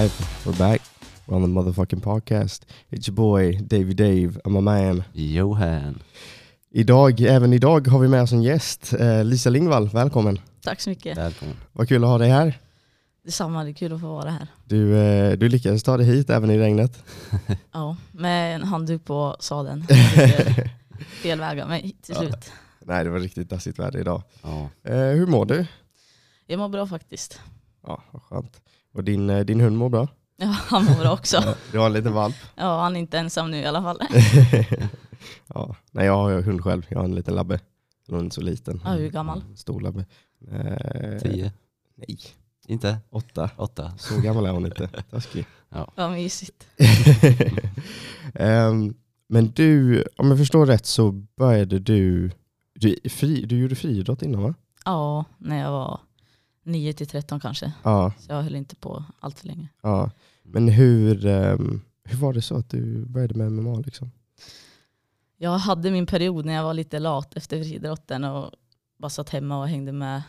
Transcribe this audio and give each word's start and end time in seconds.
live. 0.00 0.12
We're 0.46 0.58
back. 0.58 0.82
We're 1.26 1.36
on 1.36 1.42
the 1.42 1.48
motherfucking 1.48 2.00
podcast. 2.00 2.60
It's 2.90 3.08
your 3.08 3.14
boy 3.14 3.58
Davey 3.60 3.94
Dave. 3.94 4.40
I'm 4.44 4.56
a 4.56 4.60
man. 4.60 5.04
Johan. 5.12 6.02
Idag, 6.70 7.20
även 7.20 7.52
idag 7.52 7.88
har 7.88 7.98
vi 7.98 8.08
med 8.08 8.22
oss 8.22 8.32
en 8.32 8.42
gäst. 8.42 8.92
Eh, 8.92 9.24
Lisa 9.24 9.50
Lingvall, 9.50 9.88
välkommen. 9.88 10.38
Tack 10.62 10.80
så 10.80 10.90
mycket. 10.90 11.18
Välkommen. 11.18 11.56
Vad 11.72 11.88
kul 11.88 12.04
att 12.04 12.10
ha 12.10 12.18
dig 12.18 12.30
här. 12.30 12.58
Detsamma, 13.24 13.64
det 13.64 13.70
är 13.70 13.72
kul 13.72 13.92
att 13.92 14.00
få 14.00 14.06
vara 14.06 14.30
här. 14.30 14.46
Du, 14.64 14.98
eh, 14.98 15.38
du 15.38 15.48
lyckades 15.48 15.82
ta 15.82 15.96
dig 15.96 16.06
hit 16.06 16.30
även 16.30 16.50
i 16.50 16.58
regnet. 16.58 17.04
Ja, 17.72 17.96
med 18.12 18.54
en 18.54 18.62
handduk 18.62 19.04
på 19.04 19.36
sadeln. 19.40 19.86
Fel 21.22 21.40
vägar, 21.40 21.68
men 21.68 21.92
till 22.02 22.14
slut. 22.14 22.52
Nej, 22.80 23.04
det 23.04 23.10
var 23.10 23.18
riktigt 23.18 23.48
dassigt 23.50 23.78
väder 23.78 23.98
idag. 23.98 24.22
Ja. 24.42 24.68
Eh, 24.84 24.96
hur 24.96 25.26
mår 25.26 25.44
du? 25.44 25.66
Jag 26.46 26.58
mår 26.58 26.68
bra 26.68 26.86
faktiskt. 26.86 27.40
Ja, 27.86 28.02
vad 28.10 28.22
skönt. 28.22 28.61
Och 28.92 29.04
din, 29.04 29.30
eh, 29.30 29.44
din 29.44 29.60
hund 29.60 29.76
mår 29.76 29.88
bra? 29.88 30.08
Ja, 30.36 30.46
han 30.46 30.84
mår 30.84 30.94
bra 30.94 31.12
också. 31.12 31.54
Du 31.72 31.78
har 31.78 31.86
en 31.86 31.92
liten 31.92 32.12
valp? 32.12 32.36
Ja, 32.54 32.80
han 32.82 32.96
är 32.96 33.00
inte 33.00 33.18
ensam 33.18 33.50
nu 33.50 33.56
i 33.56 33.66
alla 33.66 33.82
fall. 33.82 34.00
ja. 35.46 35.76
Nej, 35.90 36.06
jag 36.06 36.16
har 36.16 36.30
ju 36.30 36.42
hund 36.42 36.64
själv. 36.64 36.86
Jag 36.88 36.98
har 36.98 37.04
en 37.04 37.14
liten 37.14 37.34
labbe. 37.34 37.60
Den 38.06 38.16
är 38.16 38.20
inte 38.20 38.34
så 38.34 38.40
liten. 38.40 38.80
Ja, 38.84 38.90
hur 38.90 39.10
gammal? 39.10 39.42
Stor 39.56 39.80
labbe. 39.80 40.04
Eh, 40.50 41.18
Tio? 41.22 41.52
Nej, 41.94 42.18
Inte? 42.68 42.98
åtta. 43.10 43.50
Åtta? 43.56 43.92
Så 43.98 44.20
gammal 44.20 44.46
är 44.46 44.50
hon 44.50 44.66
inte. 44.66 44.88
Taskig. 45.10 45.46
Vad 45.96 46.10
mysigt. 46.10 46.66
Ehm, 48.34 48.94
men 49.28 49.46
du, 49.50 50.04
om 50.16 50.28
jag 50.28 50.38
förstår 50.38 50.66
rätt 50.66 50.86
så 50.86 51.12
började 51.12 51.78
du, 51.78 52.30
du, 52.74 52.96
fri, 53.10 53.44
du 53.46 53.58
gjorde 53.58 53.74
friidrott 53.74 54.22
innan 54.22 54.42
va? 54.42 54.54
Ja, 54.84 55.24
när 55.38 55.60
jag 55.60 55.70
var 55.70 56.00
9 56.64 56.92
till 56.92 57.06
13 57.06 57.40
kanske. 57.40 57.72
Ja. 57.82 58.12
Så 58.18 58.32
jag 58.32 58.42
höll 58.42 58.56
inte 58.56 58.76
på 58.76 59.04
allt 59.20 59.38
för 59.38 59.46
länge. 59.46 59.68
ja. 59.82 60.10
Men 60.42 60.68
hur, 60.68 61.26
ehm, 61.26 61.80
hur 62.04 62.16
var 62.18 62.32
det 62.32 62.42
så 62.42 62.56
att 62.56 62.70
du 62.70 63.04
började 63.06 63.34
med 63.34 63.52
MMA 63.52 63.78
liksom? 63.80 64.10
Jag 65.36 65.58
hade 65.58 65.90
min 65.90 66.06
period 66.06 66.44
när 66.44 66.52
jag 66.52 66.62
var 66.64 66.74
lite 66.74 66.98
lat 66.98 67.36
efter 67.36 67.62
friidrotten 67.64 68.24
och 68.24 68.50
bara 68.98 69.10
satt 69.10 69.28
hemma 69.30 69.58
och 69.60 69.68
hängde 69.68 69.92
med 69.92 70.22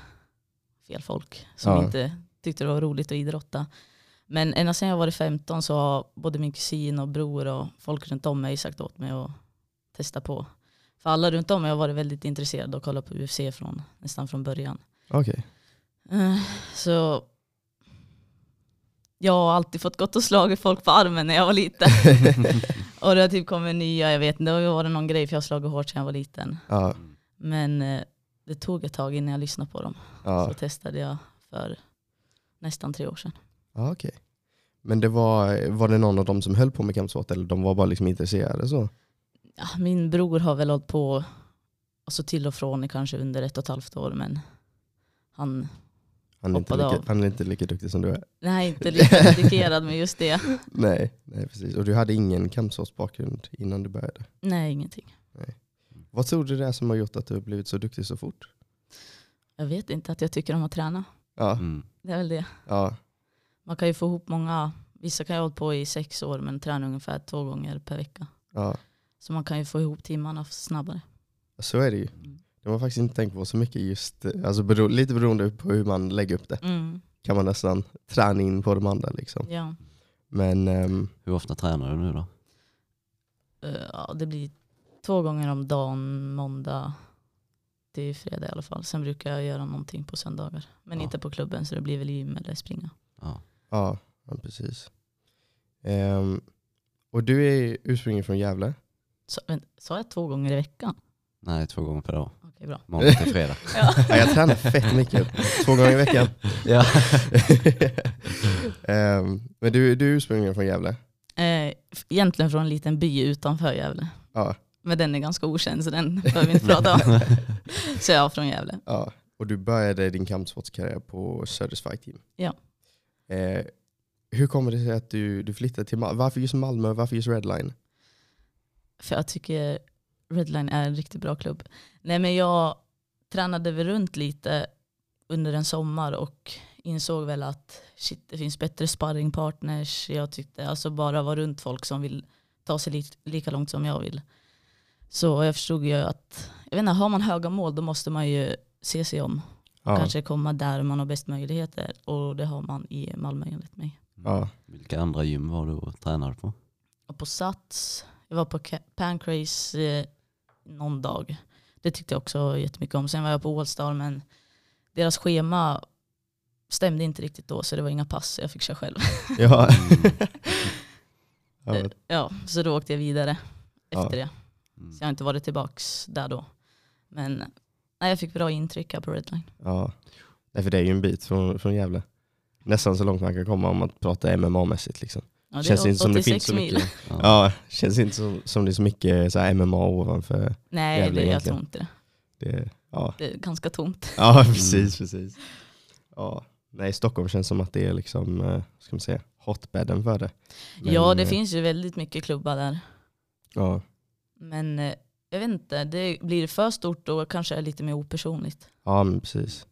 fel 0.87 1.01
folk 1.01 1.45
som 1.55 1.71
Ja. 1.71 1.83
inte 1.85 2.15
tyckte 2.41 2.63
det 2.63 2.67
var 2.67 2.81
roligt 2.81 3.07
att 3.07 3.11
idrotta. 3.17 3.65
Men 4.25 4.53
ända 4.53 4.73
sedan 4.73 4.89
jag 4.89 4.97
var 4.97 5.11
15 5.11 5.61
så 5.61 5.75
har 5.75 6.05
både 6.15 6.39
min 6.39 6.51
kusin 6.51 6.99
och 6.99 7.07
bror 7.07 7.45
och 7.47 7.67
folk 7.79 8.07
runt 8.11 8.25
om 8.25 8.41
mig 8.41 8.57
sagt 8.57 8.81
åt 8.81 8.97
mig 8.97 9.11
att 9.11 9.31
testa 9.97 10.21
på. 10.21 10.45
För 10.99 11.09
alla 11.09 11.31
runt 11.31 11.51
om 11.51 11.61
mig 11.61 11.71
har 11.71 11.77
varit 11.77 11.95
väldigt 11.95 12.25
intresserade 12.25 12.77
och 12.77 12.83
kollat 12.83 13.05
på 13.05 13.13
UFC 13.13 13.39
från, 13.53 13.81
nästan 13.99 14.27
från 14.27 14.43
början. 14.43 14.77
Okej. 15.09 15.43
Eh, 16.11 16.37
Så 16.73 17.23
jag 19.17 19.33
har 19.33 19.51
alltid 19.53 19.81
fått 19.81 19.97
gått 19.97 20.15
och 20.15 20.23
slagit 20.23 20.59
folk 20.59 20.83
på 20.83 20.91
armen 20.91 21.27
när 21.27 21.35
jag 21.35 21.45
var 21.45 21.53
liten. 21.53 21.89
och 23.01 23.15
det 23.15 23.21
har 23.21 23.27
typ 23.27 23.47
kommit 23.47 23.75
nya, 23.75 24.11
jag 24.11 24.19
vet 24.19 24.39
inte, 24.39 24.51
det 24.59 24.69
varit 24.69 24.91
någon 24.91 25.07
grej 25.07 25.27
för 25.27 25.33
jag 25.33 25.37
har 25.37 25.41
slagit 25.41 25.71
hårt 25.71 25.89
sedan 25.89 25.99
jag 25.99 26.05
var 26.05 26.11
liten. 26.11 26.57
Ja, 26.67 26.93
Men 27.37 27.81
eh, 27.81 28.01
det 28.45 28.55
tog 28.55 28.83
ett 28.85 28.93
tag 28.93 29.15
innan 29.15 29.31
jag 29.31 29.39
lyssnade 29.39 29.71
på 29.71 29.81
dem. 29.81 29.97
ja. 30.25 30.47
Så 30.47 30.53
testade 30.53 30.99
jag 30.99 31.17
för 31.49 31.79
nästan 32.59 32.93
tre 32.93 33.07
år 33.07 33.15
sedan. 33.15 33.31
ja 33.73 33.91
okej. 33.91 34.11
Men 34.81 34.99
det 34.99 35.09
var, 35.09 35.69
var 35.69 35.87
det 35.87 35.97
någon 35.97 36.19
av 36.19 36.25
dem 36.25 36.41
som 36.41 36.55
höll 36.55 36.71
på 36.71 36.83
med 36.83 36.95
kampsport 36.95 37.31
eller 37.31 37.45
de 37.45 37.61
var 37.61 37.75
bara 37.75 37.85
liksom 37.85 38.07
intresserade 38.07 38.67
så? 38.67 38.89
Ja, 39.55 39.65
min 39.79 40.09
bror 40.09 40.39
har 40.39 40.55
väl 40.55 40.69
hållit 40.69 40.87
på 40.87 41.23
alltså 42.05 42.23
till 42.23 42.47
och 42.47 42.55
från 42.55 42.83
i 42.83 42.87
kanske 42.87 43.17
under 43.17 43.41
ett 43.41 43.57
och 43.57 43.63
ett 43.63 43.67
halvt 43.67 43.97
år 43.97 44.11
men 44.11 44.39
han 45.35 45.67
Han 46.43 46.55
är, 46.55 46.59
inte 46.59 46.73
lika, 46.73 46.85
av. 46.85 47.07
han 47.07 47.23
är 47.23 47.27
inte 47.27 47.43
lika 47.43 47.65
duktig 47.65 47.91
som 47.91 48.01
du 48.01 48.09
är. 48.09 48.23
nej, 48.39 48.69
inte 48.69 48.91
lika 48.91 49.21
dedikerad 49.23 49.83
med 49.83 49.97
just 49.97 50.17
det. 50.17 50.41
Nej, 50.65 51.11
nej 51.23 51.47
precis. 51.47 51.75
Och 51.75 51.85
du 51.85 51.95
hade 51.95 52.13
ingen 52.13 52.49
kampsportsbakgrund 52.49 53.47
innan 53.51 53.83
du 53.83 53.89
började? 53.89 54.25
Nej, 54.41 54.71
ingenting. 54.71 55.15
Vad 56.11 56.25
tror 56.27 56.43
du 56.43 56.57
det 56.57 56.65
är 56.65 56.71
som 56.71 56.89
har 56.89 56.97
gjort 56.97 57.15
att 57.15 57.25
du 57.25 57.33
har 57.33 57.41
blivit 57.41 57.67
så 57.67 57.77
duktig 57.77 58.05
så 58.05 58.17
fort? 58.17 58.49
Jag 59.55 59.65
vet 59.65 59.89
inte 59.89 60.11
att 60.11 60.21
jag 60.21 60.31
tycker 60.31 60.55
om 60.55 60.63
att 60.63 60.71
träna. 60.71 61.03
Ja, 61.35 61.51
Mm. 61.51 61.83
Det 62.01 62.11
är 62.11 62.17
väl 62.17 62.27
det. 62.29 62.45
ja, 62.67 62.95
Man 63.65 63.75
kan 63.75 63.87
ju 63.87 63.93
få 63.93 64.05
ihop 64.05 64.27
många, 64.27 64.71
vissa 64.93 65.23
kan 65.23 65.35
ju 65.35 65.37
ha 65.37 65.43
hållit 65.43 65.55
på 65.55 65.73
i 65.73 65.85
sex 65.85 66.23
år 66.23 66.39
men 66.39 66.59
tränar 66.59 66.87
ungefär 66.87 67.19
två 67.19 67.43
gånger 67.43 67.79
per 67.79 67.97
vecka. 67.97 68.27
ja. 68.53 68.75
Så 69.19 69.33
man 69.33 69.43
kan 69.43 69.57
ju 69.59 69.65
få 69.65 69.81
ihop 69.81 70.03
timmarna 70.03 70.45
snabbare. 70.45 71.01
Så 71.59 71.79
är 71.79 71.91
det 71.91 71.97
ju. 71.97 72.07
Mm. 72.07 72.39
Det 72.63 72.69
har 72.69 72.71
man 72.71 72.79
faktiskt 72.79 72.97
inte 72.97 73.15
tänkt 73.15 73.33
på 73.33 73.45
så 73.45 73.57
mycket 73.57 73.81
just, 73.81 74.25
alltså 74.45 74.63
bero, 74.63 74.87
lite 74.87 75.13
beroende 75.13 75.51
på 75.51 75.69
hur 75.71 75.83
man 75.85 76.09
lägger 76.09 76.35
upp 76.35 76.49
det. 76.49 76.55
Mm. 76.63 77.01
Kan 77.21 77.35
man 77.35 77.45
nästan 77.45 77.83
träna 78.07 78.41
in 78.41 78.63
på 78.63 78.75
de 78.75 78.87
andra 78.87 79.09
liksom. 79.09 79.45
Ja. 79.49 79.75
Men 80.27 80.67
ehm, 80.67 81.09
Hur 81.23 81.33
ofta 81.33 81.55
tränar 81.55 81.91
du 81.91 81.97
nu 81.97 82.13
då? 82.13 82.25
Ja, 83.93 84.13
det 84.15 84.25
blir 84.25 84.51
två 85.05 85.21
gånger 85.21 85.51
om 85.51 85.67
dagen, 85.67 86.33
måndag 86.35 86.93
till 87.91 88.15
fredag 88.15 88.47
i 88.47 88.51
alla 88.51 88.61
fall. 88.61 88.83
Sen 88.83 89.01
brukar 89.01 89.31
jag 89.31 89.43
göra 89.43 89.65
någonting 89.65 90.03
på 90.03 90.17
söndagar. 90.17 90.65
Men 90.83 90.97
Ja. 90.97 91.03
inte 91.03 91.19
på 91.19 91.31
klubben 91.31 91.65
så 91.65 91.75
det 91.75 91.81
blir 91.81 91.97
väl 91.97 92.09
gym 92.09 92.37
eller 92.37 92.55
springa. 92.55 92.89
Ja. 93.21 93.41
ja, 93.69 93.97
ja, 94.27 94.35
precis. 94.43 94.91
Ehm, 95.81 96.41
och 97.11 97.23
du 97.23 97.45
är 97.47 97.77
ursprungligen 97.83 98.23
från 98.23 98.37
Gävle? 98.37 98.73
Men, 99.47 99.61
sa 99.77 99.97
jag 99.97 100.09
två 100.09 100.27
gånger 100.27 100.51
i 100.51 100.55
veckan? 100.55 100.95
Nej, 101.39 101.67
två 101.67 101.81
gånger 101.81 102.01
per 102.01 102.13
dag. 102.13 102.29
Okej, 102.63 102.67
bra. 102.67 102.81
Måndag 102.87 103.11
till 103.13 103.33
fredag. 103.33 103.55
Ja. 103.75 103.93
Ja, 104.09 104.17
jag 104.17 104.29
tränar 104.33 104.55
fett 104.55 104.95
mycket, 104.95 105.27
två 105.65 105.75
gånger 105.75 105.91
i 105.91 105.95
veckan. 105.95 106.27
ja. 106.65 106.85
Ehm, 108.83 109.41
men 109.59 109.73
du, 109.73 109.95
du 109.95 110.11
är 110.11 110.15
ursprungligen 110.15 110.55
från 110.55 110.65
Gävle? 110.65 110.89
Eh, 111.35 111.73
egentligen 112.09 112.51
från 112.51 112.61
en 112.61 112.69
liten 112.69 112.99
by 112.99 113.21
utanför 113.21 113.73
Gävle. 113.73 114.07
Ja, 114.33 114.55
Men 114.83 114.97
den 114.97 115.15
är 115.15 115.19
ganska 115.19 115.45
okänd 115.45 115.83
så 115.83 115.89
den 115.89 116.21
behöver 116.21 116.47
vi 116.47 116.53
inte 116.53 116.65
prata 116.65 116.93
om. 116.93 117.19
så 117.99 118.11
jag 118.11 118.25
är 118.25 118.29
från 118.29 118.47
Gävle. 118.47 118.79
ja. 118.85 119.11
Och 119.39 119.47
du 119.47 119.57
började 119.57 120.09
din 120.09 120.25
kampsportskarriär 120.25 120.99
på 120.99 121.45
Söders 121.45 121.81
Fight 121.81 122.01
Team? 122.01 122.19
Ja. 122.35 122.53
Eh, 123.35 123.65
hur 124.31 124.47
kommer 124.47 124.71
det 124.71 124.77
sig 124.77 124.91
att 124.91 125.09
du, 125.09 125.43
du 125.43 125.53
flyttade 125.53 125.85
till 125.85 125.97
Malmö? 125.97 126.17
Varför 126.19 126.39
just 126.39 126.53
Malmö? 126.53 126.93
Varför 126.93 127.15
just 127.15 127.27
Redline? 127.27 127.73
För 129.01 129.15
jag 129.15 129.27
tycker 129.27 129.79
Redline 130.33 130.69
är 130.69 130.83
en 130.87 130.95
riktigt 130.95 131.21
bra 131.21 131.35
klubb. 131.35 131.63
Nej 132.03 132.19
men 132.19 132.35
jag 132.35 132.75
tränade 133.31 133.71
väl 133.71 133.87
runt 133.87 134.15
lite 134.15 134.67
under 135.27 135.53
en 135.53 135.65
sommar 135.65 136.11
och 136.11 136.51
insåg 136.77 137.25
väl 137.25 137.43
att 137.43 137.81
shit, 137.95 138.29
det 138.29 138.37
finns 138.37 138.59
bättre 138.59 138.87
sparringpartners. 138.87 140.09
Jag 140.09 140.31
tyckte 140.31 140.67
alltså 140.67 140.89
bara 140.89 141.21
vara 141.21 141.35
runt 141.35 141.61
folk 141.61 141.85
som 141.85 142.01
vill 142.01 142.25
ta 142.63 142.79
sig 142.79 142.93
li 142.93 143.03
lika 143.23 143.51
långt 143.51 143.69
som 143.69 143.85
jag 143.85 143.99
vill. 143.99 144.21
Så 145.09 145.43
jag 145.43 145.55
förstod 145.55 145.85
ju 145.85 145.93
att, 145.93 146.51
jag 146.65 146.75
vet 146.75 146.79
inte, 146.79 146.91
har 146.91 147.09
man 147.09 147.21
höga 147.21 147.49
mål 147.49 147.75
då 147.75 147.81
måste 147.81 148.09
man 148.09 148.29
ju 148.29 148.55
se 148.81 149.05
sig 149.05 149.21
om. 149.21 149.41
Ja, 149.83 149.97
Kanske 149.97 150.21
komma 150.21 150.53
där 150.53 150.83
man 150.83 150.99
har 150.99 151.05
bäst 151.05 151.27
möjligheter. 151.27 151.93
Och 152.05 152.35
det 152.35 152.45
har 152.45 152.61
man 152.61 152.87
i 152.89 153.13
Malmö 153.15 153.45
enligt 153.51 153.75
mig. 153.77 153.99
ja, 154.15 154.49
Vilka 154.65 155.01
andra 155.01 155.23
gym 155.23 155.49
var 155.49 155.65
du 155.65 155.73
och 155.73 155.99
tränade 155.99 156.35
på? 156.35 156.53
Och 157.07 157.17
på 157.17 157.25
Sats, 157.25 158.05
jag 158.27 158.35
var 158.35 158.45
på 158.45 158.59
Pancrase 158.95 159.81
eh, 159.81 160.05
någon 160.63 161.01
dag. 161.01 161.37
Det 161.83 161.91
tyckte 161.91 162.13
jag 162.13 162.21
också 162.21 162.57
jättemycket 162.57 162.95
om. 162.95 163.07
Sen 163.07 163.23
var 163.23 163.29
jag 163.29 163.41
på 163.41 163.59
Allstar 163.59 163.93
men 163.93 164.21
deras 164.95 165.17
schema 165.17 165.83
stämde 166.69 167.03
inte 167.03 167.21
riktigt 167.21 167.47
då 167.47 167.63
så 167.63 167.75
det 167.75 167.81
var 167.81 167.89
inga 167.89 168.05
pass 168.05 168.39
jag 168.41 168.51
fick 168.51 168.61
köra 168.61 168.75
själv. 168.75 168.97
ja. 169.37 169.67
Mm. 171.65 171.83
ja. 171.83 171.89
Ja, 172.07 172.31
så 172.47 172.63
då 172.63 172.77
åkte 172.77 172.93
jag 172.93 172.97
vidare 172.97 173.37
Ja. 173.89 174.03
efter 174.05 174.17
det. 174.17 174.29
Mm. 174.77 174.91
Så 174.91 174.97
jag 175.03 175.05
har 175.05 175.09
inte 175.09 175.23
varit 175.23 175.43
tillbaks 175.43 176.05
där 176.05 176.27
då. 176.27 176.45
Men 177.09 177.43
nej, 178.01 178.09
jag 178.09 178.19
fick 178.19 178.33
bra 178.33 178.51
intryck 178.51 178.93
här 178.93 179.01
på 179.01 179.11
Redline. 179.11 179.41
Ja, 179.63 179.91
Nej, 180.51 180.63
för 180.63 180.71
det 180.71 180.77
är 180.77 180.81
ju 180.83 180.91
en 180.91 181.01
bit 181.01 181.23
från, 181.25 181.59
från 181.59 181.75
Gävle. 181.75 182.01
Nästan 182.63 182.97
så 182.97 183.03
långt 183.03 183.21
man 183.21 183.33
kan 183.33 183.45
komma 183.45 183.69
om 183.69 183.81
att 183.81 183.99
prata 183.99 184.37
MMA-mässigt. 184.37 185.01
Liksom. 185.01 185.21
Ja, 185.53 185.57
det 185.59 185.63
känns 185.63 185.85
inte 185.85 185.99
som 185.99 186.13
det 186.13 186.19
86 186.19 186.31
finns 186.33 186.43
så 186.45 186.55
mil. 186.55 186.73
mycket. 186.73 186.89
Ja. 187.09 187.19
Ja, 187.21 187.51
känns 187.69 187.99
inte 187.99 188.15
som, 188.15 188.41
som 188.45 188.65
det 188.65 188.71
är 188.71 188.73
så 188.73 188.81
mycket 188.81 189.33
så 189.33 189.39
här 189.39 189.53
MMA 189.53 189.85
ovanför. 189.87 190.55
Nej, 190.69 190.99
Gävle 190.99 191.21
det, 191.21 191.27
jag 191.27 191.43
tror 191.43 191.59
inte 191.59 191.77
det. 191.77 191.87
Det, 192.51 192.69
ja. 192.91 193.13
Det 193.17 193.33
är 193.33 193.37
ganska 193.37 193.69
tomt. 193.69 194.13
ja, 194.17 194.43
precis. 194.53 194.97
precis. 194.97 195.35
Ja. 196.15 196.43
Nej, 196.71 196.93
Stockholm 196.93 197.29
känns 197.29 197.47
som 197.47 197.61
att 197.61 197.73
det 197.73 197.85
är 197.85 197.93
liksom, 197.93 198.41
eh, 198.41 198.61
ska 198.79 198.95
man 198.95 198.99
säga, 198.99 199.21
hotbedden 199.37 200.03
för 200.03 200.19
det. 200.19 200.29
Men, 200.81 200.93
ja, 200.93 201.13
det 201.15 201.23
eh, 201.23 201.29
finns 201.29 201.53
ju 201.53 201.61
väldigt 201.61 201.95
mycket 201.95 202.23
klubbar 202.23 202.55
där. 202.55 202.79
Ja, 203.53 203.81
Men 204.39 204.79
eh, 204.79 204.93
jag 205.29 205.39
vet 205.39 205.49
inte, 205.49 205.83
det 205.83 206.17
blir 206.21 206.47
för 206.47 206.71
stort 206.71 207.09
och 207.09 207.31
kanske 207.31 207.55
är 207.55 207.61
lite 207.61 207.83
mer 207.83 207.93
opersonligt. 207.93 208.67
ja 208.85 209.03
men 209.03 209.19
precis. 209.19 209.67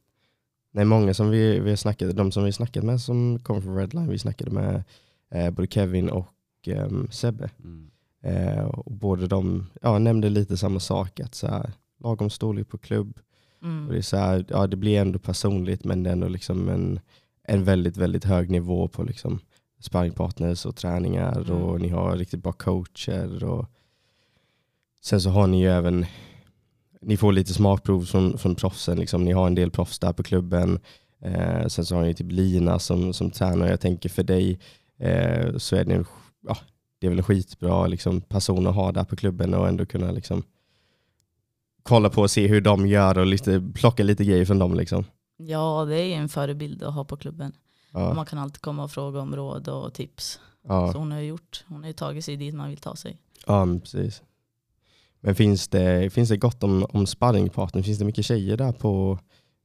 Nej, 0.73 0.85
många 0.85 1.13
som 1.13 1.29
vi, 1.29 1.59
vi 1.59 1.69
har 1.69 1.77
snackat, 1.77 2.15
de 2.15 2.31
som 2.31 2.43
vi 2.43 2.51
snackat 2.51 2.83
med 2.83 3.01
som 3.01 3.39
kommer 3.39 3.61
från 3.61 3.77
Redline, 3.77 4.09
vi 4.09 4.19
snackade 4.19 4.51
med 4.51 4.83
eh, 5.31 5.49
både 5.49 5.67
Kevin 5.67 6.09
och 6.09 6.33
ehm, 6.65 7.07
Sebbe. 7.11 7.49
Mm. 7.63 7.91
Eh, 8.23 8.63
och 8.65 8.91
båda 8.91 9.27
de 9.27 9.65
ja, 9.81 9.99
nämnde 9.99 10.29
lite 10.29 10.57
samma 10.57 10.79
sak, 10.79 11.19
att 11.19 11.35
så 11.35 11.47
här, 11.47 11.71
lagom 12.03 12.29
storlek 12.29 12.69
på 12.69 12.77
klubb. 12.77 13.19
Mm. 13.63 13.87
Och 13.87 13.93
det, 13.93 13.97
är 13.97 14.01
så 14.01 14.17
här, 14.17 14.45
ja, 14.49 14.67
det 14.67 14.77
blir 14.77 15.01
ändå 15.01 15.19
personligt 15.19 15.83
men 15.83 16.03
det 16.03 16.09
är 16.09 16.13
ändå 16.13 16.27
liksom 16.27 16.69
en, 16.69 16.99
en 17.43 17.63
väldigt, 17.63 17.97
väldigt 17.97 18.23
hög 18.23 18.49
nivå 18.49 18.87
på 18.87 19.03
liksom, 19.03 19.39
sparringpartners 19.79 20.65
och 20.65 20.75
träningar 20.75 21.41
Mm. 21.41 21.63
och 21.63 21.81
ni 21.81 21.89
har 21.89 22.17
riktigt 22.17 22.43
bra 22.43 22.51
coacher. 22.51 23.43
Och 23.43 23.65
sen 25.01 25.21
så 25.21 25.29
har 25.29 25.47
ni 25.47 25.61
ju 25.61 25.69
även, 25.69 26.05
ni 27.01 27.17
får 27.17 27.31
lite 27.31 27.53
smakprov 27.53 28.05
från, 28.05 28.37
från 28.37 28.55
proffsen. 28.55 28.99
Liksom. 28.99 29.23
Ni 29.25 29.31
har 29.31 29.47
en 29.47 29.55
del 29.55 29.71
proffs 29.71 29.99
där 29.99 30.13
på 30.13 30.23
klubben. 30.23 30.79
Eh, 31.21 31.67
sen 31.67 31.85
så 31.85 31.95
har 31.95 32.03
ni 32.03 32.13
typ 32.13 32.31
Lina 32.31 32.79
som, 32.79 33.13
som 33.13 33.31
tränar. 33.31 33.67
Jag 33.67 33.79
tänker 33.79 34.09
för 34.09 34.23
dig 34.23 34.59
eh, 35.01 35.57
så 35.57 35.75
är 35.75 35.86
det, 35.86 36.06
ja, 36.48 36.57
det 37.00 37.07
är 37.07 37.09
väl 37.09 37.18
en 37.19 37.24
skitbra 37.24 37.88
liksom, 37.88 38.21
person 38.21 38.68
att 38.68 38.75
ha 38.75 38.92
där 38.92 39.03
på 39.03 39.15
klubben 39.15 39.53
och 39.53 39.68
ändå 39.68 39.86
kunna 39.86 40.12
liksom, 40.12 40.44
kolla 41.83 42.09
på 42.09 42.21
och 42.21 42.31
se 42.31 42.48
hur 42.48 42.62
de 42.62 42.88
gör 42.88 43.18
och 43.18 43.25
lite, 43.25 43.71
plocka 43.75 44.03
lite 44.03 44.25
grejer 44.25 44.45
från 44.45 44.59
dem. 44.59 44.74
Liksom. 44.74 45.03
Ja, 45.38 45.86
det 45.86 46.00
är 46.00 46.18
en 46.18 46.30
förebild 46.30 46.83
att 46.83 46.94
ha 46.94 47.03
på 47.06 47.18
klubben. 47.18 47.53
Ja, 47.92 48.13
Man 48.13 48.25
kan 48.25 48.39
alltid 48.39 48.62
komma 48.62 48.83
och 48.83 48.92
fråga 48.92 49.19
om 49.19 49.36
råd 49.36 49.68
och 49.68 49.94
tips. 49.94 50.39
ja. 50.68 50.92
Så 50.92 50.98
hon 50.98 51.12
har 51.12 51.19
ju 51.19 51.27
gjort, 51.27 51.63
hon 51.68 51.81
har 51.81 51.88
ju 51.88 51.94
tagit 51.94 52.25
sig 52.25 52.36
dit 52.38 52.56
man 52.56 52.69
vill 52.69 52.77
ta 52.77 52.95
sig. 52.95 53.18
Ja, 53.48 53.65
men 53.65 53.81
precis. 53.81 54.21
Men 55.19 55.36
finns 55.36 55.68
det, 55.68 56.13
finns 56.13 56.30
det 56.30 56.38
gott 56.38 56.63
om, 56.63 56.86
om 56.89 57.06
sparringpartner? 57.07 57.81
Finns 57.81 58.00
det 58.00 58.06
mycket 58.06 58.25
tjejer 58.25 58.57
där 58.57 58.71
på 58.71 59.19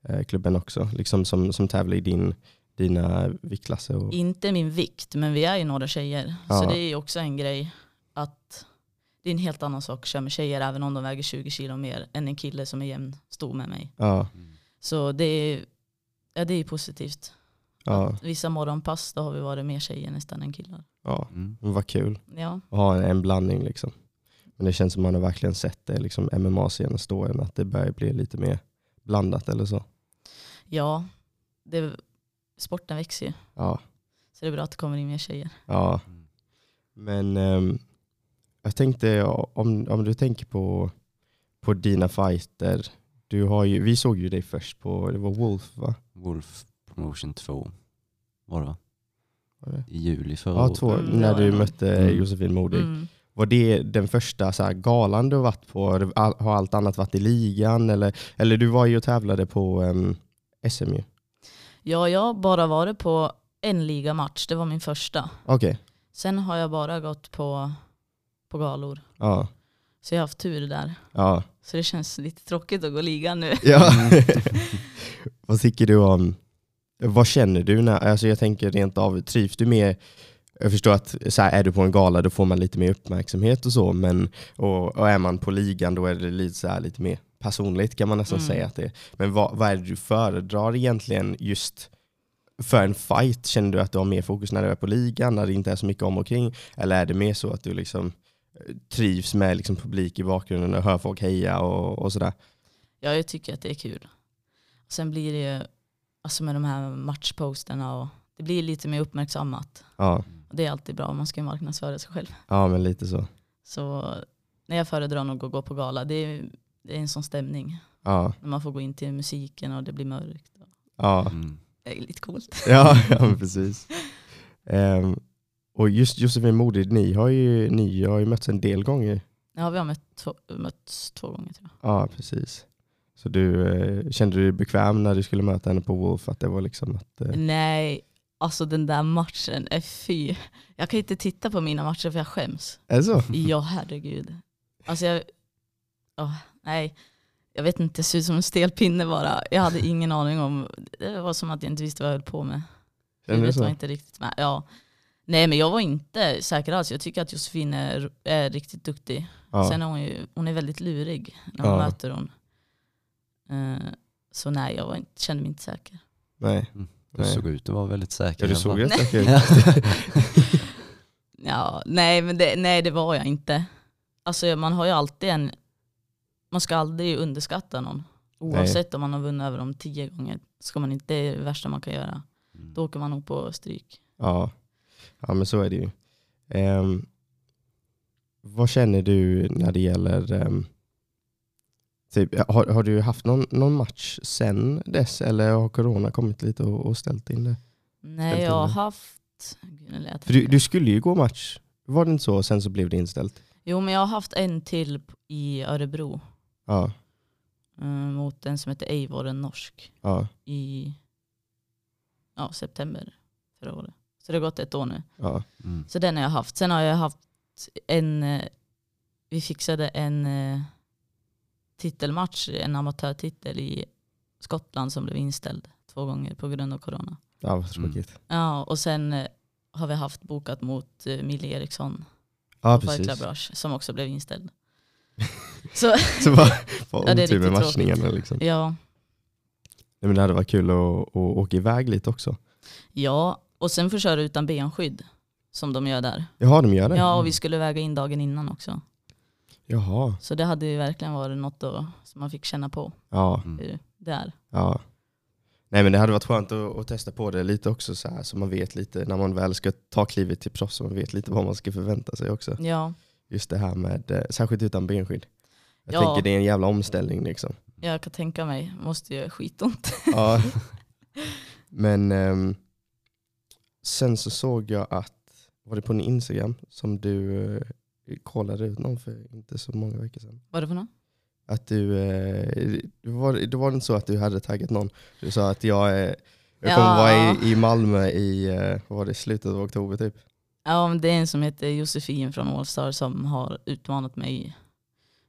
eh, 0.09 0.23
klubben 0.23 0.57
också? 0.57 0.89
Liksom 0.93 1.25
som, 1.25 1.53
som 1.53 1.69
tävlar 1.69 1.97
i 1.97 2.01
din, 2.01 2.35
dina 2.77 3.29
viktklasser? 3.43 3.97
Och, 3.97 4.13
Inte 4.13 4.53
min 4.53 4.71
vikt, 4.71 5.15
men 5.15 5.33
vi 5.33 5.45
är 5.45 5.57
ju 5.57 5.65
några 5.65 5.87
tjejer. 5.87 6.35
Ja. 6.49 6.63
Så 6.63 6.69
det 6.71 6.79
är 6.79 6.89
ju 6.89 6.95
också 6.95 7.19
en 7.21 7.37
grej 7.37 7.73
att 8.15 8.67
det 9.23 9.31
är 9.31 9.33
en 9.33 9.39
helt 9.39 9.63
annan 9.63 9.83
sak 9.83 9.99
att 10.01 10.07
köra 10.07 10.23
med 10.23 10.33
tjejer 10.33 10.61
även 10.61 10.83
om 10.83 10.95
de 10.95 11.03
väger 11.05 11.23
20 11.23 11.51
kilo 11.51 11.77
mer 11.77 12.07
än 12.13 12.29
en 12.29 12.37
kille 12.37 12.67
som 12.67 12.83
är 12.83 12.87
jämn 12.87 13.17
stor 13.29 13.55
med 13.55 13.69
mig. 13.69 13.93
ja, 13.97 14.29
Så 14.81 15.13
det 15.13 15.25
är, 15.25 15.65
ja, 16.35 16.45
det 16.45 16.55
är 16.55 16.65
positivt. 16.65 17.33
ja, 17.85 18.19
Vissa 18.23 18.49
morgonpass 18.49 19.13
då 19.13 19.23
har 19.23 19.33
vi 19.33 19.41
varit 19.41 19.67
mer 19.67 19.81
tjejer 19.81 20.11
nästan 20.11 20.43
än 20.43 20.53
killar. 20.53 20.85
ja. 21.05 21.29
Mm. 21.31 21.57
Vad 21.61 21.87
kul 21.87 22.19
Ja, 22.37 22.61
att 22.71 22.79
ha 22.79 22.97
en, 22.97 23.05
en 23.05 23.23
blandning. 23.23 23.63
Liksom. 23.63 23.93
Men 24.57 24.67
det 24.67 24.73
känns 24.73 24.93
som 24.93 25.03
man 25.03 25.15
har 25.15 25.23
verkligen 25.23 25.55
sett 25.55 25.87
det 25.87 26.01
liksom, 26.01 26.29
MMA-senaste 26.33 27.15
åren, 27.15 27.41
att 27.41 27.55
det 27.55 27.65
börjar 27.65 27.93
bli 27.93 28.13
lite 28.13 28.37
mer 28.37 28.59
blandat 29.03 29.49
eller 29.49 29.65
så. 29.67 29.85
ja 30.65 31.05
det, 31.65 31.93
sporten 32.59 32.97
växer 32.97 33.27
ju. 33.27 33.33
Ja, 33.55 33.79
Så 34.33 34.45
det 34.45 34.49
är 34.49 34.53
bra 34.53 34.63
att 34.63 34.71
det 34.71 34.77
kommer 34.77 34.97
in 34.97 35.07
mer 35.09 35.19
tjejer. 35.19 35.49
ja. 35.67 36.01
Men 36.95 37.37
ehm, 37.37 37.79
jag 38.63 38.77
tänkte 38.77 39.23
om, 39.25 39.87
om 39.89 40.05
du 40.05 40.15
tänker 40.15 40.47
på, 40.47 40.91
på 41.61 41.75
dina 41.75 42.09
fighter. 42.09 42.87
Du 43.29 43.45
har 43.45 43.65
ju, 43.65 43.83
vi 43.83 43.97
såg 43.97 44.19
ju 44.19 44.29
dig 44.29 44.43
först 44.43 44.79
på, 44.81 45.11
det 45.11 45.19
var 45.19 45.31
Wolf 45.31 45.77
va? 45.77 45.95
Wolf 46.13 46.65
Promotion 46.95 47.35
2 47.35 47.71
var 48.47 48.61
det 48.61 48.67
va? 48.67 48.77
Var 49.59 49.73
det? 49.73 49.85
I 49.89 49.99
juli 49.99 50.37
förra 50.37 50.55
Ja, 50.55 50.75
två, 50.75 50.91
Mm, 50.93 51.21
när 51.21 51.35
du 51.35 51.53
mötte 51.53 51.97
Mm. 51.97 52.17
Josefin 52.19 52.55
Modig. 52.55 52.81
Mm. 52.81 53.07
Var 53.33 53.47
det 53.47 53.83
den 53.83 54.09
första 54.09 54.53
så 54.53 54.63
här, 54.63 54.73
galan 54.73 55.29
du 55.29 55.37
har 55.37 55.43
varit 55.43 55.67
på? 55.69 55.91
Har 55.91 56.13
all- 56.17 56.35
Har 56.39 56.55
allt 56.55 56.75
annat 56.75 56.99
varit 56.99 57.15
i 57.15 57.19
ligan? 57.21 57.91
Eller, 57.91 58.17
eller 58.37 58.57
du 58.57 58.67
var 58.67 58.87
ju 58.87 58.97
och 58.97 59.03
tävlade 59.03 59.47
på 59.47 59.83
um, 59.83 60.17
SM 60.71 60.85
ju. 60.95 61.03
Ja, 61.89 62.09
jag 62.09 62.21
har 62.21 62.35
bara 62.35 62.67
varit 62.67 62.99
på 62.99 63.33
en 63.61 63.87
ligamatch, 63.87 64.47
det 64.47 64.55
var 64.55 64.65
min 64.65 64.81
första. 64.81 65.31
Okej, 65.45 65.79
Sen 66.13 66.39
har 66.39 66.57
jag 66.57 66.71
bara 66.71 67.01
gått 67.01 67.31
på, 67.31 67.73
på 68.51 68.59
galor. 68.59 69.01
ja. 69.17 69.49
Så 70.03 70.15
jag 70.15 70.21
har 70.21 70.23
haft 70.23 70.39
tur 70.39 70.69
där. 70.69 70.95
ja. 71.13 71.43
Så 71.63 71.77
det 71.77 71.83
känns 71.83 72.19
lite 72.19 72.45
tråkigt 72.45 72.85
att 72.85 72.93
gå 72.93 73.01
ligan 73.01 73.41
nu. 73.41 73.53
ja. 73.63 73.91
Vad 75.47 75.61
tycker 75.61 75.87
du 75.87 75.97
om, 75.97 76.35
vad 77.05 77.27
känner 77.27 77.63
du 77.63 77.83
när, 77.83 77.99
alltså 77.99 78.29
jag 78.29 78.39
tänker 78.39 78.71
rent 78.71 78.99
av, 78.99 79.21
trivs 79.21 79.57
du 79.57 79.67
med 79.67 79.97
jag 80.61 80.73
förstår 80.73 80.93
att 80.93 81.15
så 81.29 81.43
här, 81.43 81.53
är 81.53 81.65
du 81.65 81.73
på 81.73 81.83
en 81.83 81.91
gala 81.93 82.23
då 82.23 82.31
får 82.31 82.45
man 82.45 82.61
lite 82.61 82.79
mer 82.79 82.91
uppmärksamhet 82.91 83.67
och 83.67 83.73
så, 83.73 83.93
men 83.93 84.29
och, 84.57 84.97
och 84.97 85.11
är 85.11 85.19
man 85.19 85.39
på 85.39 85.51
ligan 85.51 85.95
då 85.95 86.07
är 86.07 86.15
det 86.15 86.31
lite, 86.31 86.55
så 86.55 86.69
här, 86.69 86.81
lite 86.81 87.03
mer 87.03 87.19
personligt 87.39 87.97
kan 87.97 88.09
man 88.09 88.19
nästan 88.19 88.39
Mm. 88.39 88.49
säga 88.49 88.67
att 88.67 88.75
det 88.75 88.83
är. 88.85 88.93
Men 89.13 89.33
vad, 89.33 89.57
vad 89.57 89.69
är 89.71 89.77
det 89.77 89.83
du 89.83 89.97
föredrar 89.97 90.77
egentligen 90.77 91.37
just 91.39 91.91
för 92.63 92.85
en 92.85 92.95
fight? 92.95 93.47
Känner 93.47 93.71
du 93.73 93.81
att 93.81 93.93
du 93.93 93.99
har 93.99 94.05
mer 94.05 94.23
fokus 94.23 94.53
när 94.53 94.63
du 94.63 94.69
är 94.69 94.75
på 94.75 94.87
ligan, 94.87 95.35
när 95.35 95.47
det 95.47 95.53
inte 95.53 95.71
är 95.73 95.77
så 95.77 95.87
mycket 95.87 96.03
om 96.03 96.19
och 96.19 96.27
kring? 96.27 96.55
Eller 96.77 96.97
är 97.03 97.07
det 97.07 97.15
mer 97.15 97.35
så 97.35 97.53
att 97.53 97.63
du 97.63 97.75
liksom 97.75 98.13
eh, 98.55 98.75
trivs 98.89 99.35
med 99.35 99.57
liksom 99.57 99.77
publik 99.77 100.19
i 100.19 100.25
bakgrunden 100.25 100.75
och 100.75 100.83
hör 100.83 100.99
folk 100.99 101.21
heja 101.23 101.59
och, 101.61 101.99
och 101.99 102.13
sådär? 102.13 102.33
Ja, 103.01 103.15
jag 103.15 103.27
tycker 103.27 103.55
att 103.55 103.61
det 103.61 103.71
är 103.71 103.75
kul. 103.75 104.07
Sen 104.89 105.11
blir 105.11 105.33
det 105.33 105.55
ju, 105.59 105.65
alltså 106.23 106.45
med 106.45 106.55
de 106.55 106.65
här 106.65 106.91
matchposterna 106.91 107.97
och 107.97 108.07
det 108.37 108.43
blir 108.43 108.63
lite 108.63 108.89
mer 108.89 109.01
uppmärksammat. 109.01 109.85
Ja, 109.97 110.25
Och 110.49 110.57
det 110.57 110.67
är 110.67 110.71
alltid 110.71 110.95
bra, 110.95 111.13
man 111.13 111.27
ska 111.27 111.41
ju 111.41 111.45
marknadsföra 111.45 111.99
sig 111.99 112.11
själv. 112.13 112.35
ja 112.49 112.69
men 112.69 112.83
lite 112.83 113.07
så. 113.07 113.27
Så 113.65 114.15
när 114.67 114.77
jag 114.77 114.89
föredrar 114.89 115.25
nog 115.25 115.45
att 115.45 115.53
gå 115.53 115.63
på 115.63 115.75
gala, 115.75 116.05
det 116.05 116.15
är, 116.15 116.45
det 116.87 116.97
är 116.97 117.01
en 117.01 117.09
sån 117.09 117.23
stämning. 117.23 117.77
Ja, 118.05 118.33
När 118.41 118.49
man 118.49 118.61
får 118.63 118.73
gå 118.73 118.81
in 118.81 118.95
till 118.95 119.13
musiken 119.13 119.73
och 119.73 119.85
det 119.85 119.93
blir 119.93 120.05
mörkt. 120.05 120.53
ja. 120.97 121.29
Mm. 121.31 121.59
Det 121.83 121.97
är 121.99 122.01
lite 122.01 122.21
coolt. 122.21 122.63
Ja, 122.69 123.03
ja 123.11 123.35
precis. 123.39 123.89
Ehm, 124.65 125.21
och 125.75 125.91
just 125.91 126.19
Josefin 126.19 126.57
Modig, 126.57 126.93
ni 126.93 127.13
har 127.13 127.29
ju, 127.29 127.71
ni 127.71 128.05
har 128.05 128.19
ju 128.19 128.27
mötts 128.27 128.49
en 128.49 128.61
del 128.61 128.85
gånger. 128.85 129.21
Ja, 129.57 129.71
vi 129.71 129.79
har 129.79 129.85
mött 129.85 130.17
två, 130.17 130.35
mötts 130.49 131.11
två 131.11 131.31
gånger 131.31 131.53
tror 131.53 131.71
jag. 131.83 131.91
Ja, 131.91 132.07
precis. 132.17 132.67
Så 133.15 133.29
du, 133.29 133.67
eh, 133.69 134.11
kände 134.11 134.37
du 134.37 134.43
dig 134.43 134.53
bekväm 134.53 135.03
när 135.03 135.15
du 135.15 135.23
skulle 135.23 135.43
möta 135.43 135.71
henne 135.71 135.81
på 135.81 135.95
Wolf? 135.95 136.29
Att 136.29 136.41
det 136.41 136.49
var 136.49 136.61
liksom 136.61 136.97
att... 136.97 137.21
Eh, 137.21 137.27
Nej, 137.37 138.01
alltså 138.39 138.65
den 138.65 138.87
där 138.87 139.03
matchen, 139.03 139.69
är 139.71 139.81
fy. 139.81 140.35
Jag 140.77 140.89
kan 140.89 140.99
inte 140.99 141.17
titta 141.17 141.51
på 141.51 141.61
mina 141.61 141.85
matcher 141.85 142.11
för 142.11 142.19
jag 142.19 142.27
skäms. 142.27 142.81
är 142.87 142.97
det 142.97 143.03
så? 143.03 143.23
Ja, 143.33 143.61
herregud. 143.61 144.35
Alltså 144.87 145.07
jag, 145.07 145.23
åh, 146.21 146.33
nej, 146.67 146.95
jag 147.53 147.63
vet 147.63 147.81
inte, 147.81 147.99
det 147.99 148.03
ser 148.03 148.19
ut 148.19 148.25
som 148.25 148.37
en 148.37 148.43
stel 148.43 148.71
pinne 148.71 149.07
bara. 149.07 149.43
Jag 149.51 149.63
hade 149.63 149.87
ingen 149.87 150.13
aning 150.13 150.41
om, 150.41 150.69
det 150.99 151.21
var 151.21 151.33
som 151.33 151.51
att 151.51 151.63
jag 151.63 151.73
inte 151.73 151.83
visste 151.83 152.03
vad 152.03 152.13
jag 152.13 152.19
höll 152.19 152.23
på 152.23 152.43
med. 152.43 152.63
Huvudet 153.27 153.57
var 153.57 153.69
inte 153.69 153.87
riktigt 153.87 154.21
med. 154.21 154.35
Ja. 154.37 154.63
Nej 155.25 155.47
men 155.47 155.59
jag 155.59 155.71
var 155.71 155.81
inte 155.81 156.43
säker 156.43 156.73
alls. 156.73 156.91
Jag 156.93 157.01
tycker 157.01 157.23
att 157.23 157.33
Josefin 157.33 157.75
är, 157.75 158.11
är 158.25 158.51
riktigt 158.51 158.85
duktig. 158.85 159.27
Ja. 159.53 159.69
Sen 159.71 159.83
är 159.83 159.87
hon 159.87 160.03
ju 160.03 160.27
hon 160.35 160.49
är 160.49 160.53
väldigt 160.53 160.81
lurig 160.81 161.37
när 161.53 161.65
man 161.65 161.79
Ja. 161.79 161.87
möter 161.87 162.11
hon. 162.11 162.33
Eh, 163.51 163.83
så 164.33 164.51
nej, 164.51 164.75
jag 164.77 164.87
var 164.87 164.97
inte, 164.97 165.23
kände 165.23 165.41
mig 165.43 165.49
inte 165.49 165.63
säker. 165.63 165.99
Nej. 166.39 166.71
Du 166.73 166.87
Nej. 167.23 167.27
såg 167.35 167.47
ut 167.47 167.69
att 167.69 167.75
vara 167.75 167.87
väldigt 167.87 168.13
säker. 168.13 168.45
Ja, 168.45 168.49
du 168.49 168.55
såg 168.55 168.81
rätt 168.83 168.93
säker 168.99 169.21
ut. 169.37 170.63
Ja, 171.39 171.83
nej, 171.87 172.23
men 172.23 172.39
det, 172.39 172.57
nej, 172.57 172.83
det 172.83 172.91
var 172.91 173.15
jag 173.15 173.25
inte. 173.27 173.65
Alltså 174.23 174.57
man 174.57 174.73
har 174.73 174.85
ju 174.85 174.91
alltid 174.91 175.29
en, 175.29 175.51
man 176.51 176.61
ska 176.61 176.77
aldrig 176.77 177.17
underskatta 177.17 177.81
någon. 177.81 178.05
Oavsett 178.39 178.95
om 178.95 179.01
man 179.01 179.13
har 179.13 179.21
vunnit 179.21 179.43
över 179.43 179.59
dem 179.59 179.75
tio 179.75 180.09
gånger. 180.09 180.39
Ska 180.61 180.81
man 180.81 180.93
inte, 180.93 181.05
det 181.07 181.15
är 181.15 181.37
det 181.37 181.45
värsta 181.45 181.69
man 181.69 181.81
kan 181.81 181.93
göra. 181.93 182.23
Mm. 182.55 182.75
Då 182.75 182.85
åker 182.85 182.99
man 183.01 183.11
nog 183.11 183.27
på 183.27 183.53
stryk. 183.53 184.01
Ja. 184.19 184.51
ja, 185.21 185.35
men 185.35 185.47
så 185.47 185.61
är 185.61 185.71
det 185.71 185.77
ju. 185.77 185.91
Ehm, 186.49 187.07
vad 188.41 188.69
känner 188.69 189.03
du 189.03 189.49
när 189.49 189.73
det 189.73 189.81
gäller... 189.81 190.33
ehm, 190.33 190.67
typ, 192.13 192.49
har, 192.49 192.67
har 192.67 192.83
du 192.83 193.01
haft 193.01 193.25
någon, 193.25 193.47
någon 193.51 193.73
match 193.73 194.19
sen 194.23 194.83
dess 194.87 195.21
eller 195.21 195.53
har 195.53 195.69
corona 195.69 196.11
kommit 196.11 196.43
lite 196.43 196.63
och, 196.63 196.87
och 196.87 196.97
ställt 196.97 197.31
in 197.31 197.45
det? 197.45 197.57
Nej, 198.01 198.33
Ställt 198.33 198.45
jag 198.45 198.53
har 198.53 198.67
haft... 198.67 199.59
Gud, 199.63 200.23
För 200.23 200.33
du, 200.33 200.47
du 200.47 200.61
skulle 200.61 200.91
ju 200.91 201.01
gå 201.01 201.15
match, 201.15 201.59
var 201.85 202.05
det 202.05 202.11
inte 202.11 202.25
så? 202.25 202.43
Sen 202.43 202.63
så 202.63 202.71
blev 202.71 202.91
det 202.91 202.97
inställt? 202.97 203.43
Jo, 203.65 203.81
men 203.81 203.95
jag 203.95 204.01
har 204.01 204.07
haft 204.07 204.33
en 204.33 204.61
till 204.61 205.01
i 205.29 205.63
Örebro. 205.63 206.21
Ja. 206.67 206.93
eh, 207.81 207.87
mot 207.87 208.47
en 208.47 208.59
som 208.59 208.71
heter 208.71 208.87
Eivor, 208.87 209.27
en 209.27 209.41
norsk. 209.41 209.93
ja, 210.01 210.27
I 210.45 210.93
ja, 212.35 212.53
september 212.53 213.15
förra 213.61 213.75
året. 213.75 213.95
Så 214.23 214.33
det 214.33 214.39
har 214.39 214.43
gått 214.47 214.59
ett 214.59 214.75
år 214.75 214.87
nu. 214.87 215.03
ja. 215.17 215.43
Mm. 215.65 215.85
Så 215.89 215.99
den 215.99 216.17
har 216.17 216.23
jag 216.23 216.31
haft. 216.31 216.57
Sen 216.57 216.71
har 216.71 216.81
jag 216.81 216.97
haft 216.97 217.19
en, 217.87 218.23
eh, 218.23 218.45
vi 219.31 219.41
fixade 219.41 219.89
en 219.89 220.27
eh, 220.27 220.61
titelmatch, 221.77 222.49
en 222.49 222.77
amatörtitel 222.77 223.59
i 223.59 223.85
Skottland 224.41 224.93
som 224.93 225.05
blev 225.05 225.17
inställd 225.17 225.69
två 225.87 226.05
gånger 226.05 226.35
på 226.35 226.49
grund 226.49 226.73
av 226.75 226.79
corona. 226.79 227.17
ja 227.41 227.57
vad 227.57 227.71
tråkigt. 227.71 228.19
Ja, 228.29 228.65
och 228.65 228.79
sen 228.79 229.27
har 229.71 229.87
vi 229.87 229.95
haft 229.95 230.23
bokat 230.23 230.63
mot 230.63 231.07
Mille 231.07 231.49
Eriksson 231.49 232.05
Ja, 232.61 232.81
precis. 232.81 233.59
Som 233.61 233.73
också 233.73 233.93
blev 233.93 234.07
inställd. 234.07 234.51
Så 235.75 235.93
Så 236.23 236.31
vad 236.31 236.49
var 236.91 237.09
Ja, 237.09 237.39
med 237.39 237.53
matchningarna 237.53 238.09
liksom. 238.09 238.39
ja, 238.41 238.75
Nej, 240.01 240.09
men 240.09 240.15
det 240.15 240.21
hade 240.21 240.33
varit 240.35 240.49
kul 240.49 240.71
att, 240.71 240.77
att 241.09 241.17
åka 241.17 241.57
iväg 241.57 241.89
lite 241.89 242.11
också. 242.11 242.37
ja, 242.93 243.43
och 243.59 243.71
sen 243.71 243.91
får 243.91 243.99
köra 243.99 244.23
utan 244.23 244.47
benskydd 244.47 245.03
som 245.53 245.73
de 245.73 245.87
gör 245.87 246.01
där. 246.01 246.25
Jaha, 246.39 246.63
de 246.63 246.75
gör 246.75 246.89
det? 246.89 246.97
Ja, 246.97 247.15
och 247.19 247.27
vi 247.27 247.33
skulle 247.33 247.59
väga 247.59 247.81
in 247.81 247.95
dagen 247.95 248.21
innan 248.21 248.49
också. 248.49 248.81
Jaha. 249.67 250.17
Så 250.21 250.35
det 250.35 250.45
hade 250.45 250.67
ju 250.67 250.77
verkligen 250.79 251.13
varit 251.15 251.39
något 251.39 251.61
då, 251.61 251.87
som 252.05 252.21
man 252.21 252.31
fick 252.31 252.45
känna 252.45 252.69
på 252.69 252.93
Ja, 253.11 253.43
Mm. 253.45 253.59
hur 253.59 253.79
det 253.99 254.11
är. 254.11 254.33
ja. 254.51 254.81
Nej 255.69 255.83
men 255.83 255.93
det 255.93 255.99
hade 255.99 256.13
varit 256.13 256.25
skönt 256.25 256.53
att, 256.53 256.77
att 256.77 256.87
testa 256.89 257.11
på 257.13 257.31
det 257.31 257.43
lite 257.43 257.71
också 257.71 257.95
så 257.95 258.09
här 258.09 258.23
så 258.23 258.39
man 258.39 258.51
vet 258.51 258.75
lite 258.75 259.05
när 259.05 259.17
man 259.17 259.35
väl 259.35 259.55
ska 259.55 259.73
ta 259.89 260.05
klivet 260.05 260.41
till 260.41 260.51
proffs 260.51 260.77
så 260.77 260.85
man 260.85 260.95
vet 260.95 261.13
lite 261.13 261.31
vad 261.31 261.45
man 261.45 261.55
ska 261.55 261.73
förvänta 261.73 262.17
sig 262.17 262.31
också. 262.31 262.57
Ja, 262.63 262.93
Just 263.29 263.51
det 263.51 263.59
här 263.59 263.75
med, 263.75 264.11
eh, 264.11 264.23
särskilt 264.31 264.63
utan 264.63 264.87
benskydd. 264.87 265.27
Jag 265.85 265.95
Ja. 265.95 266.01
tänker 266.01 266.23
det 266.23 266.31
är 266.31 266.37
en 266.37 266.45
jävla 266.45 266.67
omställning 266.67 267.25
liksom. 267.25 267.55
jag 267.81 268.01
kan 268.01 268.13
tänka 268.13 268.45
mig. 268.47 268.73
Måste 268.81 269.15
göra 269.15 269.31
skitont. 269.31 269.93
Ja. 270.07 270.43
Men 271.69 272.13
ehm, 272.13 272.55
sen 273.83 274.17
så 274.17 274.31
såg 274.31 274.71
jag 274.71 274.87
att, 274.91 275.13
var 275.65 275.77
det 275.77 275.83
på 275.83 275.93
din 275.93 276.01
Instagram 276.01 276.55
som 276.69 277.01
du 277.01 277.47
eh, 277.57 277.63
kollade 278.23 278.65
ut 278.67 278.79
någon 278.79 278.99
för 278.99 279.35
inte 279.35 279.59
så 279.59 279.73
många 279.73 279.99
veckor 279.99 280.21
sedan? 280.21 280.41
Vad 280.51 280.63
det 280.63 280.67
för 280.67 280.75
något? 280.75 280.89
Att 281.47 281.67
du, 281.67 281.99
eh, 281.99 282.81
det 283.03 283.11
var, 283.11 283.33
det 283.33 283.57
var 283.57 283.73
inte 283.73 283.87
så 283.87 283.95
att 283.95 284.07
du 284.07 284.19
hade 284.19 284.41
taggat 284.41 284.71
någon? 284.71 284.91
Du 285.21 285.31
sa 285.31 285.51
att 285.51 285.65
jag, 285.65 285.89
eh, 285.89 286.15
jag 286.61 286.75
kommer 286.75 286.89
Ja. 286.89 286.97
vara 286.97 287.37
i, 287.45 287.51
i 287.53 287.57
Malmö 287.57 288.07
i 288.09 288.47
eh, 288.49 288.81
vad 288.89 288.99
var 288.99 289.07
det, 289.07 289.15
slutet 289.15 289.47
av 289.51 289.61
oktober 289.63 289.97
typ. 289.97 290.15
Ja, 290.69 290.99
det 291.01 291.09
är 291.09 291.13
en 291.13 291.27
som 291.27 291.43
heter 291.43 291.69
Josefin 291.69 292.33
från 292.33 292.49
Allstar 292.49 292.93
som 292.93 293.25
har 293.25 293.59
utmanat 293.67 294.17
mig. 294.17 294.57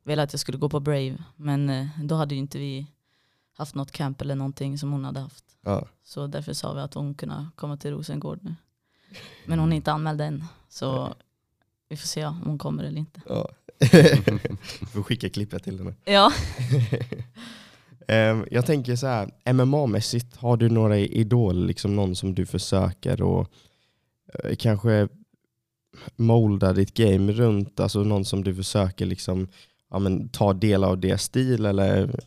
Velat 0.04 0.24
att 0.24 0.34
jag 0.34 0.40
skulle 0.40 0.58
gå 0.58 0.70
på 0.70 0.80
Brave. 0.80 1.18
Men 1.36 1.70
eh, 1.70 1.88
då 2.04 2.16
hade 2.16 2.36
ju 2.36 2.40
inte 2.40 2.58
vi 2.58 2.88
haft 3.54 3.76
något 3.76 3.92
camp 3.92 4.22
eller 4.22 4.36
någonting 4.36 4.78
som 4.78 4.92
hon 4.92 5.06
hade 5.06 5.20
haft. 5.20 5.46
Ja. 5.62 5.88
Så 6.04 6.28
därför 6.28 6.54
sa 6.54 6.74
vi 6.74 6.82
att 6.82 6.94
hon 6.94 7.14
kunde 7.14 7.46
komma 7.56 7.78
till 7.78 7.92
Rosengård 7.92 8.40
nu. 8.42 8.56
Men 9.46 9.60
hon 9.60 9.72
är 9.72 9.76
inte 9.76 9.92
anmäld 9.92 10.22
än. 10.22 10.44
Så 10.70 11.14
vi 11.90 11.98
får 11.98 12.08
se 12.08 12.26
om 12.26 12.42
hon 12.46 12.58
kommer 12.58 12.84
eller 12.84 13.00
inte. 13.00 13.22
Ja. 13.26 13.50
Får 14.94 15.04
skicka 15.04 15.30
klippet 15.30 15.64
till 15.64 15.78
henne. 15.78 15.94
Ja. 16.06 16.32
Ehm, 18.10 18.46
jag 18.52 18.66
tänker 18.66 18.96
så 18.96 19.08
här, 19.08 19.32
MMA-mässigt, 19.46 20.38
har 20.38 20.58
du 20.58 20.70
några 20.70 20.98
idoler, 20.98 21.68
liksom 21.68 21.96
någon 21.96 22.16
som 22.16 22.36
du 22.36 22.46
försöker 22.46 23.22
och 23.22 23.52
eh, 24.34 24.56
kanske 24.56 25.08
molda 26.16 26.74
ditt 26.74 26.94
game 26.94 27.32
runt, 27.32 27.80
alltså 27.80 28.04
någon 28.04 28.26
som 28.26 28.44
du 28.44 28.56
försöker 28.56 29.06
liksom, 29.06 29.48
ja, 29.90 30.00
men, 30.00 30.30
ta 30.30 30.54
del 30.54 30.84
av 30.84 30.98
deras 31.00 31.24
stil 31.24 31.66
eller? 31.66 32.20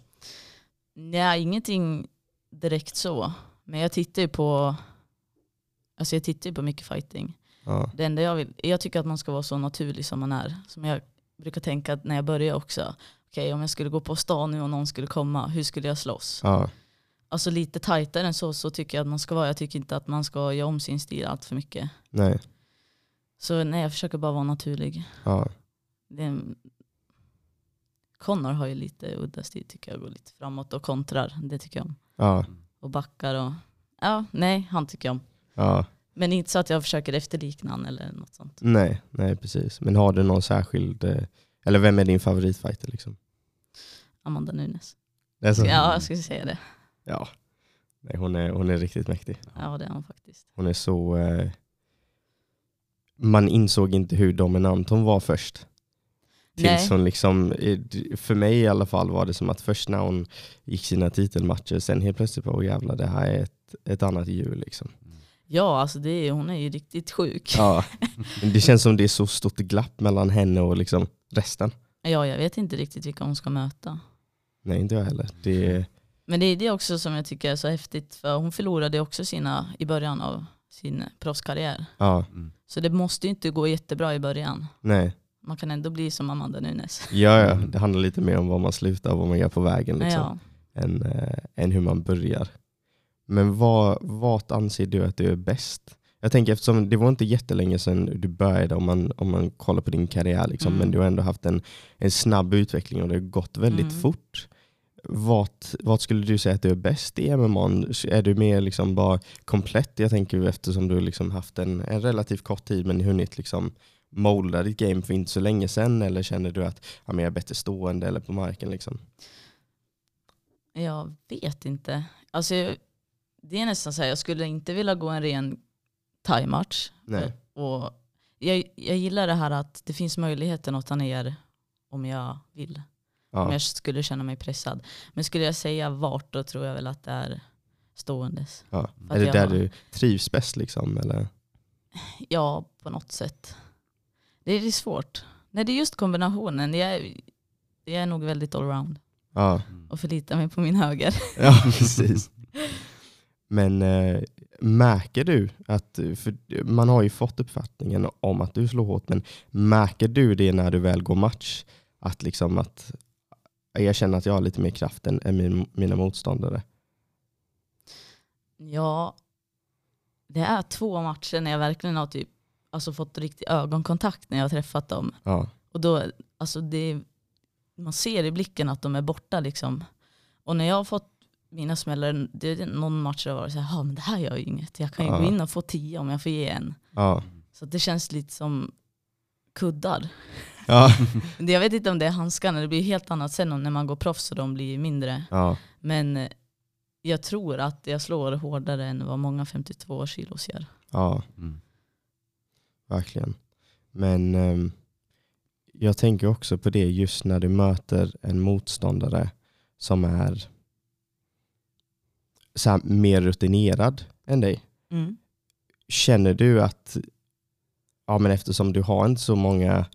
Nej, 0.95 1.43
ingenting 1.43 2.09
direkt 2.51 2.97
så. 2.97 3.33
Men 3.65 3.81
jag 3.81 3.93
tittar 3.93 4.23
ju 4.23 4.29
på, 4.29 4.75
alltså 5.99 6.17
jag 6.17 6.23
tittar 6.25 6.53
på 6.53 6.63
mycket 6.63 6.87
fighting. 6.87 7.37
Ja, 7.65 7.91
Det 7.95 8.05
enda 8.05 8.23
jag 8.23 8.35
vill, 8.35 8.53
jag 8.57 8.81
tycker 8.81 9.01
att 9.01 9.07
man 9.07 9.19
ska 9.19 9.33
vara 9.33 9.43
så 9.43 9.59
naturlig 9.59 10.05
som 10.05 10.21
man 10.21 10.33
är. 10.33 10.55
Som 10.69 10.85
jag 10.85 11.01
brukar 11.39 11.61
tänka 11.61 11.99
när 12.05 12.15
jag 12.15 12.25
börjar 12.25 12.55
också. 12.55 12.95
Okej, 13.31 13.53
om 13.55 13.61
jag 13.61 13.71
skulle 13.71 13.91
gå 13.91 14.01
på 14.01 14.17
stan 14.17 14.51
nu 14.51 14.61
och 14.63 14.71
någon 14.71 14.87
skulle 14.87 15.07
komma, 15.07 15.47
hur 15.49 15.63
skulle 15.63 15.89
jag 15.89 15.99
slåss? 15.99 16.41
ja, 16.45 16.71
Alltså 17.29 17.51
lite 17.51 17.79
tajtare 17.79 18.27
än 18.27 18.35
så, 18.35 18.53
så 18.53 18.71
tycker 18.71 18.99
jag 18.99 19.03
att 19.05 19.09
man 19.09 19.19
ska 19.19 19.35
vara. 19.35 19.47
Jag 19.47 19.57
tycker 19.57 19.79
inte 19.79 19.97
att 19.97 20.07
man 20.09 20.25
ska 20.25 20.53
göra 20.53 20.67
om 20.69 20.81
sin 20.81 21.01
stil 21.01 21.25
allt 21.27 21.45
för 21.45 21.55
mycket. 21.55 21.91
nej, 22.11 22.39
Så 23.43 23.65
nej, 23.65 23.83
jag 23.83 23.93
försöker 23.93 24.19
bara 24.19 24.33
vara 24.33 24.45
naturlig. 24.45 25.05
ja, 25.25 25.49
Det 26.09 26.41
Connor 28.19 28.53
har 28.53 28.67
ju 28.67 28.75
lite 28.75 29.15
udda 29.17 29.43
stil 29.43 29.65
tycker 29.69 29.93
jag, 29.93 30.01
går 30.01 30.09
lite 30.09 30.33
framåt 30.33 30.73
och 30.73 30.83
kontrar. 30.83 31.35
Det 31.43 31.59
tycker 31.59 31.81
jag 31.81 31.87
om. 31.87 31.95
ja, 32.17 32.45
Och 32.81 32.91
backar 32.91 33.35
och, 33.35 33.53
ja, 34.01 34.25
nej, 34.31 34.69
han 34.71 34.87
tycker 34.87 35.09
jag 35.09 35.13
om. 35.15 35.21
ja, 35.55 35.85
Men 36.15 36.33
inte 36.33 36.51
så 36.51 36.59
att 36.59 36.71
jag 36.71 36.83
försöker 36.83 37.13
efterlikna 37.13 37.71
han 37.71 37.87
eller 37.87 38.13
något 38.13 38.35
sånt. 38.35 38.59
nej, 38.61 39.03
nej 39.11 39.37
precis. 39.37 39.81
Men 39.81 39.97
har 39.97 40.13
du 40.13 40.23
någon 40.23 40.43
särskild, 40.43 41.05
eh, 41.05 41.23
eller 41.65 41.79
vem 41.79 41.99
är 41.99 42.05
din 42.05 42.21
favoritfighter 42.21 42.89
liksom? 42.91 43.17
Amanda 44.23 44.53
Nunes. 44.53 44.97
Så? 45.55 45.67
Ja, 45.67 45.93
jag 45.93 46.03
skulle 46.03 46.19
säga 46.19 46.45
det. 46.45 46.59
ja. 47.05 47.29
Nej, 48.03 48.17
hon, 48.17 48.37
är, 48.37 48.51
hon 48.51 48.71
är 48.71 48.77
riktigt 48.77 49.09
mäktig. 49.09 49.41
Ja, 49.59 49.79
det 49.79 49.85
är 49.85 49.89
han 49.89 50.03
faktiskt. 50.05 50.47
Hon 50.55 50.67
är 50.67 50.73
så... 50.73 51.17
Eh, 51.17 51.51
man 53.21 53.49
insåg 53.49 53.95
inte 53.95 54.17
hur 54.17 54.33
dominant 54.33 54.91
hon 54.91 55.03
var 55.03 55.21
först. 55.21 55.67
Tills 56.57 56.91
hon 56.91 57.05
liksom, 57.05 57.53
eh, 57.53 57.79
för 58.17 58.35
mig 58.35 58.55
i 58.59 58.69
alla 58.69 58.87
fall 58.87 59.11
var 59.11 59.27
det 59.27 59.35
som 59.35 59.51
att 59.51 59.61
först 59.61 59.89
när 59.89 59.99
hon 59.99 60.27
gick 60.65 60.85
sina 60.85 61.11
titelmatcher, 61.11 61.79
sen 61.79 62.03
helt 62.03 62.17
plötsligt 62.17 62.45
bara, 62.45 62.57
oh 62.57 62.65
jävlar 62.65 62.97
det 62.97 63.07
här 63.07 63.27
är 63.27 63.43
ett, 63.43 63.75
ett 63.85 64.03
annat 64.03 64.29
djur 64.29 64.57
liksom. 64.57 64.89
Ja, 65.47 65.81
alltså 65.81 65.99
det 65.99 66.11
är, 66.11 66.33
hon 66.33 66.51
är 66.51 66.59
ju 66.59 66.71
riktigt 66.71 67.11
sjuk. 67.11 67.55
Ja. 67.57 67.85
Det 68.43 68.61
känns 68.61 68.83
som 68.83 68.97
det 68.97 69.05
är 69.05 69.09
så 69.09 69.27
stort 69.27 69.57
glapp 69.57 70.01
mellan 70.01 70.31
henne 70.31 70.61
och 70.61 70.77
liksom 70.77 71.07
resten. 71.31 71.71
Ja, 72.03 72.27
jag 72.27 72.39
vet 72.39 72.59
inte 72.59 72.77
riktigt 72.77 73.07
vilka 73.07 73.25
hon 73.25 73.37
ska 73.37 73.51
möta. 73.51 74.01
Nej 74.65 74.81
inte 74.81 74.95
jag 74.95 75.05
heller. 75.05 75.29
Det, 75.43 75.85
Men 76.27 76.41
det 76.41 76.47
är 76.47 76.57
det 76.57 76.71
också 76.71 76.99
som 76.99 77.13
jag 77.13 77.27
tycker 77.27 77.53
är 77.53 77.57
så 77.57 77.69
häftigt, 77.69 78.15
för 78.15 78.37
hon 78.37 78.53
förlorade 78.53 79.01
också 79.01 79.25
sina 79.25 79.75
i 79.79 79.87
början 79.87 80.21
av 80.21 80.45
sin 80.71 81.03
proffskarriär. 81.21 81.85
ja, 81.99 82.25
Mm. 82.33 82.53
Så 82.67 82.81
det 82.81 82.91
måste 82.91 83.27
ju 83.27 83.31
inte 83.31 83.51
gå 83.51 83.67
jättebra 83.67 84.15
i 84.15 84.19
början. 84.19 84.67
nej. 84.81 85.17
Man 85.43 85.57
kan 85.57 85.71
ändå 85.71 85.91
bli 85.91 86.11
som 86.11 86.31
Amanda 86.31 86.61
Nunes. 86.61 87.09
Ja, 87.13 87.39
ja, 87.39 87.55
det 87.55 87.79
handlar 87.79 88.01
lite 88.01 88.21
mer 88.21 88.39
om 88.39 88.49
vad 88.49 88.61
man 88.61 88.73
slutar 88.73 89.11
och 89.13 89.19
vad 89.19 89.29
man 89.29 89.39
gör 89.39 89.49
på 89.49 89.61
vägen. 89.61 89.99
Liksom. 89.99 90.39
Ja. 90.73 90.83
än, 90.83 91.03
eh, 91.03 91.39
än 91.57 91.71
hur 91.73 91.81
man 91.81 92.03
börjar. 92.03 92.49
Men 93.27 93.59
vad, 93.59 93.99
vart 94.01 94.51
anser 94.51 94.87
du 94.87 95.05
att 95.05 95.17
du 95.17 95.27
är 95.27 95.37
bäst? 95.37 95.97
Jag 96.21 96.33
tänker 96.33 96.53
eftersom 96.53 96.89
det 96.89 96.97
var 96.97 97.09
inte 97.09 97.25
jättelänge 97.25 97.79
sedan 97.79 98.11
du 98.21 98.29
började 98.29 98.75
om 98.75 98.85
man, 98.85 99.13
om 99.17 99.31
man 99.31 99.51
kollar 99.51 99.81
på 99.83 99.91
din 99.91 100.07
karriär, 100.07 100.49
liksom, 100.49 100.69
Mm. 100.73 100.79
men 100.79 100.91
du 100.91 100.99
har 100.99 101.07
ändå 101.07 101.23
haft 101.23 101.47
en, 101.47 101.63
en 101.99 102.11
snabb 102.11 102.55
utveckling 102.55 103.03
och 103.03 103.09
det 103.09 103.15
har 103.15 103.21
gått 103.21 103.59
väldigt 103.59 103.91
Mm. 103.91 104.01
fort. 104.01 104.49
Vart 105.05 106.01
skulle 106.01 106.27
du 106.27 106.39
säga 106.39 106.55
att 106.55 106.63
du 106.63 106.71
är 106.71 106.75
bäst 106.75 107.19
i 107.19 107.37
MMA? 107.37 107.67
Är 108.09 108.23
du 108.23 108.35
mer 108.35 108.61
liksom 108.61 108.95
bara 108.95 109.21
komplett? 109.45 109.99
Jag 109.99 110.11
tänker 110.11 110.43
eftersom 110.49 110.89
du 110.89 111.01
liksom 111.01 111.31
haft 111.31 111.59
en, 111.59 111.81
en 111.81 112.01
relativt 112.01 112.43
kort 112.45 112.65
tid 112.65 112.87
men 112.87 113.01
hunnit 113.01 113.37
liksom 113.39 113.73
molda 114.13 114.63
ditt 114.63 114.77
game 114.79 115.03
för 115.03 115.15
inte 115.15 115.31
så 115.31 115.41
länge 115.41 115.69
sedan 115.69 116.03
eller 116.03 116.23
känner 116.23 116.51
du 116.51 116.65
att 116.65 116.87
ja, 117.05 117.13
jag 117.15 117.23
är 117.23 117.31
bättre 117.31 117.55
stående 117.55 118.07
eller 118.09 118.21
på 118.21 118.33
marken? 118.33 118.71
Liksom? 118.71 118.99
Jag 120.73 121.15
vet 121.29 121.65
inte. 121.65 122.05
Alltså, 122.31 122.55
jag- 122.55 122.77
det 123.43 123.61
är 123.61 123.67
nästan 123.67 123.93
så 123.93 124.03
här, 124.03 124.09
jag 124.09 124.19
skulle 124.19 124.47
inte 124.47 124.75
vilja 124.75 124.95
gå 124.95 125.09
en 125.09 125.23
ren 125.23 125.61
thai-match. 126.23 126.91
Och 127.55 127.91
jag, 128.39 128.63
jag 128.75 128.97
gillar 128.97 129.27
det 129.27 129.35
här 129.35 129.51
att 129.51 129.83
det 129.85 129.93
finns 129.93 130.19
möjligheter 130.19 130.71
att 130.71 130.73
nota 130.73 130.97
ner 130.97 131.35
om 131.91 132.05
jag 132.07 132.39
vill. 132.53 132.83
Om 133.33 133.41
Ja. 133.41 133.53
jag 133.53 133.63
skulle 133.63 134.03
känna 134.03 134.25
mig 134.25 134.37
pressad. 134.37 134.83
Men 135.13 135.25
skulle 135.25 135.45
jag 135.45 135.55
säga 135.55 135.91
vart 135.91 136.33
då 136.33 136.43
tror 136.43 136.65
jag 136.67 136.75
väl 136.75 136.87
att 136.87 137.03
det 137.03 137.11
är 137.11 137.41
ståendes. 137.95 138.65
Ja. 138.71 138.91
Är 139.11 139.19
det 139.19 139.33
där 139.33 139.47
har- 139.47 139.55
du 139.55 139.71
trivs 139.91 140.31
bäst? 140.33 140.57
Liksom, 140.57 140.97
eller? 140.97 141.29
Ja, 142.29 142.65
på 142.83 142.91
något 142.91 143.13
sätt. 143.13 143.55
Det 144.45 144.53
är 144.53 144.71
svårt. 144.73 145.25
Nej, 145.51 145.65
det 145.65 145.73
är 145.73 145.77
just 145.77 145.97
kombinationen. 145.97 146.75
Jag 146.75 146.95
är, 146.95 147.17
jag 147.85 148.03
är 148.03 148.07
nog 148.07 148.23
väldigt 148.25 148.55
allround 148.55 148.99
Ja. 149.35 149.63
och 149.89 150.01
förlitar 150.01 150.37
mig 150.37 150.49
på 150.49 150.61
min 150.61 150.75
höger. 150.77 151.15
ja, 151.39 151.63
precis. 151.65 152.31
Men 153.49 153.83
eh, 153.83 154.21
märker 154.61 155.25
du 155.25 155.49
att, 155.69 155.99
för 156.17 156.63
man 156.65 156.89
har 156.89 157.03
ju 157.03 157.11
fått 157.11 157.41
uppfattningen 157.41 158.07
om 158.21 158.41
att 158.41 158.55
du 158.55 158.69
slår 158.69 158.85
hårt, 158.87 159.09
men 159.09 159.23
märker 159.51 160.09
du 160.09 160.35
det 160.35 160.53
när 160.53 160.71
du 160.71 160.79
väl 160.79 161.03
går 161.03 161.15
match? 161.15 161.65
Att, 162.01 162.23
liksom 162.23 162.59
att 162.59 162.93
jag 163.73 163.95
känner 163.95 164.19
att 164.19 164.27
jag 164.27 164.33
har 164.33 164.41
lite 164.41 164.61
mer 164.61 164.71
kraft 164.71 165.07
än, 165.07 165.21
än 165.25 165.37
min, 165.37 165.67
mina 165.73 165.97
motståndare? 165.97 166.63
Ja, 168.57 169.17
det 170.27 170.41
är 170.41 170.63
två 170.63 171.03
matcher 171.03 171.41
när 171.41 171.51
jag 171.51 171.59
verkligen 171.59 171.97
har 171.97 172.07
typ, 172.07 172.29
alltså 172.71 172.93
fått 172.93 173.19
riktig 173.19 173.45
ögonkontakt 173.49 174.31
när 174.31 174.39
jag 174.39 174.45
har 174.45 174.49
träffat 174.49 174.89
dem. 174.89 175.15
Ja, 175.23 175.51
Och 175.73 175.81
då, 175.81 176.03
alltså 176.39 176.61
det, 176.61 177.01
man 177.77 177.93
ser 177.93 178.25
i 178.25 178.31
blicken 178.31 178.69
att 178.69 178.83
de 178.83 178.97
är 178.97 179.03
borta 179.03 179.41
liksom. 179.41 179.85
Och 180.45 180.57
när 180.57 180.65
jag 180.65 180.75
har 180.77 180.85
fått 180.85 181.09
mina 181.49 181.77
smällar, 181.77 182.29
det 182.33 182.49
är 182.49 182.67
någon 182.67 183.03
match 183.03 183.25
där 183.25 183.31
jag 183.31 183.37
varit 183.39 183.53
såhär, 183.53 183.85
men 183.85 183.95
det 183.95 184.01
här 184.03 184.19
gör 184.19 184.37
ju 184.37 184.43
inget. 184.43 184.81
Jag 184.81 184.93
kan 184.93 185.07
ju 185.07 185.13
Ja. 185.13 185.19
gå 185.19 185.25
in 185.25 185.41
och 185.41 185.51
få 185.51 185.63
tio 185.63 185.99
om 185.99 186.09
jag 186.11 186.23
får 186.23 186.33
ge 186.33 186.49
en. 186.49 186.75
ja, 186.91 187.23
Så 187.53 187.67
det 187.67 187.79
känns 187.79 188.13
lite 188.13 188.33
som 188.35 188.73
kuddar. 189.53 190.09
ja, 190.69 190.91
Det- 191.39 191.53
Jag 191.53 191.61
vet 191.61 191.73
inte 191.73 191.91
om 191.91 191.99
det 191.99 192.07
är 192.07 192.11
handskarna, 192.11 192.61
det 192.61 192.69
blir 192.69 192.83
helt 192.83 193.11
annat 193.11 193.33
sen 193.33 193.53
om 193.53 193.63
när 193.63 193.71
man 193.71 193.87
går 193.87 193.97
proffs 193.97 194.31
och 194.31 194.37
de 194.37 194.55
blir 194.55 194.79
mindre. 194.79 195.25
ja, 195.31 195.57
Men 195.81 196.17
eh, 196.17 196.31
jag 197.03 197.23
tror 197.23 197.59
att 197.59 197.87
jag 197.87 198.03
slår 198.03 198.33
hårdare 198.33 198.87
än 198.87 199.07
vad 199.07 199.19
många 199.19 199.47
52 199.47 200.07
kilos 200.07 200.49
gör. 200.49 200.67
ja. 200.91 201.23
Mm. 201.39 201.61
Verkligen. 202.87 203.35
Men 203.91 204.35
ehm, 204.35 204.73
jag 205.73 205.97
tänker 205.97 206.27
också 206.27 206.59
på 206.59 206.71
det 206.71 206.91
just 206.91 207.25
när 207.25 207.41
du 207.41 207.49
möter 207.49 208.17
en 208.23 208.41
motståndare 208.41 209.31
som 209.79 210.05
är 210.05 210.49
så 212.55 212.71
här, 212.71 212.81
mer 212.85 213.21
rutinerad 213.21 214.05
än 214.27 214.41
dig. 214.41 214.65
Mm. 214.91 215.17
Känner 215.89 216.35
du 216.35 216.63
att, 216.63 216.97
ja 218.11 218.19
men 218.19 218.33
eftersom 218.33 218.73
du 218.73 218.83
har 218.83 219.07
inte 219.07 219.21
så 219.21 219.37
många, 219.37 219.87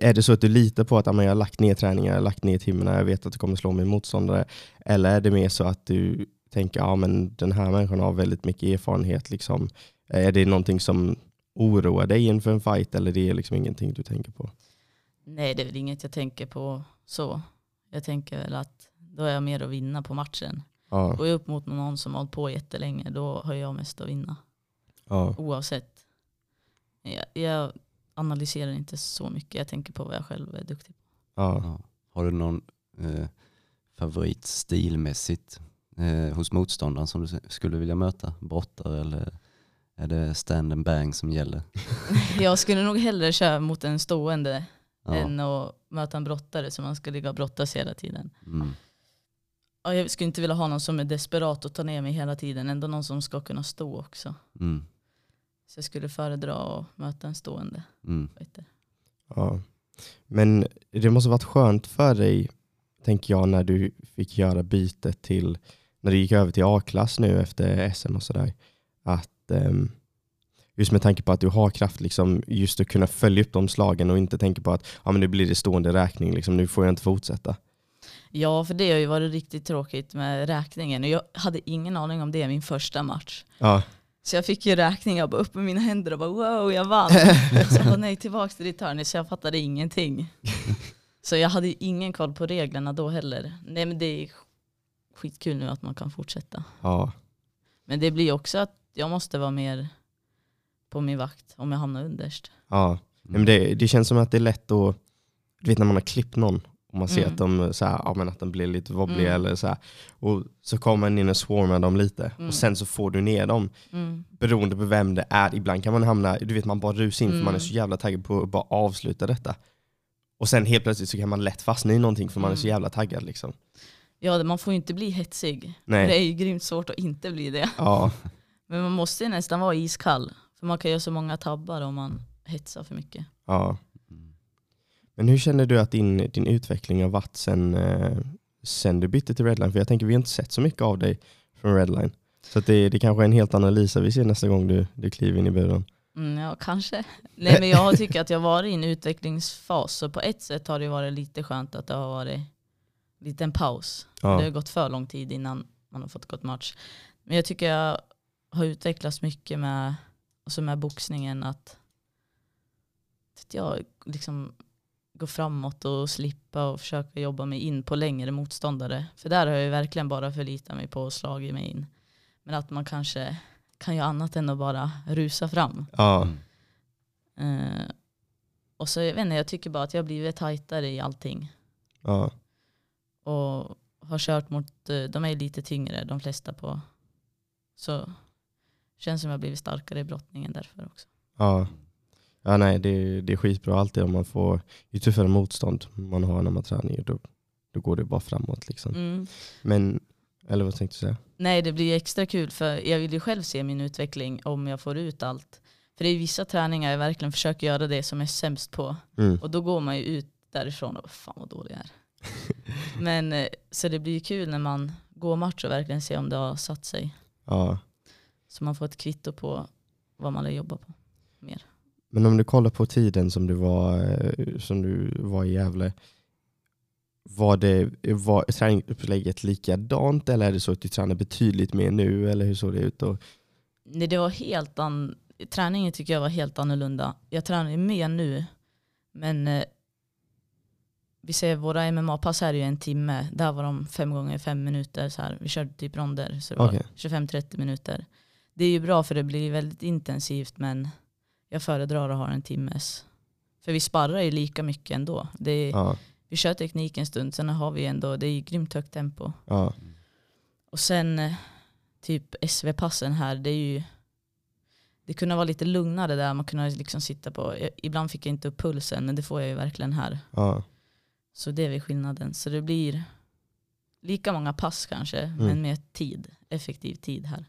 är 0.00 0.14
det 0.14 0.22
så 0.22 0.32
att 0.32 0.40
du 0.40 0.48
litar 0.48 0.84
på 0.84 0.98
att 0.98 1.06
ja, 1.06 1.12
men 1.12 1.24
jag 1.24 1.30
har 1.30 1.36
lagt 1.38 1.60
ner 1.60 1.74
träningar, 1.74 2.08
jag 2.12 2.14
har 2.16 2.24
lagt 2.24 2.44
ner 2.44 2.58
timmarna, 2.58 2.96
jag 2.96 3.04
vet 3.04 3.26
att 3.26 3.32
du 3.32 3.38
kommer 3.38 3.56
slå 3.56 3.72
min 3.72 3.88
motståndare? 3.88 4.44
Eller 4.84 5.16
är 5.16 5.20
det 5.20 5.30
mer 5.30 5.48
så 5.48 5.64
att 5.64 5.86
du 5.86 6.26
tänker 6.50 6.80
ja 6.80 6.96
men 6.96 7.34
den 7.34 7.52
här 7.52 7.70
människan 7.70 8.00
har 8.00 8.12
väldigt 8.12 8.44
mycket 8.44 8.62
erfarenhet. 8.62 9.30
Liksom. 9.30 9.68
Är 10.08 10.32
det 10.32 10.46
någonting 10.46 10.80
som 10.80 11.16
oroar 11.54 12.06
dig 12.06 12.26
inför 12.26 12.50
en 12.50 12.60
fight 12.60 12.94
eller 12.94 13.12
det 13.12 13.28
är 13.28 13.34
liksom 13.34 13.56
ingenting 13.56 13.92
du 13.92 14.02
tänker 14.02 14.32
på? 14.32 14.50
Nej 15.24 15.54
det 15.54 15.62
är 15.62 15.66
väl 15.66 15.76
inget 15.76 16.02
jag 16.02 16.12
tänker 16.12 16.46
på 16.46 16.82
så. 17.06 17.40
Jag 17.90 18.04
tänker 18.04 18.38
väl 18.38 18.54
att 18.54 18.88
då 18.98 19.22
är 19.22 19.34
jag 19.34 19.42
mer 19.42 19.62
att 19.62 19.70
vinna 19.70 20.02
på 20.02 20.14
matchen. 20.14 20.62
Ja, 20.90 21.12
Går 21.18 21.26
jag 21.26 21.34
upp 21.34 21.46
mot 21.46 21.66
någon 21.66 21.98
som 21.98 22.14
har 22.14 22.20
hållit 22.20 22.32
på 22.32 22.50
jättelänge 22.50 23.10
då 23.10 23.40
har 23.44 23.54
jag 23.54 23.74
mest 23.74 24.00
att 24.00 24.08
vinna. 24.08 24.36
ja, 25.08 25.34
Oavsett. 25.38 25.95
Jag, 27.14 27.42
jag 27.42 27.72
analyserar 28.14 28.72
inte 28.72 28.96
så 28.96 29.30
mycket. 29.30 29.54
Jag 29.54 29.68
tänker 29.68 29.92
på 29.92 30.04
vad 30.04 30.14
jag 30.14 30.24
själv 30.26 30.54
är 30.54 30.64
duktig 30.64 30.94
på. 30.96 31.02
ja. 31.42 31.80
Har 32.12 32.24
du 32.24 32.30
någon 32.30 32.60
eh, 32.98 33.26
favorit 33.98 34.44
stilmässigt 34.44 35.60
eh, 35.96 36.36
hos 36.36 36.52
motståndaren 36.52 37.06
som 37.06 37.20
du 37.26 37.40
skulle 37.48 37.76
vilja 37.78 37.94
möta? 37.94 38.34
Brottare 38.40 39.00
eller 39.00 39.38
är 39.96 40.06
det 40.06 40.34
stand 40.34 40.72
and 40.72 40.84
bang 40.84 41.14
som 41.14 41.32
gäller? 41.32 41.62
Jag 42.40 42.58
skulle 42.58 42.82
nog 42.82 42.98
hellre 42.98 43.32
köra 43.32 43.60
mot 43.60 43.84
en 43.84 43.98
stående 43.98 44.64
Ja. 45.04 45.14
än 45.14 45.40
att 45.40 45.72
möta 45.88 46.16
en 46.16 46.24
brottare 46.24 46.70
som 46.70 46.84
man 46.84 46.96
ska 46.96 47.10
ligga 47.10 47.28
och 47.28 47.34
brottas 47.34 47.76
hela 47.76 47.94
tiden. 47.94 48.30
Mm. 48.46 48.72
Ja, 49.84 49.94
jag 49.94 50.10
skulle 50.10 50.26
inte 50.26 50.40
vilja 50.40 50.56
ha 50.56 50.66
någon 50.68 50.80
som 50.80 51.00
är 51.00 51.04
desperat 51.04 51.64
och 51.64 51.74
tar 51.74 51.84
ner 51.84 52.02
mig 52.02 52.12
hela 52.12 52.36
tiden. 52.36 52.70
Ändå 52.70 52.86
någon 52.86 53.04
som 53.04 53.22
ska 53.22 53.40
kunna 53.40 53.62
stå 53.62 54.00
också. 54.00 54.34
Mm. 54.60 54.84
Så 55.66 55.78
jag 55.78 55.84
skulle 55.84 56.08
föredra 56.08 56.54
att 56.54 56.84
möta 56.98 57.26
en 57.26 57.34
stående 57.34 57.82
Mm. 58.06 58.28
fighter. 58.38 58.64
Ja. 59.34 59.60
Men 60.26 60.66
det 60.90 61.10
måste 61.10 61.30
varit 61.30 61.44
skönt 61.44 61.86
för 61.86 62.14
dig, 62.14 62.50
tänker 63.04 63.34
jag, 63.34 63.48
när 63.48 63.64
du 63.64 63.90
fick 64.16 64.38
göra 64.38 64.62
bytet 64.62 65.22
till, 65.22 65.58
när 66.00 66.10
du 66.10 66.18
gick 66.18 66.32
över 66.32 66.52
till 66.52 66.64
A-klass 66.64 67.18
nu 67.18 67.40
efter 67.40 67.90
SM 67.90 68.16
och 68.16 68.22
sådär. 68.22 68.52
Att 69.04 69.50
ehm, 69.50 69.90
just 70.74 70.92
med 70.92 71.02
tanke 71.02 71.22
på 71.22 71.32
att 71.32 71.40
du 71.40 71.48
har 71.48 71.70
kraft, 71.70 72.00
liksom, 72.00 72.42
just 72.46 72.80
att 72.80 72.88
kunna 72.88 73.06
följa 73.06 73.42
upp 73.42 73.52
de 73.52 73.68
slagen 73.68 74.10
och 74.10 74.18
inte 74.18 74.38
tänka 74.38 74.62
på 74.62 74.72
att 74.72 74.86
ja, 75.04 75.12
men 75.12 75.20
nu 75.20 75.28
blir 75.28 75.46
det 75.48 75.54
stående 75.54 75.92
räkning, 75.92 76.34
liksom, 76.34 76.56
nu 76.56 76.66
får 76.66 76.84
jag 76.84 76.92
inte 76.92 77.02
fortsätta. 77.02 77.56
Ja, 78.30 78.64
för 78.64 78.74
det 78.74 78.90
har 78.90 78.98
ju 78.98 79.06
varit 79.06 79.32
riktigt 79.32 79.64
tråkigt 79.66 80.14
med 80.14 80.46
räkningen. 80.48 81.02
Och 81.04 81.08
jag 81.10 81.22
hade 81.32 81.70
ingen 81.70 81.96
aning 81.96 82.22
om 82.22 82.32
det 82.32 82.40
i 82.40 82.48
min 82.48 82.62
första 82.62 83.02
match. 83.02 83.44
Ja, 83.58 83.82
Så 84.26 84.36
jag 84.36 84.46
fick 84.46 84.66
ju 84.66 84.76
räkning, 84.76 85.16
jag 85.16 85.30
bara 85.30 85.40
upp 85.40 85.54
med 85.54 85.64
mina 85.64 85.80
händer 85.80 86.12
och 86.12 86.18
bara 86.18 86.28
wow, 86.28 86.72
jag 86.72 86.84
vann. 86.84 87.10
så 87.70 87.76
jag 87.76 87.84
bara 87.84 87.96
nej, 87.96 88.16
tillbaka 88.16 88.54
till 88.54 88.64
ditt 88.64 88.80
hörn. 88.80 89.04
Så 89.04 89.16
jag 89.16 89.28
fattade 89.28 89.58
ingenting. 89.58 90.32
så 91.22 91.36
jag 91.36 91.48
hade 91.48 91.84
ingen 91.84 92.12
koll 92.12 92.32
på 92.32 92.46
reglerna 92.46 92.92
då 92.92 93.08
heller. 93.08 93.52
Nej 93.66 93.86
men 93.86 93.98
det 93.98 94.06
är 94.06 94.30
skitkul 95.14 95.56
nu 95.56 95.68
att 95.68 95.82
man 95.82 95.94
kan 95.94 96.10
fortsätta. 96.10 96.64
ja, 96.80 97.12
Men 97.84 98.00
det 98.00 98.10
blir 98.10 98.32
också 98.32 98.58
att 98.58 98.74
jag 98.94 99.10
måste 99.10 99.38
vara 99.38 99.50
mer 99.50 99.88
på 100.90 101.00
min 101.00 101.18
vakt 101.18 101.54
om 101.56 101.72
jag 101.72 101.78
hamnar 101.78 102.04
underst. 102.04 102.50
ja. 102.68 102.98
Men 103.22 103.44
det, 103.44 103.74
det 103.74 103.88
känns 103.88 104.08
som 104.08 104.18
att 104.18 104.30
det 104.30 104.38
är 104.38 104.40
lätt 104.40 104.70
att, 104.70 104.96
du 105.60 105.70
vet 105.70 105.78
när 105.78 105.86
man 105.86 105.96
har 105.96 106.00
klippt 106.00 106.36
någon 106.36 106.60
och 106.96 107.00
man 107.00 107.08
ser 107.08 107.20
Mm. 107.22 107.32
att, 107.32 107.38
de, 107.38 107.74
så 107.74 107.84
här, 107.84 108.00
ja, 108.04 108.14
men 108.16 108.28
att 108.28 108.40
de 108.40 108.50
blir 108.52 108.66
lite 108.66 108.92
wobbly 108.92 109.20
Mm. 109.20 109.32
eller 109.34 109.54
så 109.54 109.66
här, 109.66 109.76
och 110.18 110.42
så 110.62 110.78
kommer 110.78 110.96
man 110.96 111.18
in 111.18 111.28
och 111.28 111.36
swarmar 111.36 111.78
dem 111.78 111.96
lite 111.96 112.32
Mm. 112.38 112.48
och 112.48 112.54
sen 112.54 112.76
så 112.76 112.86
får 112.86 113.10
du 113.10 113.20
ner 113.20 113.46
dem 113.46 113.70
Mm. 113.92 114.24
beroende 114.30 114.76
på 114.76 114.84
vem 114.84 115.14
det 115.14 115.24
är. 115.30 115.54
Ibland 115.54 115.84
kan 115.84 115.92
man 115.92 116.02
hamna, 116.02 116.38
du 116.38 116.54
vet 116.54 116.64
man 116.64 116.80
bara 116.80 116.92
rusar 116.92 117.24
in 117.26 117.30
för 117.30 117.38
man 117.38 117.44
är 117.46 117.48
Mm. 117.48 117.60
så 117.60 117.74
jävla 117.74 117.96
taggad 117.96 118.24
på 118.24 118.42
att 118.42 118.48
bara 118.48 118.62
avsluta 118.62 119.26
detta. 119.26 119.54
Och 120.40 120.48
sen 120.48 120.66
helt 120.66 120.84
plötsligt 120.84 121.08
så 121.08 121.16
kan 121.18 121.28
man 121.28 121.44
lätt 121.44 121.62
fastna 121.62 121.92
i 121.92 121.98
någonting 121.98 122.28
för 122.28 122.40
man 122.40 122.52
är 122.52 122.56
så 122.56 122.66
Mm. 122.66 122.74
jävla 122.74 122.90
taggad 122.90 123.22
liksom. 123.22 123.52
Ja, 124.18 124.42
man 124.44 124.58
får 124.58 124.72
ju 124.72 124.76
inte 124.76 124.94
bli 124.94 125.10
hetsig. 125.10 125.72
Nej. 125.84 126.06
Det 126.06 126.16
är 126.18 126.22
ju 126.22 126.32
grymt 126.32 126.62
svårt 126.62 126.90
att 126.90 126.96
inte 126.98 127.30
bli 127.30 127.50
det. 127.50 127.70
Ja, 127.78 128.10
Men 128.68 128.82
man 128.82 128.92
måste 128.92 129.24
ju 129.24 129.30
nästan 129.30 129.60
vara 129.60 129.74
iskall. 129.74 130.32
För 130.60 130.66
man 130.66 130.78
kan 130.78 130.90
göra 130.90 131.00
så 131.00 131.10
många 131.10 131.36
tabbar 131.36 131.80
om 131.82 131.94
man 131.94 132.22
hetsar 132.44 132.82
för 132.84 132.94
mycket. 132.94 133.24
ja. 133.46 133.76
Men 135.16 135.28
hur 135.28 135.38
känner 135.38 135.66
du 135.66 135.80
att 135.80 135.90
din, 135.90 136.16
din 136.16 136.46
utveckling 136.46 137.02
har 137.02 137.08
varit 137.08 137.36
sen, 137.36 137.74
eh, 137.74 138.18
sen 138.62 139.00
du 139.00 139.08
bytte 139.08 139.34
till 139.34 139.44
Redline? 139.44 139.72
För 139.72 139.78
jag 139.78 139.88
tänker 139.88 140.06
vi 140.06 140.14
har 140.14 140.18
inte 140.20 140.30
sett 140.30 140.52
så 140.52 140.60
mycket 140.60 140.82
av 140.82 140.98
dig 140.98 141.20
från 141.54 141.74
Redline. 141.74 142.10
Så 142.46 142.60
det, 142.60 142.88
det 142.88 142.98
kanske 142.98 143.22
är 143.22 143.24
en 143.24 143.32
helt 143.32 143.54
annan 143.54 143.74
Lisa 143.74 144.00
vi 144.00 144.12
ser 144.12 144.24
nästa 144.24 144.48
gång 144.48 144.66
du, 144.66 144.86
du 144.94 145.10
kliver 145.10 145.38
in 145.38 145.46
i 145.46 145.50
buren. 145.50 145.84
Mm, 146.16 146.38
ja, 146.38 146.56
kanske. 146.60 147.04
Nej, 147.34 147.56
men 147.60 147.68
jag 147.68 147.96
tycker 147.98 148.20
att 148.20 148.30
jag 148.30 148.38
har 148.38 148.44
varit 148.44 148.70
i 148.70 148.74
en 148.74 148.84
utvecklingsfas. 148.84 149.92
Så 149.92 150.10
på 150.10 150.20
ett 150.20 150.42
sätt 150.42 150.68
har 150.68 150.78
det 150.78 150.88
varit 150.88 151.12
lite 151.12 151.42
skönt 151.42 151.74
att 151.74 151.86
det 151.86 151.94
har 151.94 152.08
varit 152.08 152.40
lite 153.20 153.44
en 153.44 153.52
paus. 153.52 154.06
Det 154.20 154.26
har 154.26 154.42
Ja, 154.42 154.50
gått 154.50 154.68
för 154.68 154.88
lång 154.88 155.06
tid 155.06 155.32
innan 155.32 155.66
man 155.88 156.02
har 156.02 156.08
fått 156.08 156.26
gått 156.26 156.42
match. 156.42 156.74
Men 157.24 157.36
jag 157.36 157.44
tycker 157.44 157.68
jag 157.70 158.00
har 158.50 158.64
utvecklats 158.64 159.22
mycket 159.22 159.58
med, 159.58 159.94
alltså 160.44 160.62
med 160.62 160.78
boxningen. 160.78 161.42
Att, 161.42 161.76
att 163.40 163.54
jag 163.54 163.78
liksom 164.04 164.52
gå 165.18 165.26
framåt 165.26 165.84
och 165.84 166.10
slippa 166.10 166.64
och 166.70 166.80
försöka 166.80 167.20
jobba 167.20 167.44
mig 167.44 167.60
in 167.60 167.82
på 167.82 167.94
längre 167.94 168.30
motståndare. 168.30 169.06
För 169.16 169.28
där 169.28 169.46
har 169.46 169.52
jag 169.54 169.64
ju 169.64 169.70
verkligen 169.70 170.08
bara 170.08 170.32
förlitat 170.32 170.76
mig 170.76 170.86
på 170.86 171.02
och 171.02 171.12
slagit 171.12 171.54
mig 171.54 171.64
in. 171.64 171.86
Men 172.42 172.54
att 172.54 172.70
man 172.70 172.84
kanske 172.84 173.36
kan 173.78 173.96
göra 173.96 174.06
annat 174.06 174.36
än 174.36 174.50
att 174.50 174.58
bara 174.58 174.90
rusa 175.06 175.48
fram. 175.48 175.86
ja. 175.96 176.28
Eh, 177.36 177.90
och 178.76 178.88
så 178.88 179.00
jag 179.00 179.14
vet 179.14 179.22
inte, 179.24 179.36
jag 179.36 179.46
tycker 179.46 179.70
bara 179.70 179.82
att 179.82 179.94
jag 179.94 180.02
har 180.02 180.06
blivit 180.06 180.36
tajtare 180.36 180.90
i 180.90 181.00
allting. 181.00 181.52
ja, 182.00 182.30
Och 183.24 183.76
har 184.08 184.18
kört 184.18 184.50
mot, 184.50 184.88
eh, 184.90 185.02
de 185.02 185.24
är 185.24 185.36
lite 185.36 185.62
tyngre 185.62 186.04
de 186.04 186.20
flesta 186.20 186.52
på. 186.52 186.80
Så 187.76 188.12
känns 188.98 189.20
som 189.20 189.30
jag 189.30 189.34
har 189.34 189.38
blivit 189.40 189.58
starkare 189.58 190.00
i 190.00 190.04
brottningen 190.04 190.52
därför 190.52 190.86
också. 190.86 191.08
ja. 191.38 191.66
Ja 192.48 192.56
nej, 192.56 192.78
det, 192.78 193.20
det 193.20 193.32
är 193.32 193.36
skitbra 193.36 193.80
alltid 193.80 194.02
om 194.02 194.12
man 194.12 194.24
får, 194.24 194.60
ju 194.90 194.98
tuffare 194.98 195.28
motstånd 195.28 195.86
man 195.94 196.24
har 196.24 196.42
när 196.42 196.50
man 196.50 196.62
tränar, 196.62 197.02
då, 197.06 197.18
då 197.74 197.80
går 197.80 197.96
det 197.96 198.04
bara 198.04 198.20
framåt 198.20 198.68
liksom. 198.68 198.94
Mm. 198.94 199.26
Men, 199.62 200.00
eller 200.48 200.64
vad 200.64 200.74
tänkte 200.74 200.96
du 200.96 200.98
säga? 200.98 201.16
Nej 201.36 201.62
det 201.62 201.72
blir 201.72 201.96
extra 201.96 202.26
kul 202.26 202.50
för 202.50 202.88
jag 202.88 202.98
vill 202.98 203.12
ju 203.12 203.20
själv 203.20 203.42
se 203.42 203.62
min 203.62 203.80
utveckling 203.80 204.40
om 204.44 204.66
jag 204.66 204.80
får 204.80 204.96
ut 204.96 205.22
allt. 205.22 205.60
För 205.96 206.04
det 206.04 206.10
är 206.10 206.18
vissa 206.18 206.44
träningar 206.44 206.90
jag 206.90 206.98
verkligen 206.98 207.32
försöker 207.32 207.66
göra 207.66 207.86
det 207.86 208.02
som 208.02 208.20
jag 208.20 208.26
är 208.26 208.28
sämst 208.28 208.70
på. 208.70 208.96
Mm. 209.18 209.38
Och 209.42 209.50
då 209.50 209.60
går 209.60 209.80
man 209.80 209.96
ju 209.96 210.02
ut 210.02 210.26
därifrån 210.52 210.96
och 210.96 211.10
fan 211.10 211.34
vad 211.36 211.48
dålig 211.48 211.72
jag 211.72 211.78
är. 211.78 211.90
Men 213.02 213.32
eh, 213.32 213.48
så 213.70 213.88
det 213.88 213.98
blir 213.98 214.12
ju 214.12 214.20
kul 214.20 214.48
när 214.48 214.58
man 214.58 214.92
går 215.10 215.36
match 215.36 215.64
och 215.64 215.70
verkligen 215.70 216.02
ser 216.02 216.18
om 216.18 216.28
det 216.28 216.36
har 216.36 216.56
satt 216.56 216.84
sig. 216.84 217.14
Ja. 217.44 217.78
Så 218.48 218.64
man 218.64 218.74
får 218.74 218.84
ett 218.84 218.96
kvitto 218.96 219.32
på 219.32 219.66
vad 220.16 220.32
man 220.32 220.44
har 220.44 220.52
jobbat 220.52 220.86
på. 220.86 220.92
Men 222.16 222.26
om 222.26 222.36
du 222.36 222.44
kollar 222.44 222.70
på 222.70 222.86
tiden 222.86 223.30
som 223.30 223.46
du 223.46 223.54
var, 223.54 223.98
eh, 223.98 224.58
som 224.58 224.82
du 224.82 225.16
var 225.18 225.44
i 225.44 225.52
Gävle, 225.52 225.92
var, 227.22 227.56
det, 227.56 227.90
var 228.02 228.42
träningsupplägget 228.42 229.44
likadant 229.44 230.28
eller 230.28 230.46
är 230.46 230.52
det 230.52 230.60
så 230.60 230.72
att 230.72 230.80
du 230.80 230.88
tränar 230.88 231.14
betydligt 231.14 231.74
mer 231.74 231.90
nu 231.90 232.30
eller 232.30 232.44
hur 232.44 232.54
såg 232.54 232.72
det 232.72 232.78
ut 232.78 232.98
då? 232.98 233.16
Nej, 233.84 234.08
det 234.08 234.18
var 234.18 234.28
helt 234.28 234.78
an... 234.78 235.14
Träningen 235.50 235.92
tycker 235.92 236.12
jag 236.12 236.20
var 236.20 236.28
helt 236.28 236.58
annorlunda. 236.58 237.14
Jag 237.30 237.44
tränar 237.44 237.70
ju 237.70 237.76
mer 237.76 238.08
nu. 238.08 238.44
Men 239.12 239.48
eh, 239.48 239.64
vi 241.20 241.32
ser 241.32 241.56
våra 241.56 241.92
MMA-pass 241.92 242.40
här 242.40 242.48
är 242.48 242.58
ju 242.58 242.62
en 242.62 242.76
timme. 242.76 243.28
Där 243.32 243.52
var 243.52 243.62
de 243.62 243.86
fem 243.86 244.10
gånger 244.10 244.38
fem 244.38 244.64
minuter. 244.64 245.08
Så 245.08 245.22
här. 245.22 245.38
Vi 245.40 245.48
körde 245.48 245.72
typ 245.72 245.96
ronder. 245.96 246.40
Så 246.40 246.54
det 246.54 246.58
var 246.58 246.68
Okej. 246.68 246.82
25-30 246.96 247.58
minuter. 247.58 248.06
Det 248.54 248.64
är 248.64 248.70
ju 248.70 248.80
bra 248.80 249.02
för 249.02 249.14
det 249.14 249.22
blir 249.22 249.52
väldigt 249.52 249.82
intensivt 249.82 250.58
men 250.58 250.88
jag 251.48 251.62
föredrar 251.62 252.10
att 252.10 252.16
ha 252.16 252.30
en 252.30 252.42
timmes. 252.42 253.04
För 253.64 253.72
vi 253.72 253.80
sparrar 253.80 254.20
ju 254.20 254.30
lika 254.30 254.62
mycket 254.62 254.94
ändå. 254.94 255.28
Det 255.38 255.50
är, 255.50 255.70
Ja, 255.70 255.96
Vi 256.28 256.36
kör 256.36 256.54
teknik 256.54 256.98
en 256.98 257.06
stund, 257.06 257.34
sen 257.34 257.48
har 257.48 257.70
vi 257.70 257.86
ändå, 257.86 258.16
det 258.16 258.26
är 258.26 258.30
ju 258.32 258.40
grymt 258.40 258.74
högt 258.74 258.92
tempo. 258.92 259.32
ja, 259.46 259.74
Och 260.70 260.78
sen 260.80 261.18
eh, 261.18 261.34
typ 262.00 262.34
SV-passen 262.42 263.12
här, 263.12 263.36
det 263.36 263.50
är 263.50 263.54
ju 263.74 263.82
det 265.04 265.14
kunde 265.14 265.34
vara 265.34 265.44
lite 265.44 265.64
lugnare 265.64 266.14
där, 266.16 266.34
man 266.34 266.44
kunde 266.44 266.70
liksom 266.70 267.00
sitta 267.00 267.30
på, 267.30 267.54
ibland 267.76 268.10
fick 268.10 268.26
jag 268.26 268.30
inte 268.32 268.48
upp 268.48 268.56
pulsen 268.58 269.06
men 269.06 269.14
det 269.14 269.22
får 269.22 269.40
jag 269.40 269.48
ju 269.50 269.54
verkligen 269.56 269.92
här. 269.92 270.18
ja, 270.30 270.62
Så 271.32 271.50
det 271.50 271.62
är 271.62 271.68
väl 271.70 271.80
skillnaden. 271.80 272.34
Så 272.34 272.50
det 272.50 272.62
blir 272.62 273.02
lika 274.02 274.32
många 274.32 274.52
pass 274.52 274.86
kanske, 274.86 275.18
Mm. 275.20 275.46
men 275.46 275.62
med 275.62 275.92
tid, 275.92 276.28
effektiv 276.48 276.94
tid 276.94 277.26
här. 277.26 277.44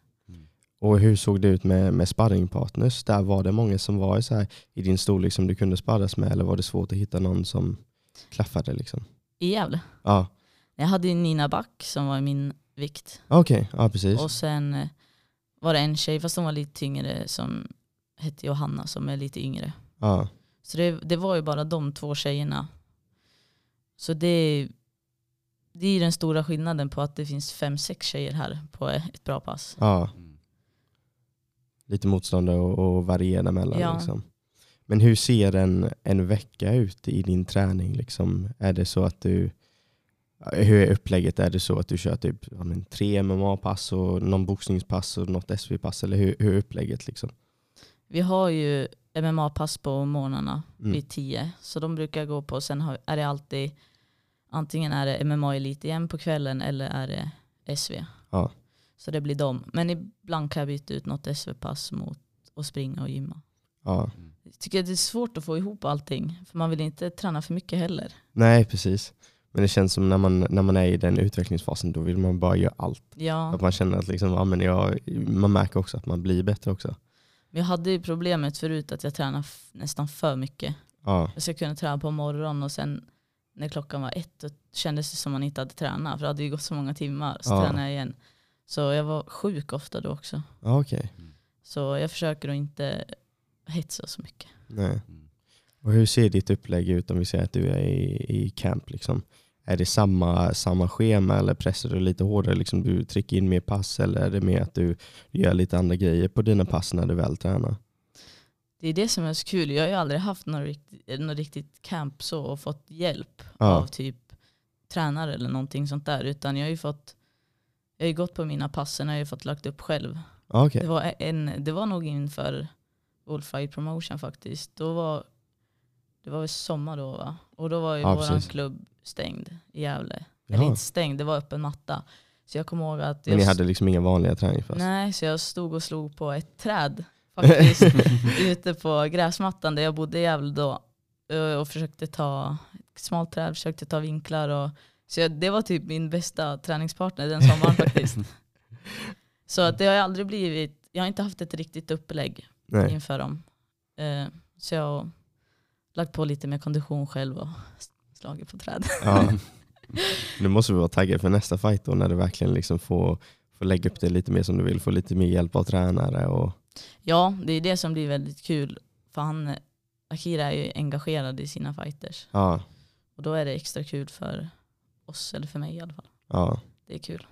Och 0.79 0.99
hur 0.99 1.15
såg 1.15 1.41
det 1.41 1.47
ut 1.47 1.63
med, 1.63 1.93
med 1.93 2.09
sparringpartners? 2.09 3.03
Där 3.03 3.21
var 3.21 3.43
det 3.43 3.51
många 3.51 3.77
som 3.77 3.97
var 3.97 4.17
i, 4.17 4.21
så 4.21 4.35
här, 4.35 4.47
i 4.73 4.81
din 4.81 4.97
storlek 4.97 5.33
som 5.33 5.47
du 5.47 5.55
kunde 5.55 5.77
sparras 5.77 6.17
med 6.17 6.31
eller 6.31 6.43
var 6.43 6.57
det 6.57 6.63
svårt 6.63 6.91
att 6.91 6.97
hitta 6.97 7.19
någon 7.19 7.45
som 7.45 7.77
klaffade? 8.29 8.73
Liksom? 8.73 9.03
I 9.39 9.51
Gävle. 9.51 9.79
Ja, 10.03 10.27
Jag 10.75 10.87
hade 10.87 11.13
Nina 11.13 11.49
Back 11.49 11.83
som 11.83 12.07
var 12.07 12.17
i 12.17 12.21
min 12.21 12.53
vikt. 12.75 13.21
okej, 13.27 13.69
ja 13.73 13.89
precis. 13.89 14.19
Och 14.21 14.31
sen 14.31 14.73
eh, 14.73 14.87
var 15.61 15.73
det 15.73 15.79
en 15.79 15.97
tjej, 15.97 16.19
fast 16.19 16.35
hon 16.35 16.45
var 16.45 16.51
lite 16.51 16.79
tyngre, 16.79 17.27
som 17.27 17.67
hette 18.17 18.45
Johanna 18.47 18.87
som 18.87 19.09
är 19.09 19.17
lite 19.17 19.39
yngre. 19.45 19.73
Ja, 19.99 20.27
Så 20.63 20.77
det, 20.77 20.91
det 20.91 21.15
var 21.15 21.35
ju 21.35 21.41
bara 21.41 21.63
de 21.63 21.91
två 21.91 22.15
tjejerna. 22.15 22.67
Så 23.97 24.13
det, 24.13 24.67
det 25.73 25.87
är 25.87 25.99
den 25.99 26.11
stora 26.11 26.43
skillnaden 26.43 26.89
på 26.89 27.01
att 27.01 27.15
det 27.15 27.25
finns 27.25 27.53
fem, 27.53 27.77
sex 27.77 28.07
tjejer 28.07 28.31
här 28.33 28.59
på 28.71 28.89
ett 28.89 29.23
bra 29.23 29.39
pass. 29.39 29.77
Ja. 29.79 30.09
Lite 31.88 32.08
motstånd 32.08 32.50
och, 32.50 32.80
och 32.80 33.06
variera 33.06 33.52
mellan. 33.52 33.80
Ja. 33.80 33.93
Liksom. 33.93 34.23
Men 34.86 35.00
hur 35.00 35.15
ser 35.15 35.56
en, 35.56 35.89
en 36.04 36.28
vecka 36.28 36.73
ut 36.73 37.08
i 37.08 37.21
din 37.21 37.45
träning? 37.45 37.93
Liksom? 37.93 38.50
Är 38.58 38.73
det 38.73 38.86
så 38.86 39.04
att 39.04 39.21
du 39.21 39.52
hur 40.52 40.82
är 40.88 40.91
upplägget? 40.91 41.39
Är 41.39 41.50
det 41.50 41.60
så 41.60 41.80
att 41.80 41.88
du 41.88 41.97
kör 41.97 42.15
typ 42.15 42.45
tre 42.89 43.23
MMA-pass 43.23 43.91
och 43.93 44.21
någon 44.21 44.45
boxningspass 44.45 45.17
och 45.17 45.30
något 45.30 45.52
SV-pass? 45.60 46.04
Eller 46.04 46.17
hur, 46.17 46.36
hur 46.39 46.54
är 46.54 46.58
upplägget? 46.58 47.08
Liksom? 47.08 47.30
Vi 48.08 48.21
har 48.21 48.50
ju 48.50 48.88
MMA-pass 49.21 49.78
på 49.78 50.06
morgnarna 50.06 50.63
Mm. 50.80 50.91
vid 50.91 51.10
10. 51.10 51.52
Så 51.62 51.80
de 51.80 51.95
brukar 51.95 52.21
jag 52.21 52.28
gå 52.28 52.41
på. 52.41 52.62
Sen 52.62 52.82
har, 52.82 52.97
är 53.06 53.17
det 53.17 53.23
alltid 53.28 53.71
antingen 54.50 54.91
är 54.91 55.06
det 55.06 55.23
MMA 55.23 55.56
Elit 55.56 55.84
igen 55.86 56.08
på 56.08 56.17
kvällen 56.17 56.62
eller 56.62 56.89
är 56.89 57.08
det 57.08 57.76
SV. 57.76 57.93
Ja. 58.30 58.52
Så 58.97 59.12
det 59.12 59.21
blir 59.21 59.36
dem. 59.36 59.63
Men 59.73 59.89
ibland 59.89 60.51
kan 60.51 60.62
jag 60.62 60.67
byta 60.67 60.93
ut 60.93 61.05
något 61.05 61.27
SV-pass 61.38 61.91
mot 61.91 62.19
att 62.55 62.65
springa 62.65 63.01
och 63.01 63.10
gymma. 63.10 63.41
Ja. 63.83 64.12
Jag 64.43 64.60
tycker 64.60 64.79
att 64.79 64.86
det 64.86 64.91
är 64.91 64.95
svårt 64.95 65.38
att 65.38 65.43
få 65.45 65.57
ihop 65.57 65.86
allting. 65.86 66.39
För 66.47 66.57
man 66.57 66.69
vill 66.69 66.81
inte 66.81 67.10
träna 67.10 67.41
för 67.41 67.53
mycket 67.53 67.79
heller. 67.79 68.13
Nej, 68.31 68.65
precis. 68.65 69.13
Men 69.51 69.62
det 69.62 69.67
känns 69.67 69.93
som 69.93 70.10
när 70.10 70.17
man, 70.17 70.39
när 70.49 70.62
man 70.62 70.77
är 70.77 70.86
i 70.86 70.97
den 70.97 71.17
utvecklingsfasen, 71.19 71.91
då 71.91 71.99
vill 72.01 72.17
man 72.17 72.39
bara 72.39 72.55
göra 72.57 72.73
allt. 72.77 73.03
Ja, 73.15 73.53
Att 73.55 73.62
man 73.62 73.71
känner 73.71 73.97
att 73.97 74.07
liksom, 74.07 74.29
ja, 74.33 74.43
men 74.43 74.60
jag, 74.62 74.99
man 75.27 75.51
märker 75.51 75.79
också 75.79 75.97
att 75.97 76.05
man 76.05 76.21
blir 76.23 76.43
bättre 76.43 76.71
också. 76.71 76.95
men 77.49 77.60
jag 77.60 77.65
hade 77.67 77.91
ju 77.91 78.01
problemet 78.01 78.57
förut 78.57 78.91
att 78.91 79.03
jag 79.03 79.13
tränade 79.13 79.43
nästan 79.71 80.07
för 80.07 80.36
mycket. 80.36 80.75
Ja, 81.05 81.31
Jag 81.33 81.43
ska 81.43 81.53
kunna 81.53 81.75
träna 81.75 81.97
på 81.97 82.12
morgonen 82.12 82.63
och 82.63 82.71
sen 82.71 83.05
när 83.55 83.69
klockan 83.69 84.01
var 84.01 84.13
ett 84.17 84.39
då 84.39 84.49
kändes 84.73 85.12
det 85.12 85.17
som 85.17 85.31
man 85.31 85.43
inte 85.43 85.62
hade 85.62 85.73
tränat. 85.73 86.13
För 86.13 86.21
det 86.21 86.27
hade 86.27 86.43
ju 86.43 86.49
gått 86.49 86.62
så 86.62 86.73
många 86.73 86.93
timmar. 86.93 87.38
Så 87.41 87.53
Ja. 87.53 87.62
tränade 87.63 87.81
jag 87.83 87.91
igen. 87.91 88.15
Så 88.69 88.82
jag 88.82 89.03
var 89.03 89.23
sjuk 89.27 89.73
ofta 89.73 90.01
då 90.01 90.10
också. 90.10 90.41
ja 90.62 90.80
okej. 90.82 91.13
Så 91.63 91.80
jag 91.80 92.12
försöker 92.12 92.49
att 92.49 92.56
inte 92.56 93.06
hetsa 93.67 94.08
så 94.08 94.21
mycket. 94.21 94.49
Nej. 94.67 95.01
Mm. 95.08 95.30
Och 95.82 95.91
hur 95.91 96.06
ser 96.06 96.30
ditt 96.30 96.49
upplägg 96.49 96.89
ut 96.89 97.12
om 97.12 97.19
vi 97.19 97.25
säger 97.25 97.43
att 97.43 97.51
du 97.53 97.67
är 97.69 97.80
i, 97.80 98.25
i 98.45 98.49
camp? 98.49 98.89
Liksom? 98.89 99.21
Är 99.63 99.77
det 99.77 99.86
samma, 99.86 100.53
samma 100.53 100.89
schema 100.89 101.38
eller 101.38 101.53
pressar 101.53 101.89
du 101.89 101.99
lite 101.99 102.23
hårdare? 102.23 102.56
Liksom 102.56 102.84
du 102.84 103.03
trycker 103.03 103.38
in 103.38 103.49
mer 103.49 103.60
pass 103.60 103.99
eller 103.99 104.21
är 104.21 104.30
det 104.30 104.41
mer 104.41 104.62
att 104.62 104.73
du 104.73 104.95
gör 105.32 105.53
lite 105.53 105.77
andra 105.77 105.95
grejer 105.95 106.27
på 106.27 106.41
dina 106.41 106.65
pass 106.65 106.93
när 106.93 107.06
du 107.06 107.15
väl 107.15 107.38
tränar? 107.38 107.75
Det 108.80 108.88
är 108.88 108.93
det 108.93 109.08
som 109.08 109.23
är 109.23 109.34
så 109.34 109.45
kul. 109.45 109.71
Jag 109.71 109.84
har 109.84 109.89
ju 109.89 109.93
aldrig 109.95 110.19
haft 110.19 110.45
något 110.45 110.65
riktigt, 110.65 111.19
något 111.19 111.38
riktigt 111.38 111.82
camp 111.82 112.23
så 112.23 112.43
och 112.43 112.60
fått 112.60 112.84
hjälp 112.88 113.41
Ja. 113.60 113.65
av 113.65 113.88
typ 113.88 114.15
tränare 114.93 115.34
eller 115.34 115.49
någonting 115.49 115.88
sånt 115.88 116.06
där. 116.06 116.23
Utan 116.23 116.58
jag 116.58 116.65
har 116.65 116.69
ju 116.69 116.77
fått 116.77 117.15
jag 117.97 118.05
har 118.05 118.07
ju 118.07 118.13
gått 118.13 118.33
på 118.33 118.45
mina 118.45 118.69
passen 118.69 119.07
och 119.07 119.12
jag 119.13 119.15
har 119.15 119.19
ju 119.19 119.25
fått 119.25 119.45
lagt 119.45 119.65
upp 119.65 119.81
själv. 119.81 120.19
Ja, 120.53 120.65
okej. 120.65 120.81
Det, 120.81 120.88
var 120.88 121.13
en, 121.19 121.51
det 121.57 121.71
var 121.71 121.86
nog 121.86 122.05
inför 122.05 122.67
Wolffight 123.25 123.71
Promotion 123.71 124.19
faktiskt. 124.19 124.75
Då 124.75 124.93
var, 124.93 125.23
det 126.23 126.29
var 126.29 126.39
väl 126.39 126.49
sommar 126.49 126.97
då 126.97 127.12
va? 127.12 127.38
Och 127.57 127.69
då 127.69 127.79
var 127.79 127.95
ju 127.95 128.01
Ja, 128.01 128.15
våran 128.15 128.27
precis. 128.27 128.49
klubb 128.51 128.86
stängd 129.03 129.49
i 129.73 129.81
Gävle. 129.81 130.25
Eller 130.49 130.63
inte 130.63 130.81
stängd, 130.81 131.17
det 131.17 131.23
var 131.23 131.38
öppen 131.38 131.62
matta. 131.62 132.03
Så 132.45 132.57
jag 132.57 132.65
kommer 132.67 132.83
ihåg 132.83 133.01
att 133.01 133.25
Men 133.25 133.31
jag 133.33 133.39
ni 133.39 133.45
hade 133.45 133.63
liksom 133.63 133.88
inga 133.88 134.01
vanliga 134.01 134.36
träningspass? 134.36 134.77
Nej, 134.77 135.13
så 135.13 135.25
jag 135.25 135.39
stod 135.39 135.73
och 135.73 135.83
slog 135.83 136.17
på 136.17 136.31
ett 136.31 136.57
träd 136.57 137.03
faktiskt 137.36 137.83
ute 138.41 138.73
på 138.73 139.03
gräsmattan 139.03 139.75
där 139.75 139.83
jag 139.83 139.95
bodde 139.95 140.19
i 140.19 140.21
Gävle 140.21 140.51
då 140.53 140.79
eh, 141.31 141.53
och 141.60 141.67
försökte 141.67 142.07
ta 142.07 142.57
ett 142.95 143.01
smalt 143.01 143.31
träd, 143.31 143.55
försökte 143.55 143.86
ta 143.86 143.99
vinklar 143.99 144.49
och 144.49 144.69
så 145.08 145.20
jag, 145.20 145.32
det 145.32 145.50
var 145.50 145.62
typ 145.62 145.84
min 145.84 146.10
bästa 146.10 146.58
träningspartner 146.58 147.28
den 147.28 147.41
sommaren 147.41 147.76
faktiskt. 147.78 148.17
Så 149.48 149.62
att 149.62 149.78
det 149.78 149.86
har 149.86 149.96
aldrig 149.96 150.28
blivit, 150.28 150.89
jag 150.91 151.04
har 151.04 151.08
inte 151.08 151.24
haft 151.24 151.41
ett 151.41 151.54
riktigt 151.54 151.91
upplägg 151.91 152.48
Nej. 152.65 152.93
inför 152.93 153.20
dem. 153.20 153.43
Eh, 153.98 154.28
så 154.58 154.76
jag 154.76 154.82
har 154.82 155.12
lagt 155.93 156.13
på 156.13 156.26
lite 156.26 156.48
mer 156.48 156.58
kondition 156.58 157.08
själv 157.08 157.38
och 157.38 157.48
slagit 158.13 158.52
på 158.52 158.58
träd. 158.58 158.86
Ja. 159.04 159.30
Nu 160.39 160.48
måste 160.48 160.74
vi 160.74 160.78
vara 160.78 160.88
taggade 160.88 161.20
för 161.20 161.30
nästa 161.30 161.58
fight 161.58 161.86
då 161.86 161.91
när 161.96 162.10
du 162.10 162.15
verkligen 162.15 162.54
liksom 162.54 162.80
får, 162.80 163.17
får 163.58 163.65
lägga 163.65 163.89
upp 163.89 164.00
det 164.00 164.10
lite 164.10 164.32
mer 164.32 164.43
som 164.43 164.58
du 164.58 164.63
vill, 164.63 164.80
få 164.82 164.91
lite 164.91 165.15
mer 165.15 165.28
hjälp 165.28 165.56
av 165.56 165.63
tränare. 165.63 166.28
Och, 166.28 166.52
Ja, 167.02 167.38
det 167.43 167.54
är 167.54 167.62
det 167.62 167.78
som 167.78 167.93
blir 167.93 168.08
väldigt 168.08 168.43
kul. 168.43 168.80
För 169.12 169.22
han, 169.22 169.56
Akira 170.08 170.52
är 170.52 170.65
ju 170.65 170.72
engagerad 170.76 171.39
i 171.39 171.48
sina 171.48 171.74
fighters. 171.74 172.28
ja, 172.32 172.63
Och 173.15 173.24
då 173.24 173.34
är 173.34 173.46
det 173.46 173.52
extra 173.54 173.84
kul 173.84 174.08
för 174.08 174.50
oss, 175.10 175.34
eller 175.34 175.48
för 175.48 175.60
mig 175.60 175.76
i 175.76 175.82
alla 175.82 175.93
fall. 175.93 176.08
ja. 176.28 176.62
Det 176.88 176.93
är 176.96 177.00
kul. 177.00 177.28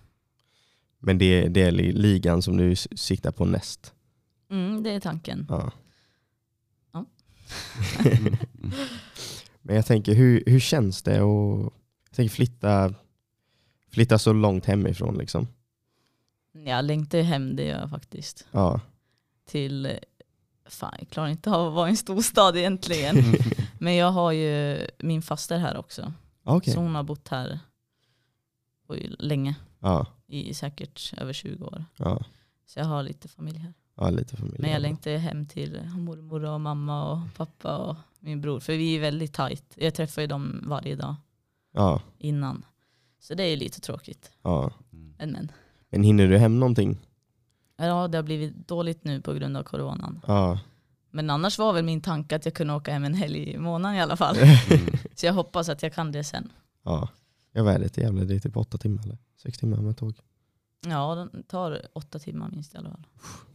Men 0.99 1.17
det, 1.17 1.47
det 1.47 1.61
är 1.61 1.71
li- 1.71 1.93
ligan 1.93 2.41
som 2.41 2.57
du 2.57 2.75
siktar 2.75 3.31
på 3.31 3.45
näst? 3.45 3.93
Mm, 4.51 4.83
det 4.83 4.89
är 4.91 4.99
tanken. 4.99 5.45
Ja. 5.49 5.71
Ja. 6.93 7.05
Men 9.61 9.75
jag 9.75 9.85
tänker, 9.85 10.13
hur, 10.13 10.43
hur 10.45 10.59
känns 10.59 11.01
det 11.03 11.11
att 11.11 11.17
jag 11.17 11.71
tänker 12.11 12.35
flytta, 12.35 12.93
flytta 13.91 14.19
så 14.19 14.33
långt 14.33 14.65
hemifrån? 14.65 15.17
Liksom? 15.17 15.47
Jag 16.65 16.85
längtar 16.85 17.21
hem, 17.21 17.55
det 17.55 17.63
gör 17.63 17.79
jag 17.79 17.89
faktiskt. 17.89 18.47
Ja. 18.51 18.81
Till, 19.45 19.99
fan 20.65 20.95
jag 20.99 21.09
klarar 21.09 21.27
inte 21.29 21.51
av 21.51 21.67
att 21.67 21.73
vara 21.73 21.87
i 21.87 21.91
en 21.91 21.97
storstad 21.97 22.57
egentligen. 22.57 23.15
Men 23.79 23.95
jag 23.95 24.11
har 24.11 24.31
ju 24.31 24.79
min 24.99 25.21
faster 25.21 25.57
här 25.57 25.77
också. 25.77 26.13
Okej. 26.45 26.73
Så 26.73 26.79
hon 26.79 26.95
har 26.95 27.03
bott 27.03 27.27
här 27.27 27.59
länge, 29.19 29.55
Ja, 29.79 30.07
i 30.27 30.53
säkert 30.53 31.13
över 31.17 31.33
20 31.33 31.65
år. 31.65 31.85
ja, 31.97 32.23
Så 32.65 32.79
jag 32.79 32.85
har 32.85 33.03
lite 33.03 33.27
familj 33.27 33.57
här. 33.57 33.73
ja, 33.95 34.09
lite 34.09 34.35
familj. 34.37 34.55
Men 34.59 34.71
jag 34.71 34.81
längtar 34.81 35.17
hem 35.17 35.45
till 35.45 35.81
mormor 35.97 36.43
och 36.45 36.61
mamma 36.61 37.11
och 37.11 37.19
pappa 37.37 37.77
och 37.77 37.95
min 38.19 38.41
bror. 38.41 38.59
För 38.59 38.73
vi 38.73 38.95
är 38.95 38.99
väldigt 39.01 39.33
tajt. 39.33 39.73
Jag 39.75 39.93
träffar 39.95 40.21
ju 40.21 40.27
dem 40.27 40.63
varje 40.67 40.95
dag 40.95 41.15
Ja, 41.71 42.01
innan. 42.17 42.65
Så 43.19 43.33
det 43.35 43.43
är 43.43 43.57
lite 43.57 43.81
tråkigt. 43.81 44.31
ja. 44.41 44.71
Men 45.17 45.31
men. 45.31 45.51
Men 45.89 46.03
hinner 46.03 46.27
du 46.27 46.37
hem 46.37 46.59
någonting? 46.59 46.97
Ja, 47.77 48.07
det 48.07 48.17
har 48.17 48.23
blivit 48.23 48.67
dåligt 48.67 49.03
nu 49.03 49.21
på 49.21 49.33
grund 49.33 49.57
av 49.57 49.63
coronan. 49.63 50.21
Ja. 50.27 50.59
Men 51.15 51.29
annars 51.29 51.57
var 51.59 51.73
väl 51.73 51.83
min 51.85 52.01
tanke 52.01 52.35
att 52.35 52.45
jag 52.45 52.53
kunde 52.53 52.73
åka 52.73 52.93
hem 52.93 53.03
en 53.03 53.13
helg 53.13 53.49
i 53.49 53.57
månaden 53.57 53.97
i 53.97 54.01
alla 54.01 54.17
fall. 54.17 54.37
Mm. 54.37 54.55
Så 55.15 55.25
jag 55.25 55.33
hoppas 55.33 55.69
att 55.69 55.83
jag 55.83 55.93
kan 55.93 56.11
det 56.11 56.23
sen. 56.23 56.51
ja. 56.83 57.09
Jag 57.51 57.63
var 57.63 57.79
det 57.79 57.89
till 57.89 58.03
Gävle, 58.03 58.23
det 58.25 58.35
är 58.35 58.39
typ 58.39 58.57
åtta 58.57 58.77
timmar 58.77 59.03
eller 59.03 59.17
sex 59.43 59.57
timmar 59.57 59.77
med 59.77 59.97
tåg. 59.97 60.15
Ja, 60.87 61.15
den 61.15 61.43
tar 61.43 61.81
åtta 61.93 62.19
timmar 62.19 62.49
minst 62.49 62.73
i 62.73 62.77
alla 62.77 62.89
fall. 62.89 63.05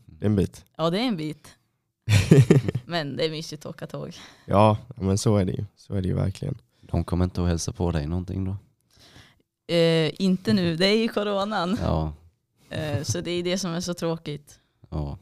Det 0.06 0.24
är 0.24 0.26
en 0.26 0.36
bit. 0.36 0.64
Ja, 0.76 0.90
det 0.90 0.98
är 0.98 1.02
en 1.08 1.16
bit. 1.16 1.48
Men 2.86 3.16
det 3.16 3.26
är 3.26 3.30
mysigt 3.30 3.66
att 3.66 3.70
åka 3.70 3.86
tåg. 3.86 4.14
ja, 4.46 4.76
men 4.94 5.18
så 5.18 5.36
är 5.36 5.44
det 5.44 5.52
ju. 5.52 5.64
Så 5.76 5.94
är 5.94 6.02
det 6.02 6.08
ju 6.08 6.14
verkligen. 6.14 6.58
De 6.80 7.04
kommer 7.04 7.24
inte 7.24 7.42
att 7.42 7.48
hälsa 7.48 7.72
på 7.72 7.90
dig 7.92 8.06
någonting 8.06 8.44
då? 8.44 8.56
Eh, 9.74 10.12
inte 10.22 10.52
nu, 10.52 10.76
det 10.76 10.86
är 10.86 10.98
ju 10.98 11.08
coronan. 11.08 11.78
Ja, 11.82 12.12
Eh, 12.70 13.02
så 13.02 13.20
det 13.20 13.30
är 13.30 13.42
det 13.42 13.58
som 13.58 13.70
är 13.70 13.80
så 13.80 13.94
tråkigt. 13.94 14.58
ja, 14.90 15.18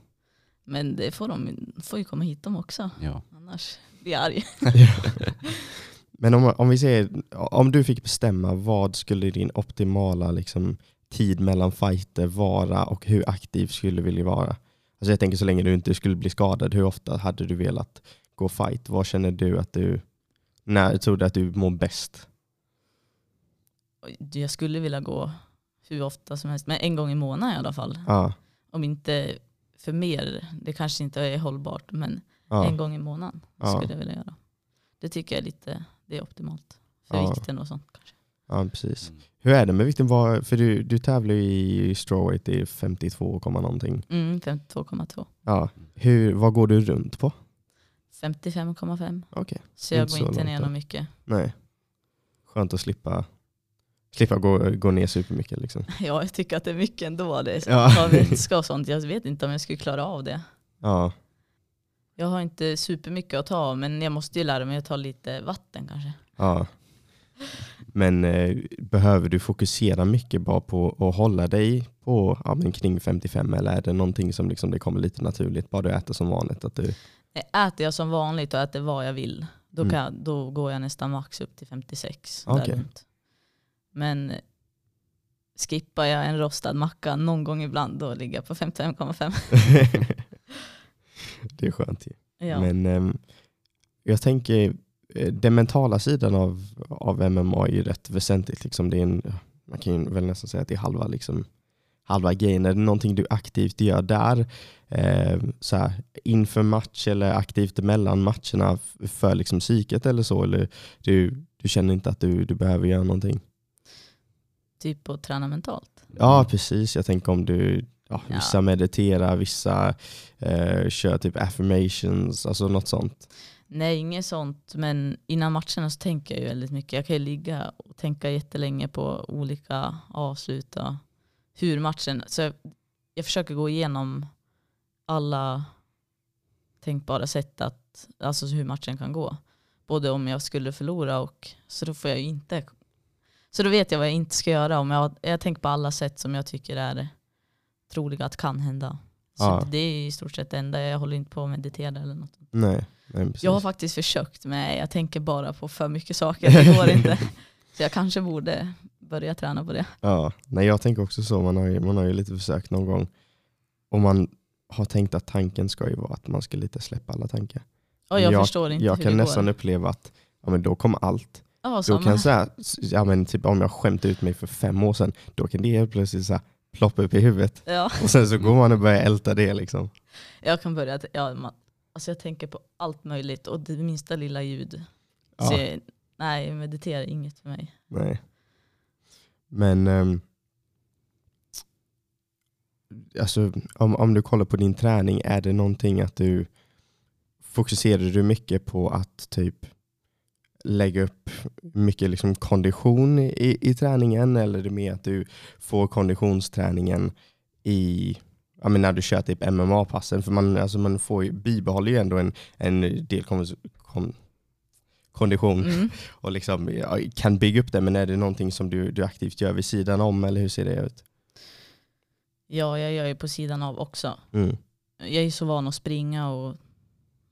Men 0.68 0.96
det 0.96 1.11
får 1.11 1.28
de 1.28 1.57
får 1.83 1.98
ju 1.98 2.04
komma 2.04 2.24
hit 2.24 2.42
de 2.42 2.57
också. 2.57 2.90
ja. 3.02 3.22
Annars 3.37 3.78
blir 4.00 4.12
jag 4.12 4.22
arg. 4.22 4.44
Men 6.20 6.35
om, 6.35 6.54
om 6.59 6.68
vi 6.68 6.78
säger, 6.78 7.09
om 7.31 7.72
du 7.72 7.85
fick 7.85 8.02
bestämma, 8.02 8.54
vad 8.54 8.96
skulle 8.96 9.31
din 9.31 9.50
optimala 9.54 10.31
liksom, 10.31 10.76
tid 11.11 11.40
mellan 11.40 11.72
fighter 11.72 12.26
vara 12.26 12.85
och 12.85 13.07
hur 13.07 13.28
aktiv 13.28 13.66
skulle 13.66 13.96
du 13.96 14.02
vilja 14.02 14.24
vara? 14.24 14.57
Alltså 15.00 15.12
jag 15.12 15.20
tänker 15.20 15.37
så 15.37 15.44
länge 15.44 15.62
du 15.62 15.74
inte 15.74 15.94
skulle 15.94 16.16
bli 16.16 16.31
skadad, 16.31 16.74
hur 16.74 16.85
ofta 16.85 17.16
hade 17.16 17.46
du 17.46 17.54
velat 17.54 18.02
gå 18.35 18.48
fight? 18.48 18.88
Vad 18.88 19.07
känner 19.07 19.31
du 19.31 19.59
att 19.59 19.72
du, 19.72 20.00
när 20.64 20.96
tror 20.96 21.16
du 21.16 21.24
att 21.24 21.35
du 21.35 21.50
mår 21.50 21.70
bäst? 21.70 22.28
Jag 24.33 24.50
skulle 24.50 24.81
vilja 24.81 25.00
gå 25.00 25.31
hur 25.88 26.02
ofta 26.02 26.37
som 26.37 26.50
helst, 26.50 26.66
men 26.66 26.76
en 26.76 26.96
gång 26.96 27.11
i 27.11 27.14
månaden 27.14 27.54
i 27.54 27.59
alla 27.59 27.72
fall. 27.72 27.98
Ja, 28.07 28.33
Om 28.70 28.85
inte 28.85 29.38
för 29.79 29.93
mer, 29.93 30.47
det 30.62 30.73
kanske 30.73 31.05
inte 31.05 31.23
är 31.23 31.38
hållbart, 31.38 31.93
men 31.93 32.21
ja, 32.51 32.67
en 32.67 32.77
gång 32.77 32.95
i 32.95 32.99
månaden 32.99 33.41
Ja. 33.61 33.67
skulle 33.77 33.93
jag 33.93 33.99
vilja 33.99 34.14
göra. 34.14 34.35
Det 35.01 35.09
tycker 35.09 35.37
jag 35.37 35.41
är 35.41 35.45
lite, 35.47 35.85
det 36.07 36.17
är 36.17 36.23
optimalt. 36.23 36.79
För 37.09 37.17
Ja. 37.17 37.31
vikten 37.31 37.59
och 37.59 37.69
sånt 37.69 37.87
kanske. 37.93 38.14
ja 38.49 38.64
precis. 38.71 39.11
Mm. 39.11 39.23
Hur 39.41 39.53
är 39.53 39.67
det 39.67 39.73
med 39.73 39.87
vikten? 39.87 40.07
Vad- 40.07 40.47
För 40.47 40.57
du, 40.57 40.83
du 40.83 40.99
tävlar 40.99 41.35
ju 41.35 41.43
i 41.43 41.95
strawweight 41.95 42.49
i 42.49 42.67
52, 42.67 43.41
komma 43.41 43.61
någonting. 43.61 44.07
Mm, 44.09 44.41
52,2. 44.41 45.27
Ja. 45.43 45.69
Hur, 45.95 46.33
vad 46.35 46.53
går 46.53 46.67
du 46.67 46.81
runt 46.81 47.19
på? 47.19 47.33
55,5. 48.21 49.23
Okej, 49.31 49.59
Så 49.75 49.95
jag 49.95 50.03
Inte 50.05 50.12
går 50.21 50.27
så 50.27 50.33
inte 50.33 50.45
ner 50.45 50.69
mycket. 50.69 51.07
nej. 51.25 51.55
Skönt 52.45 52.75
att 52.75 52.81
slippa, 52.81 53.25
slippa 54.11 54.37
gå, 54.37 54.71
gå 54.71 54.90
ner 54.90 55.07
supermycket. 55.07 55.61
Liksom. 55.61 55.85
Ja, 56.01 56.23
jag 56.23 56.33
tycker 56.33 56.57
att 56.57 56.64
det 56.64 56.71
är 56.71 56.75
mycket 56.75 57.07
ändå. 57.07 57.42
Det 57.42 57.66
Ja. 57.66 58.09
vätska 58.11 58.59
och 58.59 58.64
sånt. 58.64 58.88
Jag 58.88 59.01
vet 59.01 59.25
inte 59.25 59.47
om 59.47 59.53
jag 59.53 59.61
skulle 59.61 59.77
klara 59.79 60.05
av 60.05 60.25
det. 60.25 60.40
Ja, 60.79 61.12
Jag 62.14 62.27
har 62.27 62.40
inte 62.40 62.77
supermycket 62.77 63.40
att 63.40 63.47
ta 63.47 63.57
av, 63.57 63.79
men 63.79 64.03
jag 64.03 64.12
måste 64.12 64.38
ju 64.38 64.44
lära 64.44 64.64
mig 64.64 64.77
att 64.77 64.85
ta 64.85 64.97
lite 64.97 65.40
vatten 65.40 65.87
kanske. 65.88 66.12
ja. 66.37 66.66
Men 67.87 68.25
eh, 68.25 68.57
behöver 68.79 69.29
du 69.29 69.38
fokusera 69.38 70.05
mycket 70.05 70.40
bara 70.40 70.61
på 70.61 71.09
att 71.09 71.16
hålla 71.16 71.47
dig 71.47 71.88
på 72.05 72.38
ja, 72.44 72.55
men 72.55 72.73
kring 72.73 73.01
55 73.01 73.55
eller 73.55 73.73
är 73.73 73.81
det 73.83 73.92
någonting 73.92 74.33
som 74.33 74.49
liksom 74.49 74.71
det 74.71 74.79
kommer 74.79 75.01
lite 75.01 75.23
naturligt, 75.23 75.71
bara 75.71 75.83
du 75.83 75.90
äter 75.90 76.14
som 76.14 76.29
vanligt? 76.29 76.64
Att 76.64 76.75
du... 76.75 76.83
Äter 77.66 77.85
jag 77.85 77.94
som 77.94 78.11
vanligt 78.11 78.55
och 78.55 78.61
äter 78.61 78.81
vad 78.81 79.07
jag 79.09 79.12
vill, 79.12 79.47
då, 79.71 79.83
Mm. 79.83 79.94
jag, 79.94 80.12
då 80.12 80.51
går 80.51 80.73
jag 80.73 80.81
nästan 80.81 81.11
max 81.11 81.40
upp 81.40 81.57
till 81.57 81.66
56. 81.66 82.44
där 82.44 82.53
Okej. 82.53 82.81
Men 83.99 84.33
skippar 85.69 86.05
jag 86.05 86.27
en 86.27 86.39
rostad 86.39 86.73
macka 86.73 87.17
någon 87.17 87.45
gång 87.45 87.63
ibland, 87.63 87.99
då 87.99 88.15
ligger 88.15 88.35
jag 88.35 88.47
på 88.47 88.55
55,5. 88.55 89.35
det 91.53 91.67
är 91.67 91.71
skönt 91.71 92.07
ju. 92.07 92.13
Ja. 92.47 92.61
Men 92.61 92.87
ehm, 92.87 93.19
jag 94.03 94.23
tänker, 94.23 94.73
eh, 95.15 95.33
den 95.33 95.55
mentala 95.55 95.99
sidan 95.99 96.35
av, 96.35 96.67
av 96.89 97.31
MMA 97.31 97.67
är 97.67 97.73
ju 97.73 97.83
rätt 97.83 98.11
väsentligt. 98.11 98.65
Liksom 98.65 98.91
det 98.91 98.99
är 98.99 99.03
en, 99.03 99.23
man 99.65 99.79
kan 99.79 99.93
ju 99.93 100.11
väl 100.11 100.27
nästan 100.27 100.49
säga 100.49 100.63
att 100.63 100.69
det 100.69 100.75
är 100.75 100.79
halva, 100.79 101.07
liksom, 101.07 101.45
halva 102.03 102.35
grejen. 102.35 102.67
Är 102.67 102.75
det 102.75 102.81
någonting 102.81 103.15
du 103.15 103.27
aktivt 103.31 103.81
gör 103.81 104.03
där, 104.03 104.47
eh, 104.89 105.41
så 105.61 105.77
här, 105.77 105.93
inför 106.25 106.63
match 106.63 107.09
eller 107.09 107.33
aktivt 107.33 107.79
mellan 107.79 108.23
matcherna 108.23 108.79
för 109.01 109.35
liksom 109.35 109.61
psyket 109.61 110.07
eller 110.07 110.23
så? 110.23 110.43
Eller 110.43 110.69
du, 110.99 111.45
du 111.57 111.69
känner 111.69 111.95
inte 111.95 112.11
att 112.11 112.21
du, 112.21 112.45
du 112.45 112.55
behöver 112.55 112.87
göra 112.87 113.05
någonting? 113.05 113.41
Typ 114.79 115.09
att 115.09 115.23
träna 115.23 115.49
mentalt. 115.49 116.05
Ja, 116.19 116.47
precis. 116.51 116.97
Jag 116.97 117.07
tänker 117.07 117.33
om 117.33 117.45
du 117.45 117.85
ja, 118.09 118.23
Ja. 118.29 118.35
vissa 118.35 118.61
mediterar, 118.61 119.37
vissa 119.37 119.95
eh, 120.38 120.88
kör 120.88 121.19
typ 121.19 121.37
affirmations, 121.37 122.47
alltså 122.47 122.69
något 122.69 122.88
sånt. 122.88 123.29
Nej, 123.67 123.97
inget 123.97 124.27
sånt. 124.27 124.75
Men 124.75 125.17
innan 125.27 125.53
matcherna 125.53 125.91
så 125.91 125.99
tänker 125.99 126.35
jag 126.35 126.43
ju 126.43 126.49
väldigt 126.49 126.71
mycket. 126.71 126.93
Jag 126.93 127.07
kan 127.07 127.17
ju 127.17 127.21
ligga 127.21 127.73
och 127.77 127.97
tänka 127.97 128.31
jättelänge 128.31 128.88
på 128.88 129.25
olika 129.29 129.97
avslut 130.09 130.77
och 130.77 130.95
hur 131.55 131.81
matchen... 131.81 132.23
Så 132.27 132.43
jag, 132.43 132.53
jag 133.14 133.25
försöker 133.25 133.55
gå 133.55 133.69
igenom 133.69 134.27
alla 135.07 135.64
tänkbara 136.81 137.27
sätt 137.27 137.61
att, 137.61 138.09
alltså 138.21 138.47
hur 138.47 138.64
matchen 138.64 138.99
kan 138.99 139.12
gå. 139.12 139.37
Både 139.87 140.11
om 140.11 140.29
jag 140.29 140.43
skulle 140.43 140.73
förlora 140.73 141.19
och 141.21 141.49
så 141.69 141.85
då 141.85 141.95
får 141.95 142.11
jag 142.11 142.21
ju 142.21 142.27
inte... 142.27 142.67
Så 143.51 143.63
då 143.63 143.69
vet 143.71 143.91
jag 143.93 143.99
vad 143.99 144.07
jag 144.07 144.15
inte 144.15 144.35
ska 144.37 144.51
göra. 144.51 144.79
Om 144.79 144.91
jag, 144.91 145.17
jag 145.23 145.41
tänker 145.41 145.63
på 145.63 145.69
alla 145.69 145.91
sätt 145.91 146.19
som 146.19 146.35
jag 146.35 146.47
tycker 146.47 146.77
är 146.77 147.09
troliga 147.93 148.25
att 148.25 148.37
kan 148.37 148.61
hända. 148.61 148.99
Så 149.39 149.45
Ja. 149.45 149.65
det 149.71 149.79
är 149.79 150.07
i 150.07 150.11
stort 150.13 150.35
sett 150.37 150.51
det 150.51 150.59
enda. 150.59 150.81
Jag 150.81 150.99
håller 150.99 151.17
inte 151.17 151.31
på 151.31 151.45
att 151.45 151.51
meditera 151.51 152.01
eller 152.01 152.15
något. 152.15 152.33
Nej, 152.51 152.85
nej. 153.07 153.33
Jag 153.43 153.53
har 153.53 153.61
faktiskt 153.61 153.95
försökt 153.95 154.45
men 154.45 154.79
jag 154.79 154.91
tänker 154.91 155.21
bara 155.21 155.53
på 155.53 155.69
för 155.69 155.89
mycket 155.89 156.17
saker. 156.17 156.51
Det 156.51 156.77
går 156.77 156.89
inte. 156.91 157.19
Så 157.73 157.83
jag 157.83 157.93
kanske 157.93 158.21
borde 158.21 158.73
börja 158.99 159.35
träna 159.35 159.65
på 159.65 159.73
det. 159.73 159.87
Ja, 160.01 160.33
nej, 160.47 160.67
jag 160.67 160.81
tänker 160.81 161.03
också 161.03 161.23
så. 161.23 161.43
Man 161.43 161.57
har, 161.57 161.67
ju, 161.67 161.81
man 161.81 161.97
har 161.97 162.05
ju 162.05 162.13
lite 162.13 162.33
försökt 162.33 162.71
någon 162.71 162.87
gång. 162.87 163.07
Och 163.91 164.01
man 164.01 164.29
har 164.69 164.85
tänkt 164.85 165.15
att 165.15 165.27
tanken 165.27 165.69
ska 165.69 165.89
ju 165.89 165.95
vara 165.97 166.15
att 166.15 166.29
man 166.29 166.43
ska 166.43 166.57
lite 166.57 166.81
släppa 166.81 167.13
alla 167.13 167.27
tankar. 167.29 167.63
Och 168.11 168.21
jag, 168.21 168.33
Jag- 168.33 168.43
förstår 168.43 168.71
inte 168.73 168.85
Jag 168.85 168.97
hur 168.97 169.03
kan 169.03 169.13
det 169.13 169.19
nästan 169.25 169.45
går. 169.45 169.51
uppleva 169.53 169.89
att 169.89 170.13
ja, 170.45 170.51
men 170.51 170.63
då 170.63 170.75
kommer 170.75 171.05
allt. 171.05 171.43
Ja, 171.62 171.83
Då 171.88 171.99
kan 171.99 172.18
så 172.18 172.31
här, 172.31 172.49
ja, 172.81 173.05
men 173.05 173.27
typ, 173.27 173.47
om 173.47 173.61
jag 173.61 173.71
skämt 173.71 174.05
ut 174.05 174.23
mig 174.23 174.35
för 174.35 174.47
fem 174.47 174.83
år 174.83 174.92
sedan, 174.92 175.12
då 175.35 175.47
kan 175.47 175.62
det 175.62 175.68
helt 175.68 175.90
plötsligt 175.90 176.27
så 176.27 176.33
här, 176.33 176.42
ploppa 176.73 177.03
upp 177.03 177.14
i 177.14 177.21
huvudet. 177.21 177.62
ja, 177.66 177.90
Och 178.03 178.11
sen 178.11 178.29
så 178.29 178.38
går 178.38 178.55
man 178.55 178.73
och 178.73 178.79
börjar 178.79 179.03
älta 179.03 179.35
det. 179.35 179.55
Liksom. 179.55 179.90
jag 180.42 180.62
kan 180.62 180.75
börja, 180.75 181.01
ja, 181.12 181.35
man, 181.35 181.53
alltså 181.92 182.11
jag 182.11 182.18
tänker 182.18 182.47
på 182.47 182.61
allt 182.77 183.05
möjligt 183.05 183.47
och 183.47 183.61
det 183.61 183.77
minsta 183.77 184.16
lilla 184.16 184.42
ljud. 184.42 184.85
Ja. 185.37 185.44
Så 185.44 185.55
jag, 185.55 185.81
nej, 186.16 186.55
meditera 186.55 187.03
är 187.03 187.07
inget 187.07 187.38
för 187.38 187.49
mig. 187.49 187.75
Nej. 187.87 188.23
Men 189.49 189.87
ehm, 189.87 190.21
alltså, 193.21 193.53
om, 193.75 193.97
om 193.97 194.14
du 194.14 194.23
kollar 194.23 194.44
på 194.44 194.57
din 194.57 194.75
träning, 194.75 195.21
är 195.25 195.40
det 195.40 195.53
någonting 195.53 196.01
att 196.01 196.16
du 196.16 196.47
fokuserar 197.42 198.03
du 198.03 198.23
mycket 198.23 198.64
på 198.64 198.88
att 198.90 199.31
typ 199.31 199.66
lägga 200.64 201.03
upp 201.03 201.31
mycket 201.62 202.11
liksom 202.11 202.35
kondition 202.35 203.18
i, 203.18 203.59
i 203.61 203.75
träningen 203.75 204.37
eller 204.37 204.59
är 204.59 204.62
det 204.62 204.71
mer 204.71 204.92
att 204.92 205.05
du 205.05 205.25
får 205.59 205.87
konditionsträningen 205.87 207.12
i 207.62 208.16
ja, 208.62 208.68
men 208.68 208.83
när 208.83 208.92
du 208.92 209.03
kör 209.03 209.23
typ 209.23 209.51
MMA-passen? 209.51 210.23
För 210.23 210.33
man, 210.33 210.57
alltså 210.57 210.79
man 210.79 210.99
får 210.99 211.25
ju, 211.25 211.33
bibehåller 211.33 211.92
ju 211.92 211.99
ändå 211.99 212.18
en, 212.18 212.33
en 212.57 213.07
del 213.07 213.25
kon, 213.25 213.47
kon, 213.77 214.14
kondition 215.12 215.64
Mm. 215.64 215.90
och 216.11 216.33
liksom, 216.33 216.68
ja, 216.68 216.99
kan 217.14 217.38
bygga 217.38 217.61
upp 217.61 217.73
det, 217.73 217.81
men 217.81 217.97
är 217.97 218.07
det 218.07 218.16
någonting 218.16 218.53
som 218.53 218.71
du, 218.71 218.90
du 218.90 219.05
aktivt 219.05 219.40
gör 219.40 219.53
vid 219.53 219.64
sidan 219.64 220.01
om 220.01 220.25
eller 220.25 220.40
hur 220.40 220.49
ser 220.49 220.64
det 220.64 220.75
ut? 220.75 221.05
Ja, 222.47 222.79
jag 222.79 222.92
gör 222.92 223.07
ju 223.07 223.14
på 223.14 223.29
sidan 223.29 223.62
av 223.62 223.79
också. 223.79 224.18
Mm. 224.33 224.57
Jag 224.99 225.25
är 225.25 225.31
så 225.31 225.44
van 225.44 225.68
att 225.68 225.75
springa 225.75 226.31
och, 226.31 226.57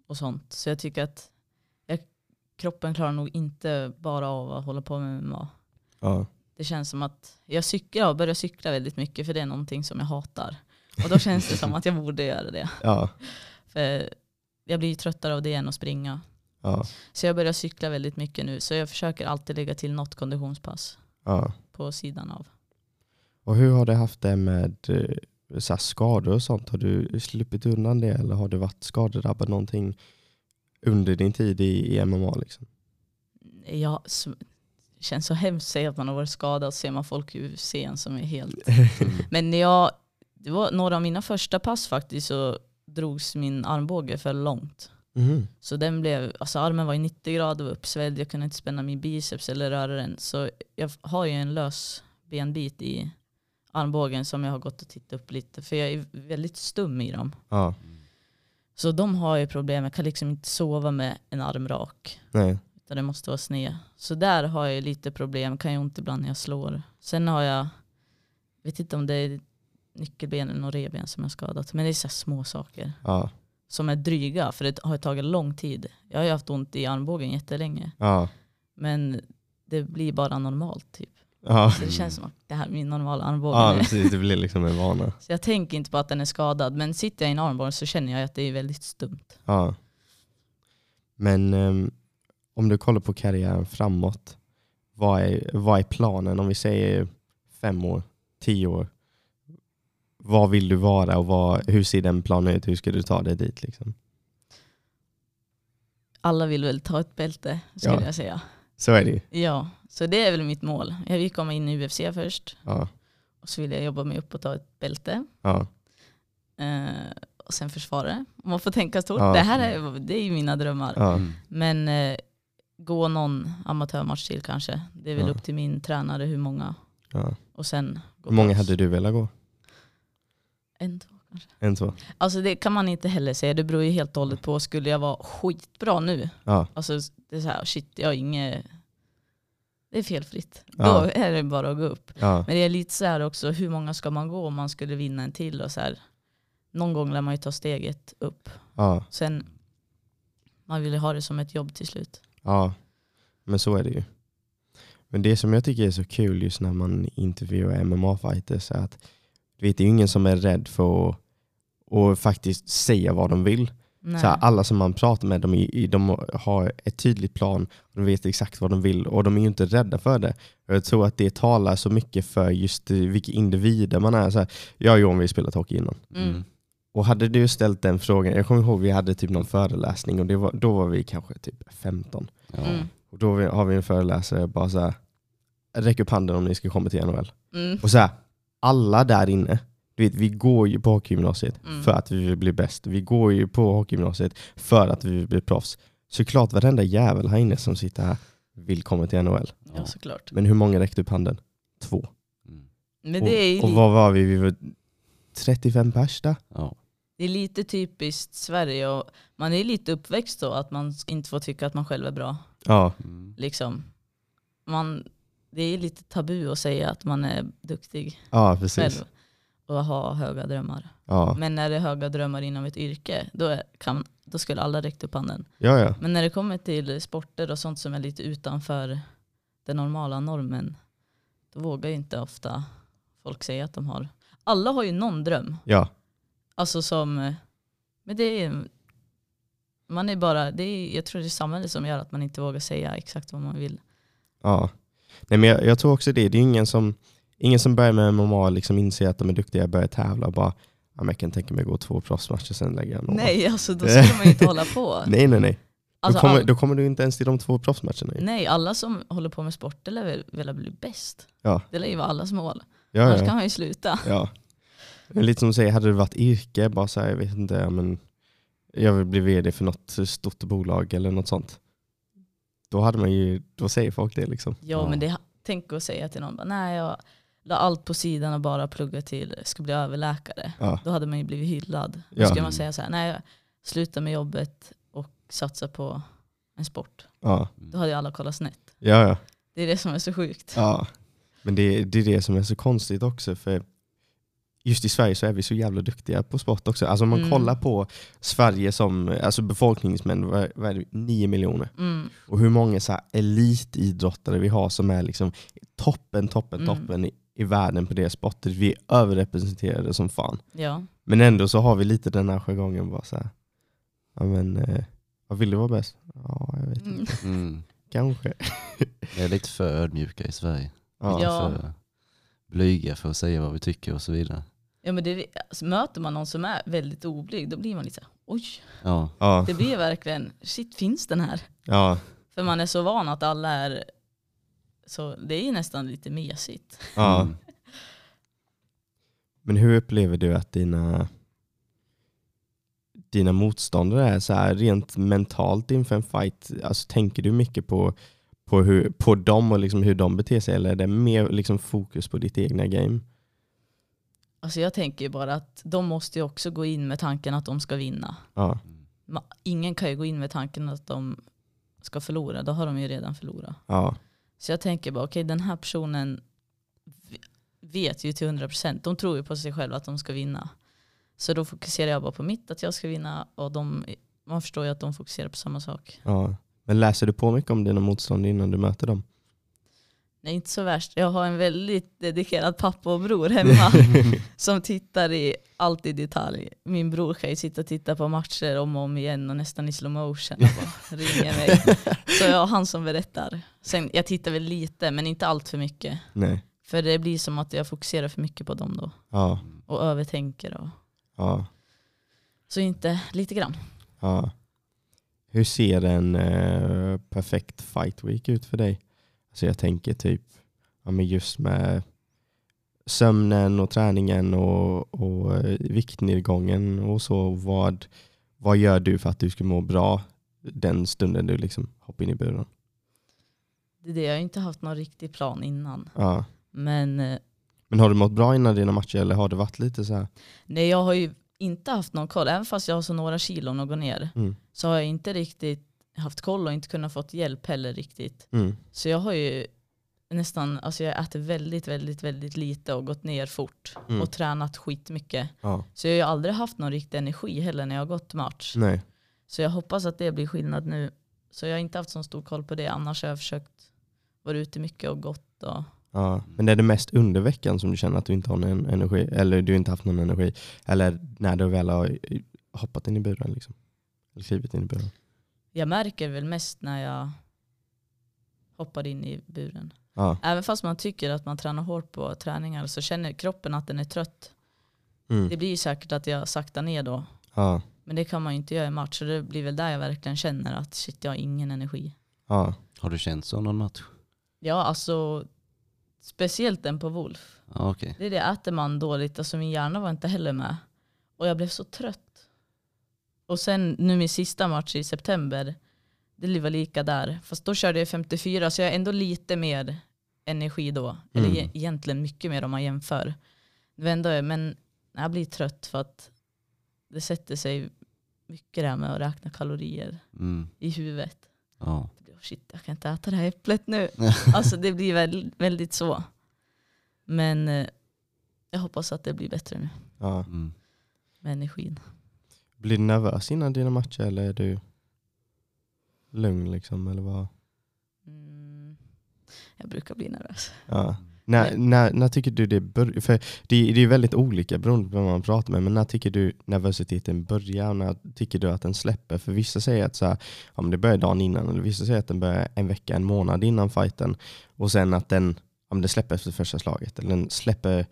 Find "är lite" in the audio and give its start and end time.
142.63-142.95, 207.25-207.65, 209.53-209.93, 215.63-216.03, 227.95-228.23, 319.23-319.49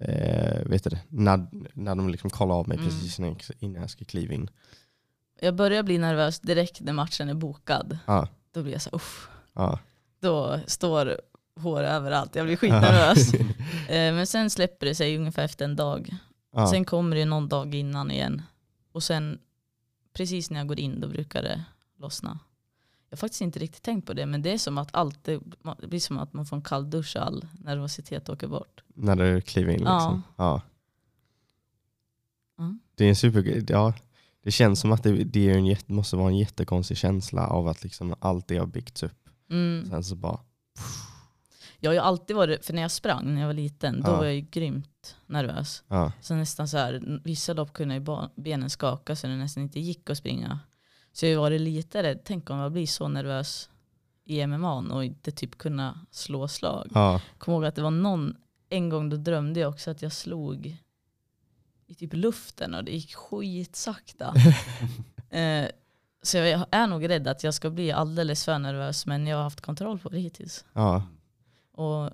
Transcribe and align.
eh, 0.00 0.62
vet 0.66 0.84
du, 0.84 0.98
när, 1.08 1.46
när 1.74 1.94
de 1.94 2.08
liksom 2.08 2.30
kollar 2.30 2.54
av 2.54 2.68
mig 2.68 2.78
Mm. 2.78 2.88
precis 2.90 3.18
innan 3.58 3.80
jag- 3.80 3.90
ska 3.90 4.04
kliva 4.04 4.34
in. 4.34 4.50
Jag 5.40 5.54
börjar 5.54 5.82
bli 5.82 5.98
nervös 5.98 6.40
direkt 6.40 6.80
när 6.80 6.92
matchen 6.92 7.28
är 7.28 7.34
bokad. 7.34 7.98
Ja, 8.06 8.28
Då 8.52 8.62
blir 8.62 8.72
jag 8.72 8.82
så 8.82 8.90
uff. 8.92 9.28
ja. 9.52 9.78
Då 10.20 10.60
står 10.66 11.20
hår 11.56 11.82
överallt. 11.82 12.34
Jag 12.34 12.46
blir 12.46 12.56
skitnervös. 12.56 13.34
Eh, 13.88 14.14
Men 14.14 14.26
sen 14.26 14.50
släpper 14.50 14.86
det 14.86 14.94
sig 14.94 15.16
ungefär 15.18 15.44
efter 15.44 15.64
en 15.64 15.76
dag. 15.76 16.16
ja. 16.54 16.66
Sen 16.70 16.84
kommer 16.84 17.16
det 17.16 17.24
någon 17.24 17.48
dag 17.48 17.74
innan 17.74 18.10
igen. 18.10 18.42
Och 18.92 19.02
sen 19.02 19.38
precis 20.12 20.50
när 20.50 20.58
jag 20.60 20.66
går 20.68 20.78
in 20.80 21.00
då 21.00 21.08
brukar 21.08 21.42
det 21.42 21.64
lossna. 21.98 22.38
Jag 23.10 23.16
har 23.16 23.18
faktiskt 23.20 23.40
inte 23.40 23.58
riktigt 23.58 23.82
tänkt 23.82 24.06
på 24.06 24.12
det 24.12 24.26
men 24.26 24.42
det 24.42 24.52
är 24.52 24.58
som 24.58 24.78
att 24.78 24.88
allt, 24.94 25.24
det 25.24 25.40
blir 25.88 26.00
som 26.00 26.18
att 26.18 26.32
man 26.32 26.46
får 26.46 26.56
en 26.56 26.62
kall 26.62 26.90
dusch 26.90 27.16
och 27.16 27.26
all 27.26 27.44
nervositet 27.64 28.28
åker 28.28 28.46
bort. 28.48 28.82
När 28.94 29.16
du 29.16 29.40
kliver 29.40 29.72
in 29.72 29.82
Ja. 29.84 29.94
liksom. 29.96 30.22
Ja. 30.36 30.62
Mm. 32.58 32.80
Det 32.94 33.04
är 33.04 33.08
en 33.08 33.16
super, 33.16 33.64
ja, 33.72 33.94
det 34.42 34.50
känns 34.50 34.80
som 34.80 34.92
att 34.92 35.02
det, 35.02 35.24
det 35.24 35.50
är 35.50 35.58
en 35.58 35.76
måste 35.86 36.16
vara 36.16 36.28
en 36.28 36.38
jättekonstig 36.38 36.96
känsla 36.96 37.46
av 37.46 37.68
att 37.68 37.82
liksom 37.82 38.14
allt 38.20 38.48
det 38.48 38.56
har 38.58 38.66
byggts 38.66 39.02
upp. 39.02 39.28
Mm. 39.50 39.86
Sen 39.90 40.04
så 40.04 40.16
bara, 40.16 40.40
Jag 41.80 41.90
har 41.90 41.94
ju 41.94 42.00
alltid 42.00 42.36
varit, 42.36 42.66
för 42.66 42.72
när 42.72 42.82
jag 42.82 42.90
sprang 42.90 43.34
när 43.34 43.40
jag 43.40 43.48
var 43.48 43.54
liten, 43.54 44.00
då 44.00 44.10
Ja. 44.10 44.16
var 44.16 44.24
jag 44.24 44.34
ju 44.34 44.40
grymt 44.40 45.16
nervös. 45.26 45.82
ja, 45.88 46.12
Så 46.20 46.34
nästan 46.34 46.68
så 46.68 46.76
här, 46.76 47.20
vissa 47.24 47.52
lopp 47.52 47.72
kunde 47.72 47.94
ju 47.94 48.04
benen 48.36 48.70
skaka 48.70 49.16
så 49.16 49.26
det 49.26 49.36
nästan 49.36 49.62
inte 49.62 49.80
gick 49.80 50.10
att 50.10 50.18
springa. 50.18 50.58
Så 51.12 51.26
jag 51.26 51.36
har 51.36 51.40
varit 51.40 51.60
lite 51.60 52.02
rädd, 52.02 52.20
tänk 52.24 52.50
om 52.50 52.58
jag 52.58 52.72
blir 52.72 52.86
så 52.86 53.08
nervös 53.08 53.70
i 54.24 54.46
MMA 54.46 54.74
och 54.74 55.04
inte 55.04 55.30
typ 55.30 55.58
kunna 55.58 56.06
slå 56.10 56.48
slag. 56.48 56.88
ja, 56.94 57.20
Kommer 57.38 57.56
ihåg 57.58 57.64
att 57.64 57.74
det 57.74 57.82
var 57.82 57.90
någon, 57.90 58.36
en 58.68 58.88
gång 58.88 59.08
då 59.10 59.16
drömde 59.16 59.60
jag 59.60 59.70
också 59.70 59.90
att 59.90 60.02
jag 60.02 60.12
slog 60.12 60.76
i 61.86 61.94
typ 61.94 62.14
luften 62.14 62.74
och 62.74 62.84
det 62.84 62.92
gick 62.92 63.14
skitsakta. 63.14 64.34
eh, 65.30 65.68
så 66.22 66.36
jag 66.36 66.66
är 66.70 66.86
nog 66.86 67.08
rädd 67.08 67.28
att 67.28 67.44
jag 67.44 67.54
ska 67.54 67.70
bli 67.70 67.92
alldeles 67.92 68.44
för 68.44 68.58
nervös 68.58 69.06
men 69.06 69.26
jag 69.26 69.36
har 69.36 69.42
haft 69.44 69.60
kontroll 69.60 69.98
på 69.98 70.08
det 70.08 70.18
hittills. 70.18 70.64
ja, 70.72 71.02
Och 71.72 72.10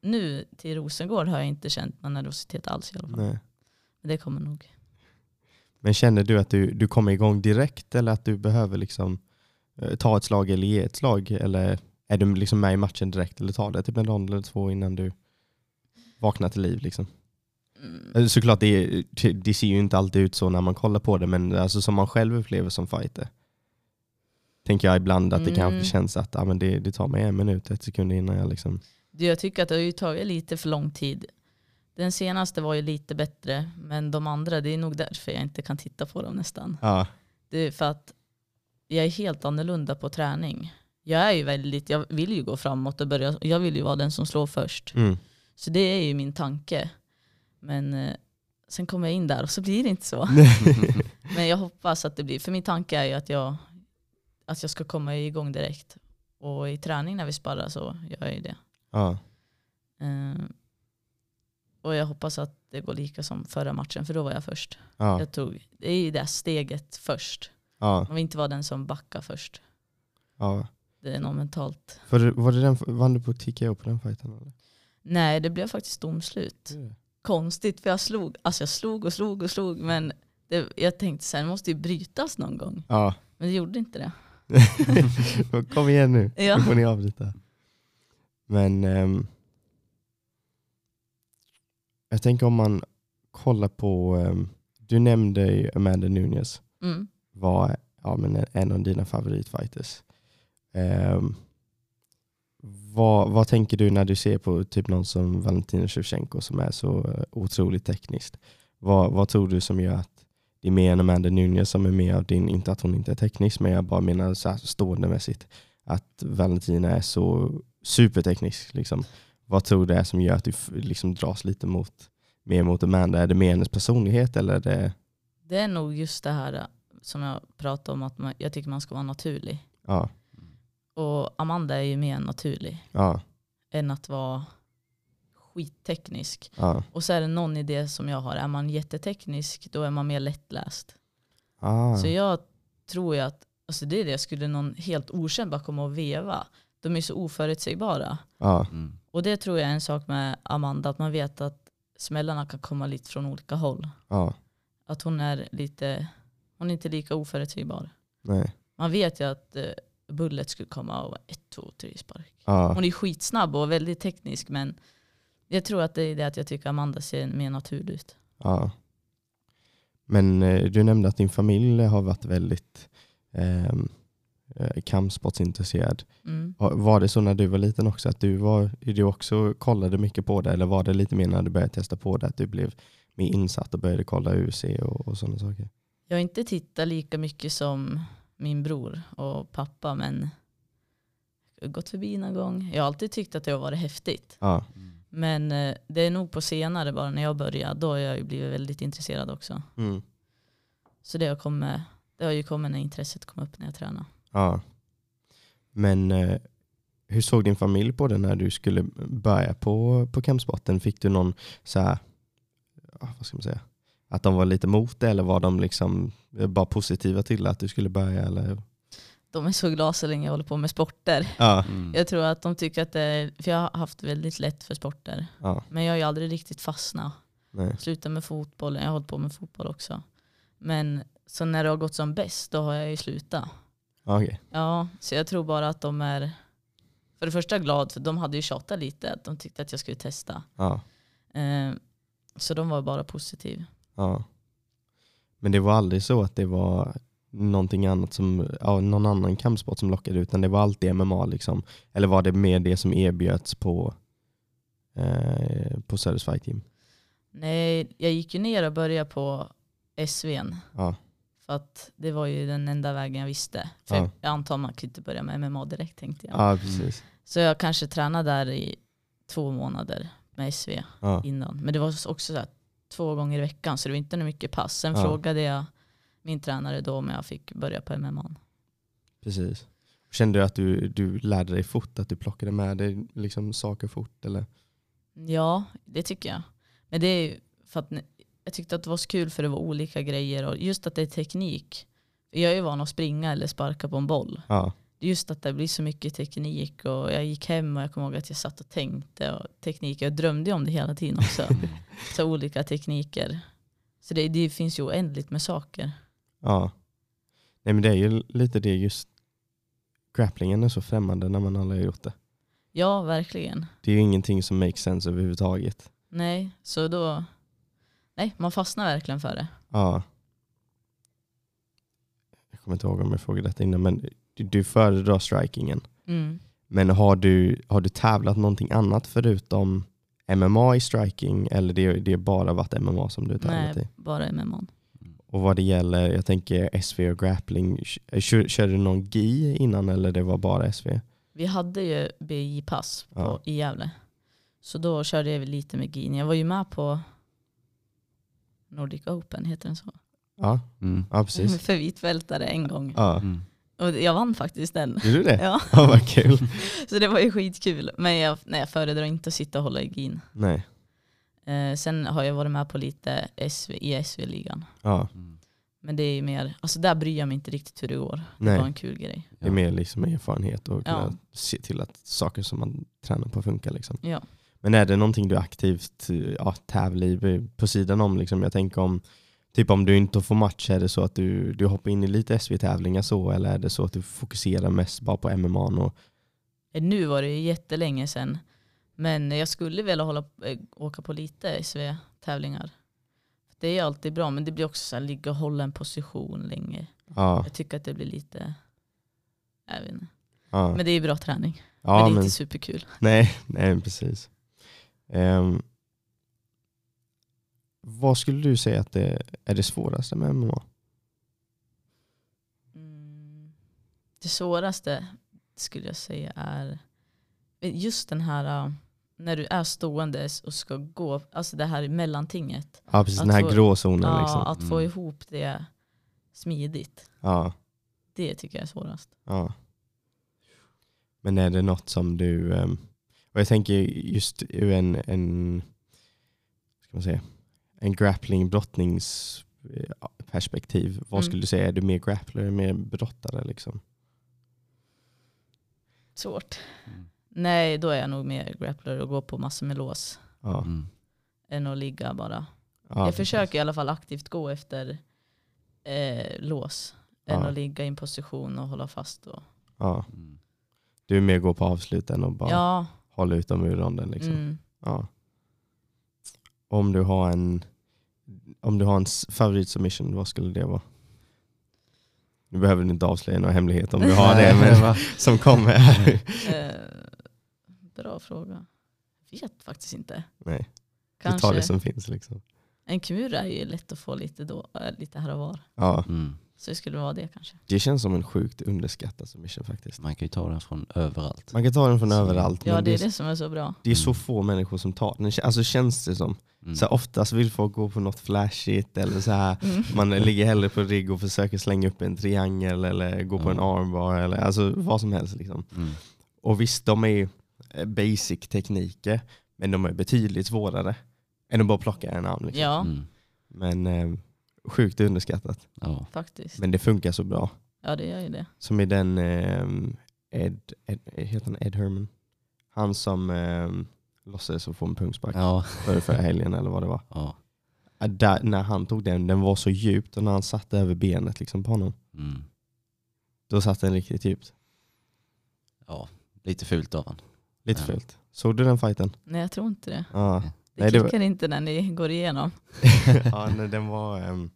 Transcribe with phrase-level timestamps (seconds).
[0.00, 3.20] nu till Rosengård har jag inte känt någon nervositet alls i alla fall.
[3.20, 3.38] nej.
[4.00, 4.75] Men det kommer nog.
[5.86, 9.18] Men känner du att du, du kommer igång direkt eller att du behöver liksom
[9.82, 11.30] eh, ta ett slag eller ge ett slag?
[11.30, 11.78] Eller
[12.08, 14.70] är du liksom med i matchen direkt eller tar det typ en rond eller två
[14.70, 15.12] innan du
[16.18, 16.82] vaknar till liv?
[16.82, 17.06] Liksom?
[17.82, 18.12] Mm.
[18.14, 19.02] Eller Såklart, det,
[19.34, 21.94] det ser ju inte alltid ut så när man kollar på det, men alltså som
[21.94, 23.28] man själv upplever som fighter.
[24.66, 25.56] Tänker jag ibland att det Mm.
[25.60, 28.48] kanske känns att ah, men det, det tar mig en minut, ett sekund innan jag
[28.48, 28.80] liksom...
[29.10, 31.26] Jag tycker att det har ju tagit lite för lång tid.
[31.96, 35.62] Den senaste var ju lite bättre, men de andra, det är nog därför jag inte
[35.62, 36.78] kan titta på dem nästan.
[36.82, 37.06] Ja,
[37.48, 38.12] Det är för att
[38.88, 40.74] jag är helt annorlunda på träning.
[41.02, 43.96] Jag är ju väldigt, jag vill ju gå framåt och börja, jag vill ju vara
[43.96, 44.94] den som slår först.
[44.94, 45.18] mm.
[45.54, 46.90] Så det är ju min tanke.
[47.60, 48.14] Men eh,
[48.68, 50.28] sen kommer jag in där och så blir det inte så.
[51.36, 53.56] Men jag hoppas att det blir, för min tanke är ju att jag,
[54.46, 55.96] att jag ska komma igång direkt.
[56.40, 58.56] Och i träning när vi sparrar så gör jag ju det.
[58.92, 59.18] ja,
[60.00, 60.44] Eh,
[61.86, 64.78] och jag hoppas att det går lika som förra matchen, för då var jag först.
[64.96, 67.50] ja, Jag tog, det är ju det steget först.
[67.80, 69.62] ja, Man vill inte vara den som backar först.
[70.38, 70.66] ja.
[71.00, 72.00] Det är nog mentalt.
[72.10, 74.32] Var det, var det den, vann du på TKO på den fighten?
[74.36, 74.52] Eller?
[75.02, 76.72] Nej, det blev faktiskt domslut.
[77.22, 80.12] Konstigt, för jag slog, alltså jag slog och slog och slog, men
[80.48, 82.82] det, jag tänkte det måste ju brytas någon gång.
[82.88, 83.14] Ja.
[83.38, 84.12] Men det gjorde inte det.
[85.74, 86.56] Kom igen nu, Ja.
[86.56, 87.32] nu får ni avbryta.
[88.46, 89.26] Men ehm,
[92.08, 92.82] jag tänker om man
[93.30, 94.48] kollar på, ehm,
[94.78, 97.06] du nämnde ju Amanda Nunez Mm.
[97.32, 100.02] var ja, men en av dina favoritfighters.
[100.74, 101.34] Ehm,
[102.94, 106.70] vad, vad tänker du när du ser på typ någon som Valentina Shevchenko som är
[106.70, 108.36] så eh, otroligt tekniskt?
[108.78, 110.10] Vad, vad tror du som gör att
[110.60, 113.10] det är mer än Amanda Nunez som är mer av din, inte att hon inte
[113.10, 115.46] är teknisk, men jag bara menar så här ståendemässigt,
[115.84, 117.52] att Valentina är så
[117.82, 118.74] superteknisk.
[118.74, 119.04] Liksom.
[119.46, 122.10] Vad tror du är som gör att du liksom dras lite mot,
[122.42, 123.18] mer mot Amanda?
[123.18, 124.92] Är det mer hennes personlighet eller är det...
[125.42, 126.62] Det är nog just det här eh,
[127.02, 129.66] som jag pratade om, att man, jag tycker man ska vara naturlig.
[129.86, 130.08] Ja,
[130.94, 133.20] Och Amanda är ju mer naturlig ja,
[133.72, 134.44] än att vara
[135.34, 136.50] skitteknisk.
[136.56, 136.82] ja.
[136.92, 140.06] Och så är det någon idé som jag har, är man jätteteknisk då är man
[140.06, 140.94] mer lättläst.
[141.60, 142.38] Ah, Så jag
[142.90, 146.46] tror ju att, alltså det är det, skulle någon helt okänd bara komma och veva,
[146.80, 148.18] de är så oförutsägbara.
[148.38, 148.98] ja, Mm.
[149.16, 151.58] Och det tror jag är en sak med Amanda, att man vet att
[151.98, 153.88] smällarna kan komma lite från olika håll.
[154.08, 154.34] ja,
[154.86, 156.06] Att hon är lite,
[156.58, 157.90] hon är inte lika oförutsägbar.
[158.22, 158.52] nej.
[158.78, 159.64] Man vet ju att eh,
[160.08, 162.32] Bullet skulle komma och ett, två, tre spark.
[162.44, 164.74] Ja, Hon är skitsnabb och väldigt teknisk men
[165.48, 168.16] jag tror att det är det att jag tycker Amanda ser mer naturlig ut.
[168.38, 168.70] ja.
[170.04, 172.88] Men eh, du nämnde att din familj har varit väldigt
[173.32, 173.72] eh,
[174.84, 176.02] kampsportsintresserad.
[176.24, 176.54] Mm.
[176.58, 180.26] Var det så när du var liten också att du, var, du också kollade mycket
[180.26, 182.46] på det eller var det lite mer när du började testa på det att du
[182.46, 182.74] blev
[183.14, 185.68] mer insatt och började kolla UC och, och sådana saker?
[186.08, 188.00] Jag har inte tittat lika mycket som
[188.36, 190.28] min bror och pappa men
[191.62, 192.70] gått förbi någon gång.
[192.74, 194.36] Jag har alltid tyckt att det har varit häftigt.
[194.40, 194.64] Ja,
[195.08, 198.24] Men eh, det är nog på senare bara när jag började, då har jag ju
[198.24, 199.62] blivit väldigt intresserad också.
[199.76, 200.02] mm.
[201.02, 201.80] Så det har, kommit,
[202.18, 204.06] det har ju kommit när intresset kom upp när jag tränade.
[204.36, 204.60] Ja.
[205.72, 206.38] Men eh,
[207.08, 210.80] hur såg din familj på det när du skulle börja på, på kampsporten?
[210.80, 211.34] Fick du någon
[211.64, 211.98] så här,
[213.18, 213.60] vad ska man säga,
[214.08, 216.12] att de var lite mot det eller var de liksom
[216.48, 218.22] bara positiva till att du skulle börja?
[218.22, 218.62] Eller?
[219.30, 221.28] De är så glada så länge jag håller på med sporter.
[221.38, 221.92] Ja, Mm.
[221.94, 225.26] Jag tror att de tycker att det för jag har haft väldigt lätt för sporter.
[225.40, 227.12] ja, Men jag har ju aldrig riktigt fastnat.
[227.50, 227.76] nej.
[227.78, 230.02] Slutat med fotbollen, jag har hållit på med fotboll också.
[230.58, 233.48] Men så när det har gått som bäst, då har jag ju slutat.
[234.06, 234.40] Ja, okej.
[234.50, 236.30] Ja, så jag tror bara att de är
[237.18, 239.80] för det första glad, för de hade ju tjatat lite, att de tyckte att jag
[239.80, 240.42] skulle testa.
[240.56, 240.80] Ja,
[241.34, 241.72] Eh,
[242.36, 243.64] så de var bara positiva.
[243.94, 244.24] ja.
[245.38, 246.96] Men det var aldrig så att det var
[247.30, 251.62] någonting annat som, ja, någon annan kampsport som lockade utan det var alltid MMA liksom?
[251.92, 253.94] Eller var det mer det som erbjöds på,
[254.96, 256.60] eh, på Söders Fight Team?
[257.30, 259.52] Nej, jag gick ju ner och började på
[260.06, 260.56] SVn.
[260.76, 260.94] Ja,
[261.46, 263.70] För att det var ju den enda vägen jag visste.
[263.84, 264.10] För Ja.
[264.20, 266.36] jag antar man kan inte börja med MMA direkt tänkte jag.
[266.40, 267.04] ja precis.
[267.24, 268.76] Så jag kanske tränade där i
[269.30, 270.70] två månader med SV
[271.00, 271.56] Ja, innan.
[271.62, 272.46] Men det var också så här,
[272.92, 274.78] två gånger i veckan så det var inte mycket pass.
[274.78, 275.02] Sen Ja.
[275.02, 275.64] frågade jag
[276.22, 278.34] min tränare då om jag fick börja på MMA.
[279.22, 279.66] precis.
[280.10, 283.86] Kände du att du, du lärde dig fort, att du plockade med dig liksom saker
[283.88, 284.24] fort?
[284.24, 284.46] Eller?
[285.14, 286.42] Ja, det tycker jag.
[286.88, 287.90] Men det är för att
[288.46, 290.94] jag tyckte att det var så kul för det var olika grejer och just att
[290.94, 291.86] det är teknik.
[292.30, 294.42] Jag är ju van att springa eller sparka på en boll.
[294.48, 298.06] Ja, Just att det blir så mycket teknik och jag gick hem och jag kommer
[298.06, 300.02] ihåg att jag satt och tänkte och teknik.
[300.02, 301.48] Jag drömde om det hela tiden också.
[302.16, 303.40] så olika tekniker.
[304.00, 305.92] Så det, det finns ju oändligt med saker.
[306.40, 306.70] ja.
[307.62, 309.08] Nej men det är ju lite det just,
[310.16, 312.12] grapplingen är så främmande när man aldrig har gjort det.
[312.72, 313.66] Ja, verkligen.
[313.80, 315.90] Det är ju ingenting som makes sense överhuvudtaget.
[316.08, 317.24] Nej, så då...
[318.16, 319.46] Nej, man fastnar verkligen för det.
[319.68, 320.02] Ja.
[322.50, 324.04] Jag kommer inte ihåg om jag frågade detta innan, men
[324.34, 325.80] du, du föredrar strikingen.
[326.06, 326.38] Mm.
[326.66, 329.84] Men har du, har du tävlat någonting annat förutom
[330.36, 333.80] MMA i striking eller det, det är bara varit MMA som du har tävlat i?
[333.80, 334.64] Nej, bara MMA.
[335.26, 337.80] Och vad det gäller, jag tänker SV och grappling,
[338.18, 340.88] kör, körde du någon GI innan eller det var bara SV?
[341.32, 343.40] Vi hade ju BI-pass på, Ja.
[343.44, 343.90] i Gävle.
[344.60, 346.14] Så då körde jag lite med GIN.
[346.14, 346.98] Jag var ju med på
[348.68, 349.92] Nordic Open, heter den så?
[350.36, 351.04] Ja, Mm.
[351.10, 351.58] ja precis.
[351.66, 352.94] För vitbältare en gång.
[352.96, 353.16] Ja.
[353.18, 353.42] Mm.
[353.78, 354.90] Och jag vann faktiskt den.
[355.04, 355.38] Gjorde du det?
[355.42, 356.38] Ja, Ja, vad kul.
[356.88, 357.90] så det var ju skitkul.
[357.98, 360.20] Men jag, nej, jag föredrar inte att sitta och hålla i GIN.
[360.32, 360.66] Nej.
[361.46, 364.64] Eh, sen har jag varit med på lite SV, i SV-ligan.
[364.82, 365.32] Ja, Mm.
[365.80, 368.16] Men det är ju mer, alltså där bryr jag mig inte riktigt hur det går.
[368.16, 368.58] Det Nej.
[368.58, 369.28] var en kul grej.
[369.38, 371.16] det är mer liksom erfarenhet och kunna Ja.
[371.32, 373.70] se till att saker som man tränar på funkar.
[373.70, 373.98] Liksom.
[374.00, 374.22] Ja.
[374.66, 376.08] Men är det någonting du aktivt
[376.38, 378.18] ja, tävlar i på sidan om?
[378.18, 378.42] Liksom?
[378.42, 379.00] Jag tänker om
[379.52, 382.06] Typ om du inte får match, är det så att du, du hoppar in i
[382.06, 385.60] lite SV-tävlingar så eller är det så att du fokuserar mest bara på MMA?
[385.60, 385.94] Och,
[386.72, 388.38] Eh, Nu var det ju jättelänge sedan.
[388.94, 392.70] Men jag skulle vilja hålla, eh, åka på lite SV-tävlingar.
[393.60, 396.40] Det är alltid bra, men det blir också så här, ligga och hålla en position
[396.40, 396.86] länge.
[397.16, 398.54] ja, Jag tycker att det blir lite...
[399.70, 400.06] Jag vet inte.
[400.50, 401.62] ja, Men det är bra träning.
[401.82, 402.84] ja, men det är men, inte superkul.
[402.98, 404.30] nej, nej, precis.
[405.08, 405.62] Ehm,
[407.80, 410.62] vad skulle du säga att det är det svåraste med MMA?
[412.74, 413.52] Mm.
[414.22, 415.06] Det svåraste
[415.56, 416.78] skulle jag säga är
[417.60, 418.72] just den här äh,
[419.16, 422.82] när du är ståendes och ska gå, alltså det här mellantinget.
[422.90, 424.40] Ja precis, Att den här få- gråzonen Ja, liksom.
[424.40, 424.90] att få Mm.
[424.90, 425.64] ihop det
[426.32, 427.10] smidigt.
[427.20, 427.52] Ja,
[428.12, 429.10] Det tycker jag är svårast.
[429.24, 429.52] ja.
[431.20, 432.78] Men är det något som du, ehm,
[433.36, 435.62] och jag tänker just ur en, en
[436.82, 437.20] ska man säga,
[437.80, 439.44] en grappling brottnings
[440.30, 440.98] perspektiv.
[441.08, 441.22] Vad Mm.
[441.22, 443.80] skulle du säga, är du mer grappler eller mer brottare liksom?
[446.14, 446.58] Svårt.
[446.86, 447.08] Mm.
[447.28, 450.86] Nej, då är jag nog mer grappler och går på massor med lås Ja, Mm.
[451.48, 452.46] än att ligga bara.
[452.88, 454.98] ja, jag försöker i alla fall aktivt gå efter
[455.84, 456.94] eh, lås
[457.26, 457.48] än Ja.
[457.48, 459.26] att ligga i en position och hålla fast.
[459.26, 459.42] Och,
[459.76, 460.04] Ja.
[460.12, 460.38] Mm.
[461.06, 462.86] Du är mer gå på avslut än att bara ja,
[463.16, 464.32] hålla ut dem ur ronden liksom.
[464.32, 464.58] mm.
[464.84, 465.06] Ja.
[466.68, 467.64] Om du har en
[468.60, 470.82] om du har en favoritsubmission, vad skulle det vara?
[472.48, 476.12] Nu behöver du inte avslöja några hemligheter om du har det, men som kommer här.
[476.48, 476.74] eh,
[477.96, 478.66] bra fråga.
[479.30, 480.22] Vet faktiskt inte.
[480.38, 481.40] Nej, du Kanske.
[481.40, 482.08] tar det som finns.
[482.08, 482.40] Liksom.
[482.84, 485.58] En kimura är ju lätt att få lite, då, äh, lite här och var.
[485.74, 486.36] Ja, Mm.
[486.58, 487.56] Så det skulle vara det kanske.
[487.66, 490.00] det känns som en sjukt underskattad submission faktiskt.
[490.00, 491.52] Man kan ju ta den från överallt.
[491.52, 493.74] Man kan ta den från Så- överallt, Ja det är det, som är så bra.
[493.82, 494.14] det är så Mm.
[494.14, 495.32] få människor som tar den.
[495.42, 496.36] Alltså känns det som.
[496.62, 496.76] Mm.
[496.76, 499.56] Så oftast vill folk gå på något flashigt eller så här.
[499.62, 499.84] Mm.
[499.94, 503.60] Man ligger hellre på rigg och försöker slänga upp en triangel eller gå på en
[503.60, 505.36] armbar eller alltså vad som helst.
[505.36, 505.64] Liksom.
[505.76, 505.90] Mm.
[506.42, 507.28] Och visst, de är
[507.70, 509.20] eh, basic tekniker,
[509.58, 510.94] men de är betydligt svårare
[511.52, 512.44] än att bara plocka en arm.
[512.46, 512.62] Liksom.
[512.62, 513.06] Ja, Mm.
[513.48, 514.18] Men eh,
[514.66, 515.68] sjukt underskattat.
[515.74, 516.06] Ja.
[516.12, 516.58] faktiskt.
[516.58, 517.50] Men det funkar så bra.
[517.82, 518.46] Ja det gör ju det.
[518.58, 519.66] Som i den eh,
[520.30, 522.08] Ed, Ed, heter han Ed Herman?
[522.70, 523.70] Han som eh,
[524.32, 525.62] låtsades att få en pungspark Ja.
[525.62, 527.00] för förra helgen eller vad det var.
[527.08, 527.36] Ja.
[527.98, 531.40] Där, när han tog den, den var så djupt och när han satte över benet
[531.40, 532.44] liksom på honom, Mm.
[533.50, 534.52] då satt den riktigt djupt.
[535.86, 536.08] ja.
[536.42, 537.20] Lite fult av han.
[537.62, 537.86] Lite Ja.
[537.86, 538.18] fult.
[538.32, 539.16] Såg du den fighten?
[539.24, 540.04] Nej jag tror inte det.
[540.12, 540.42] Ja.
[540.74, 542.50] Det Nej, det var- klickar inte när ni går igenom.
[543.24, 544.20] ja, nej, den var...
[544.20, 544.50] ehm,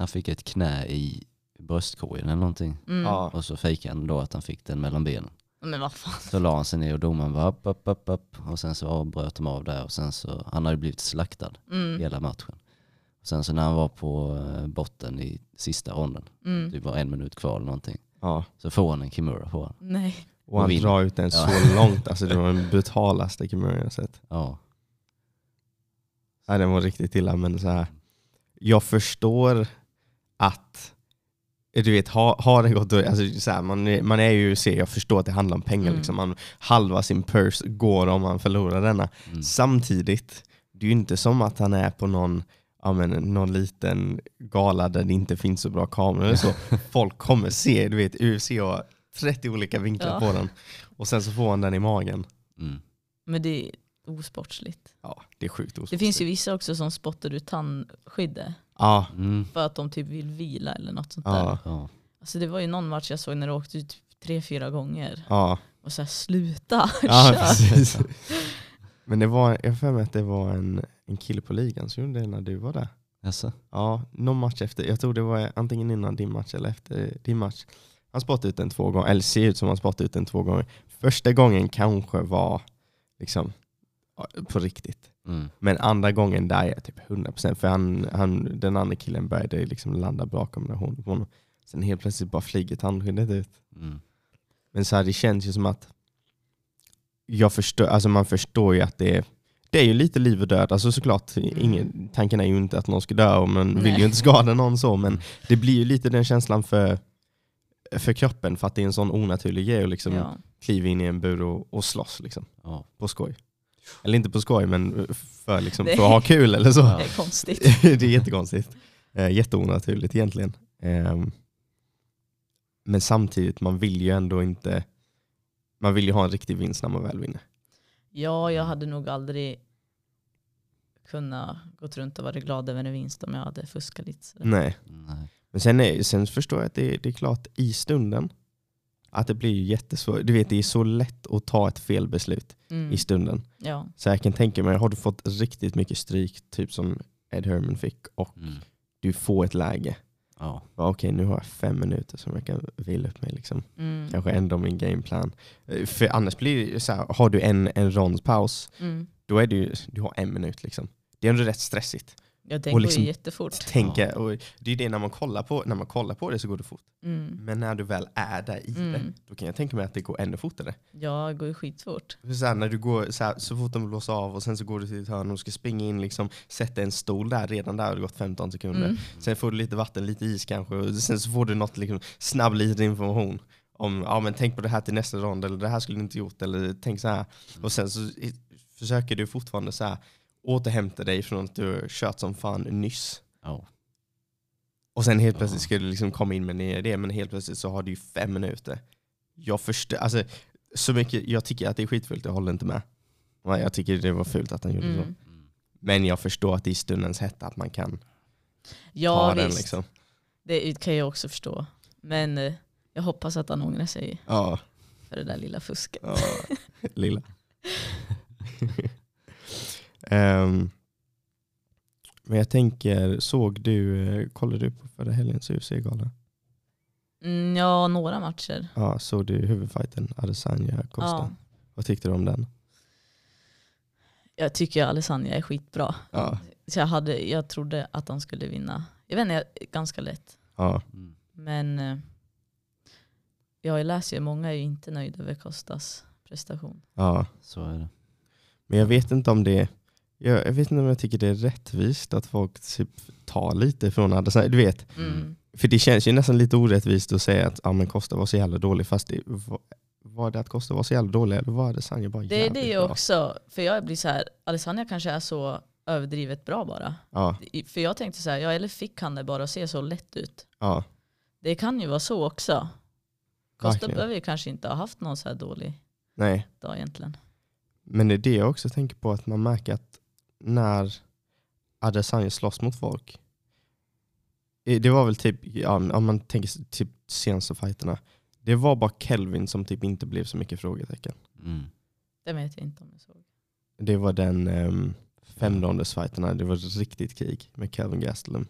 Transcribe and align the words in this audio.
Han 0.00 0.08
fick 0.08 0.28
ett 0.28 0.44
knä 0.44 0.86
i 0.86 1.22
bröstkorgen 1.58 2.26
eller 2.26 2.36
någonting. 2.40 2.76
Mm. 2.88 3.02
ja. 3.02 3.30
Och 3.34 3.44
så 3.44 3.56
fejkade 3.56 3.94
han 3.94 4.06
då 4.06 4.18
att 4.20 4.32
han 4.32 4.42
fick 4.42 4.64
den 4.64 4.80
mellan 4.80 5.04
benen. 5.04 5.30
Men 5.64 5.80
vad 5.80 5.92
fan. 5.92 6.20
Så 6.20 6.38
la 6.38 6.54
han 6.56 6.64
sig 6.64 6.78
ner 6.78 6.92
och 6.92 7.00
domaren 7.00 7.32
var 7.32 7.48
upp, 7.48 7.60
upp, 7.62 7.82
upp, 7.84 8.02
upp. 8.06 8.36
Och 8.50 8.58
sen 8.58 8.74
så 8.74 8.86
avbröt 8.88 9.34
de 9.34 9.46
av 9.46 9.64
där 9.64 9.84
och 9.84 9.92
sen 9.92 10.12
så, 10.12 10.44
han 10.52 10.64
hade 10.66 10.76
blivit 10.76 11.00
slaktad 11.00 11.52
Mm. 11.70 12.00
hela 12.00 12.20
matchen. 12.20 12.54
Och 13.20 13.26
sen 13.26 13.44
så 13.44 13.52
när 13.52 13.62
han 13.62 13.74
var 13.74 13.88
på 13.88 14.36
eh, 14.36 14.66
botten 14.66 15.20
i 15.20 15.40
sista 15.56 15.92
ronden, 15.92 16.22
Mm. 16.44 16.70
det 16.70 16.80
var 16.80 16.96
en 16.96 17.10
minut 17.10 17.34
kvar 17.34 17.56
eller 17.56 17.66
någonting, 17.66 17.96
ja. 18.20 18.44
så 18.58 18.70
får 18.70 18.90
han 18.90 19.02
en 19.02 19.10
Kimura 19.10 19.48
på 19.50 19.58
honom. 19.58 19.74
Nej. 19.80 20.16
Och 20.46 20.56
han 20.58 20.64
Och 20.64 20.70
vinner. 20.70 20.82
drar 20.82 21.02
ut 21.02 21.16
den 21.16 21.30
Ja. 21.32 21.48
så 21.48 21.74
långt. 21.74 22.08
Alltså 22.08 22.26
det 22.26 22.36
var 22.36 22.52
den 22.52 22.68
brutalaste 22.70 23.48
Kimura 23.48 23.78
jag 23.78 23.92
sett. 23.92 24.20
Ja. 24.28 24.58
Nej, 26.48 26.58
den 26.58 26.70
var 26.70 26.80
riktigt 26.80 27.14
illa 27.14 27.36
men 27.36 27.58
så 27.58 27.68
här. 27.68 27.86
Jag 28.62 28.82
förstår 28.82 29.66
att 30.40 30.94
du 31.72 31.92
vet, 31.92 32.08
har, 32.08 32.36
har 32.38 32.62
det 32.62 32.70
gått, 32.70 32.92
alltså, 32.92 33.40
så 33.40 33.50
här, 33.50 33.62
man, 33.62 34.06
man 34.06 34.20
är 34.20 34.30
ju 34.30 34.56
ser, 34.56 34.76
jag 34.76 34.88
förstår 34.88 35.20
att 35.20 35.26
det 35.26 35.32
handlar 35.32 35.54
om 35.56 35.62
pengar. 35.62 35.86
Mm. 35.86 35.96
Liksom. 35.96 36.16
Man, 36.16 36.34
halva 36.58 37.02
sin 37.02 37.22
purse 37.22 37.68
går 37.68 38.06
om 38.06 38.22
man 38.22 38.38
förlorar 38.38 38.82
denna. 38.82 39.08
Mm. 39.30 39.42
Samtidigt, 39.42 40.44
det 40.72 40.86
är 40.86 40.88
ju 40.88 40.92
inte 40.92 41.16
som 41.16 41.42
att 41.42 41.58
han 41.58 41.72
är 41.72 41.90
på 41.90 42.06
någon, 42.06 42.42
ja, 42.82 42.92
men, 42.92 43.10
någon 43.10 43.52
liten 43.52 44.20
gala 44.38 44.88
där 44.88 45.04
det 45.04 45.12
inte 45.12 45.36
finns 45.36 45.60
så 45.60 45.70
bra 45.70 45.86
kameror 45.86 46.24
eller 46.24 46.36
så. 46.36 46.52
Folk 46.90 47.18
kommer 47.18 47.50
se, 47.50 47.88
du 47.88 47.96
vet 47.96 48.20
UFC 48.20 48.50
har 48.50 48.84
30 49.20 49.48
olika 49.50 49.78
vinklar 49.78 50.12
Ja. 50.12 50.20
på 50.20 50.32
den. 50.32 50.48
Och 50.96 51.08
sen 51.08 51.22
så 51.22 51.32
får 51.32 51.50
han 51.50 51.60
den 51.60 51.74
i 51.74 51.78
magen. 51.78 52.26
Mm. 52.60 52.76
Men 53.26 53.42
det 53.42 53.64
är 53.68 53.70
osportsligt. 54.06 54.94
Ja, 55.02 55.22
det 55.38 55.46
är 55.46 55.50
sjukt 55.50 55.74
Det 55.74 55.80
osportsligt. 55.80 56.00
finns 56.00 56.20
ju 56.20 56.24
vissa 56.24 56.54
också 56.54 56.74
som 56.76 56.90
spottar 56.90 57.30
ut 57.30 57.46
tandskyddet. 57.46 58.52
Ja, 58.80 59.06
Mm. 59.16 59.44
För 59.52 59.66
att 59.66 59.74
de 59.74 59.90
typ 59.90 60.06
vill 60.06 60.30
vila 60.30 60.72
eller 60.72 60.92
något 60.92 61.12
sånt 61.12 61.26
där. 61.26 61.58
ja. 61.64 61.88
Alltså 62.20 62.38
det 62.38 62.46
var 62.46 62.58
ju 62.60 62.66
någon 62.66 62.88
match 62.88 63.10
jag 63.10 63.20
såg 63.20 63.36
när 63.36 63.46
det 63.46 63.52
åkte 63.52 63.78
ut 63.78 63.96
tre, 64.24 64.42
fyra 64.42 64.70
gånger. 64.70 65.24
ja. 65.28 65.58
Och 65.82 65.92
så 65.92 66.02
här, 66.02 66.06
sluta, 66.08 66.90
Ja, 67.02 67.34
precis. 67.38 67.98
Men 69.04 69.18
det 69.18 69.26
var, 69.26 69.58
jag 69.62 69.70
har 69.70 69.76
för 69.76 69.92
mig 69.92 70.02
att 70.02 70.12
det 70.12 70.22
var 70.22 70.50
en, 70.50 70.84
en 71.06 71.16
kille 71.16 71.40
på 71.40 71.52
ligan 71.52 71.88
som 71.90 72.04
gjorde 72.06 72.20
det 72.20 72.26
när 72.26 72.40
du 72.40 72.56
var 72.56 72.72
där. 72.72 72.88
Jaså? 73.22 73.52
Ja, 73.70 74.02
någon 74.12 74.36
match 74.36 74.62
efter. 74.62 74.84
Jag 74.84 75.00
tror 75.00 75.14
det 75.14 75.22
var 75.22 75.52
antingen 75.56 75.90
innan 75.90 76.16
din 76.16 76.32
match 76.32 76.54
eller 76.54 76.68
efter 76.68 77.16
din 77.24 77.36
match. 77.38 77.66
Han 78.12 78.20
spottade 78.20 78.48
ut 78.48 78.56
den 78.56 78.70
två 78.70 78.90
gånger, 78.90 79.08
eller 79.08 79.22
ser 79.22 79.48
ut 79.48 79.56
som 79.58 79.68
han 79.68 79.76
spottade 79.76 80.04
ut 80.04 80.12
den 80.12 80.24
två 80.26 80.42
gånger. 80.42 80.66
Första 80.88 81.32
gången 81.32 81.68
kanske 81.68 82.20
var 82.20 82.62
liksom 83.18 83.52
på 84.48 84.58
riktigt. 84.58 85.09
Mm. 85.26 85.48
Men 85.58 85.78
andra 85.78 86.12
gången 86.12 86.48
där 86.48 86.62
är 86.64 86.68
jag 86.68 86.84
typ 86.84 87.00
100% 87.08 87.54
för 87.54 87.68
han, 87.68 88.06
han, 88.12 88.48
den 88.60 88.76
andra 88.76 88.96
killen 88.96 89.28
började 89.28 89.66
liksom 89.66 89.92
landa 89.94 90.26
bra 90.26 90.46
kombination 90.46 90.96
på 91.02 91.10
honom. 91.10 91.26
Sen 91.66 91.82
helt 91.82 92.00
plötsligt 92.00 92.30
bara 92.30 92.42
flyger 92.42 92.76
tandskyddet 92.76 93.30
ut. 93.30 93.48
Mm. 93.76 94.00
Men 94.72 94.84
så 94.84 94.96
här, 94.96 95.04
det 95.04 95.12
känns 95.12 95.46
ju 95.46 95.52
som 95.52 95.66
att 95.66 95.88
jag 97.26 97.52
förstår, 97.52 97.86
alltså 97.86 98.08
man 98.08 98.24
förstår 98.24 98.74
ju 98.74 98.80
att 98.80 98.98
det 98.98 99.16
är, 99.16 99.24
det 99.70 99.78
är 99.78 99.84
ju 99.84 99.94
lite 99.94 100.18
liv 100.18 100.40
och 100.40 100.48
död. 100.48 100.72
Alltså 100.72 100.92
såklart, 100.92 101.36
ingen, 101.36 102.08
tanken 102.12 102.40
är 102.40 102.44
ju 102.44 102.56
inte 102.56 102.78
att 102.78 102.86
någon 102.86 103.00
ska 103.02 103.14
dö 103.14 103.36
och 103.36 103.48
man 103.48 103.74
vill 103.74 103.82
Nej. 103.82 103.98
ju 103.98 104.04
inte 104.04 104.16
skada 104.16 104.54
någon 104.54 104.78
så, 104.78 104.96
men 104.96 105.12
Mm. 105.12 105.22
det 105.48 105.56
blir 105.56 105.74
ju 105.74 105.84
lite 105.84 106.10
den 106.10 106.24
känslan 106.24 106.62
för, 106.62 106.98
för 107.96 108.12
kroppen 108.12 108.56
för 108.56 108.66
att 108.66 108.74
det 108.74 108.82
är 108.82 108.86
en 108.86 108.92
sån 108.92 109.10
onaturlig 109.10 109.66
grej 109.66 109.82
att 109.84 109.88
liksom 109.90 110.12
Ja. 110.14 110.36
kliva 110.60 110.88
in 110.88 111.00
i 111.00 111.04
en 111.04 111.20
bur 111.20 111.42
och, 111.42 111.74
och 111.74 111.84
slåss 111.84 112.20
liksom, 112.20 112.44
Ja. 112.62 112.84
på 112.98 113.08
skoj. 113.08 113.36
Eller 114.02 114.16
inte 114.16 114.30
på 114.30 114.40
skoj, 114.40 114.66
men 114.66 115.06
för, 115.44 115.60
liksom, 115.60 115.86
för 115.86 115.92
att 115.92 115.98
ha 115.98 116.20
kul 116.20 116.54
eller 116.54 116.72
så. 116.72 116.82
Det 116.98 117.04
är 117.04 117.16
konstigt. 117.16 117.82
det 117.82 118.02
är 118.02 118.10
jättekonstigt. 118.10 118.76
Eh, 119.12 119.30
jätteonaturligt 119.30 120.14
egentligen. 120.14 120.56
Ehm, 120.82 121.32
men 122.84 123.00
samtidigt, 123.00 123.60
man 123.60 123.78
vill 123.78 124.00
ju 124.02 124.10
ändå 124.10 124.42
inte... 124.42 124.84
Man 125.78 125.94
vill 125.94 126.04
ju 126.04 126.12
ha 126.12 126.24
en 126.24 126.30
riktig 126.30 126.56
vinst 126.56 126.82
när 126.82 126.90
man 126.90 127.02
väl 127.02 127.18
vinner. 127.18 127.40
Ja, 128.10 128.52
jag 128.52 128.64
hade 128.64 128.86
nog 128.86 129.08
aldrig 129.08 129.60
kunnat 131.10 131.56
gå 131.76 131.86
runt 131.86 132.18
och 132.18 132.24
vara 132.24 132.40
glad 132.40 132.68
över 132.68 132.84
en 132.84 132.92
vinst 132.92 133.22
om 133.22 133.34
jag 133.34 133.44
hade 133.44 133.66
fuskat 133.66 134.06
lite. 134.06 134.26
sådär. 134.26 134.44
Nej. 134.46 134.76
Nej. 134.86 135.28
Men 135.50 135.60
sen, 135.60 135.80
är, 135.80 136.02
sen 136.02 136.26
förstår 136.26 136.58
jag 136.58 136.66
att 136.66 136.74
det, 136.74 136.96
det 136.96 137.08
är 137.08 137.12
klart 137.12 137.46
i 137.54 137.72
stunden 137.72 138.32
att 139.10 139.26
det 139.26 139.34
blir 139.34 139.50
ju 139.50 139.62
jättesvårt. 139.62 140.20
Du 140.24 140.32
vet, 140.32 140.48
det 140.48 140.56
är 140.58 140.62
så 140.62 140.82
lätt 140.84 141.26
att 141.26 141.46
ta 141.46 141.68
ett 141.68 141.78
fel 141.78 142.08
beslut 142.08 142.56
Mm. 142.70 142.92
i 142.92 142.96
stunden. 142.96 143.42
Ja. 143.58 143.86
Så 143.96 144.08
jag 144.08 144.20
kan 144.22 144.32
tänka 144.32 144.62
mig, 144.62 144.76
har 144.76 144.88
du 144.88 144.96
fått 144.96 145.22
riktigt 145.24 145.74
mycket 145.74 145.98
stryk, 145.98 146.50
typ 146.50 146.72
som 146.72 146.98
Ed 147.32 147.46
Herman 147.46 147.76
fick, 147.76 148.06
och 148.14 148.36
Mm. 148.36 148.54
du 149.00 149.12
får 149.12 149.44
ett 149.44 149.54
läge. 149.54 149.96
Ja. 150.38 150.62
Okej, 150.74 151.12
nu 151.12 151.24
har 151.24 151.34
jag 151.34 151.44
fem 151.44 151.80
minuter 151.80 152.18
som 152.18 152.32
jag 152.34 152.46
kan 152.46 152.66
vila 152.76 153.08
upp 153.08 153.22
mig. 153.22 153.32
Liksom. 153.32 153.62
Mm. 153.78 154.08
Kanske 154.10 154.30
ändra 154.30 154.56
min 154.56 154.78
gameplan. 154.78 155.32
Eh, 155.66 155.86
För 155.86 156.08
annars 156.16 156.36
blir 156.36 156.72
det 156.72 156.80
så 156.80 156.92
här, 156.92 157.06
har 157.08 157.30
du 157.30 157.40
en, 157.40 157.70
en 157.74 157.92
ronds 157.94 158.22
paus, 158.22 158.70
Mm. 158.80 159.06
då 159.26 159.38
är 159.38 159.46
det 159.46 159.56
ju, 159.56 159.72
du 159.86 160.00
har 160.02 160.12
en 160.16 160.32
minut 160.34 160.62
liksom. 160.62 160.88
Det 161.18 161.26
är 161.28 161.30
ändå 161.30 161.42
rätt 161.44 161.58
stressigt. 161.60 162.22
Ja, 162.52 162.58
den 162.58 162.70
Och 162.70 162.72
går 162.72 162.80
liksom 162.80 163.02
ju 163.02 163.08
jättefort. 163.08 163.52
Tänka, 163.66 164.18
och 164.18 164.36
det 164.58 164.70
är 164.72 164.76
det 164.76 164.88
när 164.88 164.98
man, 164.98 165.10
kollar 165.10 165.42
på, 165.42 165.62
när 165.66 165.76
man 165.76 165.86
kollar 165.86 166.14
på 166.14 166.30
det 166.30 166.38
så 166.38 166.48
går 166.48 166.56
det 166.56 166.62
fort. 166.64 166.80
Mm. 167.04 167.26
Men 167.44 167.60
när 167.60 167.74
du 167.74 167.84
väl 167.84 168.08
är 168.14 168.42
där 168.42 168.68
i 168.68 168.72
det, 168.72 168.80
Mm. 168.80 169.14
då 169.28 169.34
kan 169.34 169.46
jag 169.46 169.56
tänka 169.56 169.76
mig 169.76 169.84
att 169.84 169.94
det 169.94 170.00
går 170.00 170.20
ännu 170.20 170.36
fortare. 170.36 170.74
Ja, 170.92 171.28
det 171.28 171.34
går 171.34 171.48
ju 171.48 171.54
skitfort. 171.54 172.18
För 172.22 172.32
Så, 172.34 172.46
här, 172.46 172.54
när 172.54 172.68
du 172.68 172.78
går, 172.78 173.10
så, 173.10 173.24
här, 173.24 173.34
så 173.38 173.56
fort 173.56 173.72
de 173.72 173.88
blåser 173.88 174.12
av 174.12 174.34
och 174.34 174.42
sen 174.42 174.56
så 174.56 174.64
går 174.64 174.80
du 174.80 174.86
till 174.86 175.02
ett 175.02 175.08
hörn 175.08 175.30
och 175.30 175.38
ska 175.40 175.50
springa 175.50 175.84
in, 175.84 176.00
liksom, 176.00 176.28
sätta 176.48 176.82
en 176.82 176.92
stol 176.92 177.28
där, 177.28 177.46
redan 177.46 177.76
där 177.76 177.84
har 177.86 177.94
det 177.94 178.00
gått 178.00 178.16
15 178.16 178.52
sekunder. 178.52 178.84
Mm. 178.84 178.96
Sen 179.18 179.36
får 179.36 179.50
du 179.50 179.56
lite 179.56 179.76
vatten, 179.76 180.06
lite 180.06 180.24
is 180.24 180.44
kanske 180.44 180.74
och 180.74 180.94
sen 180.94 181.20
så 181.20 181.30
får 181.30 181.44
du 181.46 181.54
något 181.54 181.76
liksom, 181.76 182.00
snabb 182.18 182.54
liten 182.54 182.84
information. 182.84 183.38
Om 183.72 184.02
ja, 184.06 184.20
men 184.20 184.34
tänk 184.34 184.54
på 184.56 184.60
det 184.60 184.68
här 184.68 184.80
till 184.80 184.94
nästa 184.94 185.16
rond, 185.18 185.44
eller 185.44 185.56
det 185.56 185.68
här 185.68 185.80
skulle 185.80 185.98
du 185.98 186.02
inte 186.02 186.18
gjort, 186.18 186.42
eller 186.42 186.74
tänk 186.82 187.00
så 187.00 187.08
här. 187.08 187.24
Och 187.62 187.72
sen 187.72 187.90
så 187.90 188.00
i- 188.00 188.34
försöker 188.78 189.16
du 189.16 189.26
fortfarande 189.26 189.72
så 189.72 189.84
här, 189.84 189.96
återhämta 190.42 191.04
dig 191.04 191.22
från 191.22 191.44
att 191.44 191.54
du 191.54 191.72
har 191.74 191.88
kört 191.88 192.18
som 192.20 192.34
fan 192.34 192.60
nyss. 192.60 193.22
Ja. 193.42 193.66
Och 194.94 195.04
sen 195.04 195.18
helt 195.18 195.38
plötsligt 195.38 195.62
ska 195.62 195.78
du 195.78 195.84
liksom 195.90 196.10
komma 196.10 196.34
in 196.34 196.46
med 196.46 196.54
en 196.54 196.60
idé, 196.60 196.96
men 196.96 197.10
helt 197.10 197.30
plötsligt 197.30 197.58
så 197.58 197.70
har 197.70 197.82
du 197.82 197.90
ju 197.90 197.96
fem 197.96 198.32
minuter. 198.32 198.78
Jag 199.34 199.60
förstår, 199.60 199.96
alltså 199.96 200.22
så 200.74 200.92
mycket, 200.92 201.28
jag 201.28 201.44
tycker 201.44 201.68
att 201.68 201.76
det 201.76 201.82
är 201.82 201.86
skitfult, 201.86 202.24
jag 202.24 202.32
håller 202.32 202.52
inte 202.52 202.64
med. 202.64 202.82
Ja, 203.44 203.58
Jag 203.58 203.72
tycker 203.72 203.98
det 203.98 204.12
var 204.12 204.24
fult 204.24 204.52
att 204.52 204.64
han 204.64 204.72
gjorde 204.72 204.86
så. 204.86 204.92
Mm. 205.02 205.14
Mm. 205.26 205.48
Men 205.80 206.04
jag 206.04 206.20
förstår 206.20 206.54
att 206.54 206.64
det 206.64 206.70
är 206.70 206.74
stundens 206.74 207.18
hetta 207.18 207.46
att 207.46 207.56
man 207.56 207.70
kan 207.70 207.98
Ja, 208.92 209.28
ta 209.28 209.34
den 209.34 209.46
visst. 209.46 209.58
liksom. 209.58 209.84
Det 210.42 210.80
kan 210.80 210.94
jag 210.96 211.08
också 211.08 211.28
förstå. 211.28 211.66
Men 212.00 212.38
eh, 212.38 212.52
jag 212.92 213.02
hoppas 213.02 213.36
att 213.36 213.48
han 213.48 213.62
ångrar 213.62 213.86
sig 213.86 214.18
Ja, 214.26 214.58
för 215.08 215.16
det 215.16 215.24
där 215.24 215.36
lilla 215.36 215.60
fusket. 215.60 216.02
ja 216.04 216.16
lilla. 216.94 217.22
Ehm, 220.10 220.70
men 222.24 222.38
jag 222.38 222.48
tänker, 222.48 223.20
såg 223.20 223.60
du, 223.60 224.28
kollade 224.32 224.58
du 224.58 224.70
på 224.70 224.88
förra 224.88 225.12
helgens 225.12 225.50
UFC-gala? 225.50 226.10
Mm, 227.24 227.56
ja, 227.56 227.88
några 227.88 228.20
matcher. 228.20 228.68
Ja, 228.74 228.98
såg 228.98 229.26
du 229.26 229.46
huvudfighten 229.46 230.08
Adesanya 230.16 230.82
Costa? 230.90 231.10
Ja. 231.10 231.30
Vad 231.74 231.86
tyckte 231.86 232.08
du 232.08 232.14
om 232.14 232.24
den? 232.24 232.46
Jag 234.36 234.54
tycker 234.54 234.84
Alessandra 234.86 235.30
är 235.30 235.42
skitbra. 235.42 235.94
Ja, 236.10 236.38
Så 236.66 236.78
jag, 236.78 236.86
hade, 236.86 237.18
jag 237.28 237.48
trodde 237.48 237.88
att 237.90 238.08
han 238.08 238.20
skulle 238.20 238.46
vinna. 238.46 238.84
Jag 239.06 239.16
vet 239.16 239.22
inte, 239.22 239.44
ganska 239.72 240.00
lätt. 240.00 240.38
ja, 240.56 240.82
Mm. 240.92 241.16
Men 241.32 241.78
eh, 241.78 241.98
jag 243.60 243.86
läser 243.86 244.16
ju 244.16 244.20
många 244.20 244.48
är 244.48 244.52
ju 244.52 244.60
inte 244.62 244.90
nöjda 244.90 245.22
över 245.22 245.34
Costas 245.34 246.04
prestation. 246.24 246.82
ja. 246.94 247.26
Så 247.40 247.64
är 247.64 247.78
det. 247.78 247.88
Men 248.66 248.78
jag 248.78 248.86
vet 248.86 249.10
inte 249.10 249.30
om 249.30 249.44
det 249.44 249.68
jag, 250.22 250.46
jag 250.46 250.52
vet 250.52 250.70
inte 250.70 250.80
om 250.82 250.86
jag 250.88 250.98
tycker 250.98 251.18
det 251.18 251.26
är 251.26 251.34
rättvist 251.34 252.14
att 252.14 252.26
folk 252.26 252.60
typ 252.60 252.88
tar 253.24 253.54
lite 253.54 253.90
från 253.90 254.12
Adesanya. 254.12 254.48
Du 254.48 254.56
vet, 254.56 254.96
Mm. 254.96 255.36
för 255.56 255.68
det 255.68 255.78
känns 255.78 256.08
ju 256.08 256.12
nästan 256.12 256.38
lite 256.38 256.56
orättvist 256.56 257.12
att 257.12 257.22
säga 257.22 257.46
att 257.48 257.60
ja, 257.64 257.72
men 257.72 257.86
Costa 257.86 258.16
var 258.16 258.26
så 258.26 258.36
jävla 258.36 258.58
dålig. 258.58 258.86
Fast 258.86 259.08
det, 259.08 259.20
var, 259.26 259.58
var 260.04 260.30
det 260.30 260.40
att 260.40 260.48
Costa 260.48 260.74
var 260.74 260.82
så 260.82 260.94
jävla 260.94 261.10
dålig 261.12 261.36
eller 261.36 261.52
var 261.52 261.68
Adesanya 261.70 262.08
bara 262.08 262.22
Det 262.22 262.46
är 262.46 262.50
det 262.50 262.74
bra? 262.76 262.88
också. 262.88 263.38
För 263.48 263.62
jag 263.62 263.84
blir 263.84 263.96
så 263.96 264.08
här, 264.08 264.24
Alessandra 264.44 264.84
kanske 264.84 265.10
är 265.10 265.20
så 265.20 265.60
överdrivet 265.86 266.44
bra 266.44 266.64
bara. 266.64 266.94
Ja, 267.10 267.36
För 267.66 267.80
jag 267.80 267.96
tänkte 267.96 268.22
så 268.22 268.30
här, 268.30 268.38
ja 268.38 268.52
eller 268.52 268.68
fick 268.68 269.00
han 269.00 269.14
det 269.14 269.24
bara 269.24 269.42
att 269.42 269.50
se 269.50 269.68
så 269.68 269.80
lätt 269.80 270.16
ut? 270.16 270.46
ja, 270.60 270.84
Det 271.42 271.54
kan 271.54 271.80
ju 271.80 271.86
vara 271.86 272.00
så 272.00 272.26
också. 272.26 272.68
Costa 273.56 273.88
behöver 273.88 274.14
ju 274.14 274.20
kanske 274.20 274.50
inte 274.50 274.68
ha 274.68 274.74
haft 274.74 275.00
någon 275.00 275.16
så 275.16 275.28
här 275.28 275.36
dålig 275.36 275.72
nej. 276.16 276.46
dag 276.60 276.76
egentligen. 276.76 277.16
Men 277.84 278.08
det 278.08 278.14
är 278.14 278.18
det 278.18 278.34
jag 278.34 278.50
också 278.50 278.68
tänker 278.68 278.96
på, 278.96 279.12
att 279.12 279.26
man 279.26 279.42
märker 279.42 279.74
att 279.74 279.99
när 280.40 280.94
Adesanya 281.78 282.30
slåss 282.30 282.60
mot 282.62 282.76
folk, 282.78 283.18
det 284.64 284.90
var 284.90 285.04
väl 285.06 285.16
typ, 285.16 285.40
ja, 285.42 285.74
om 285.96 286.04
man 286.04 286.20
tänker 286.20 286.48
sig 286.48 286.64
typ 286.64 286.88
senaste 287.06 287.54
fighterna, 287.54 287.98
det 288.40 288.54
var 288.54 288.76
bara 288.76 288.90
Kelvin 288.98 289.46
som 289.48 289.64
typ 289.64 289.84
inte 289.84 290.06
blev 290.06 290.24
så 290.24 290.36
mycket 290.36 290.60
frågetecken. 290.60 291.12
Mm. 291.44 291.62
Det 292.24 292.32
vet 292.32 292.56
jag 292.56 292.66
inte 292.66 292.82
om 292.84 292.88
jag 292.92 293.00
såg. 293.00 293.16
Det 293.78 293.96
var 293.96 294.12
den 294.12 294.48
um, 294.48 294.94
femrondesfighterna, 295.22 296.34
det 296.34 296.44
var 296.44 296.54
ett 296.54 296.76
riktigt 296.76 297.14
krig 297.14 297.50
med 297.54 297.74
Kelvin 297.74 298.00
Gastelum. 298.00 298.46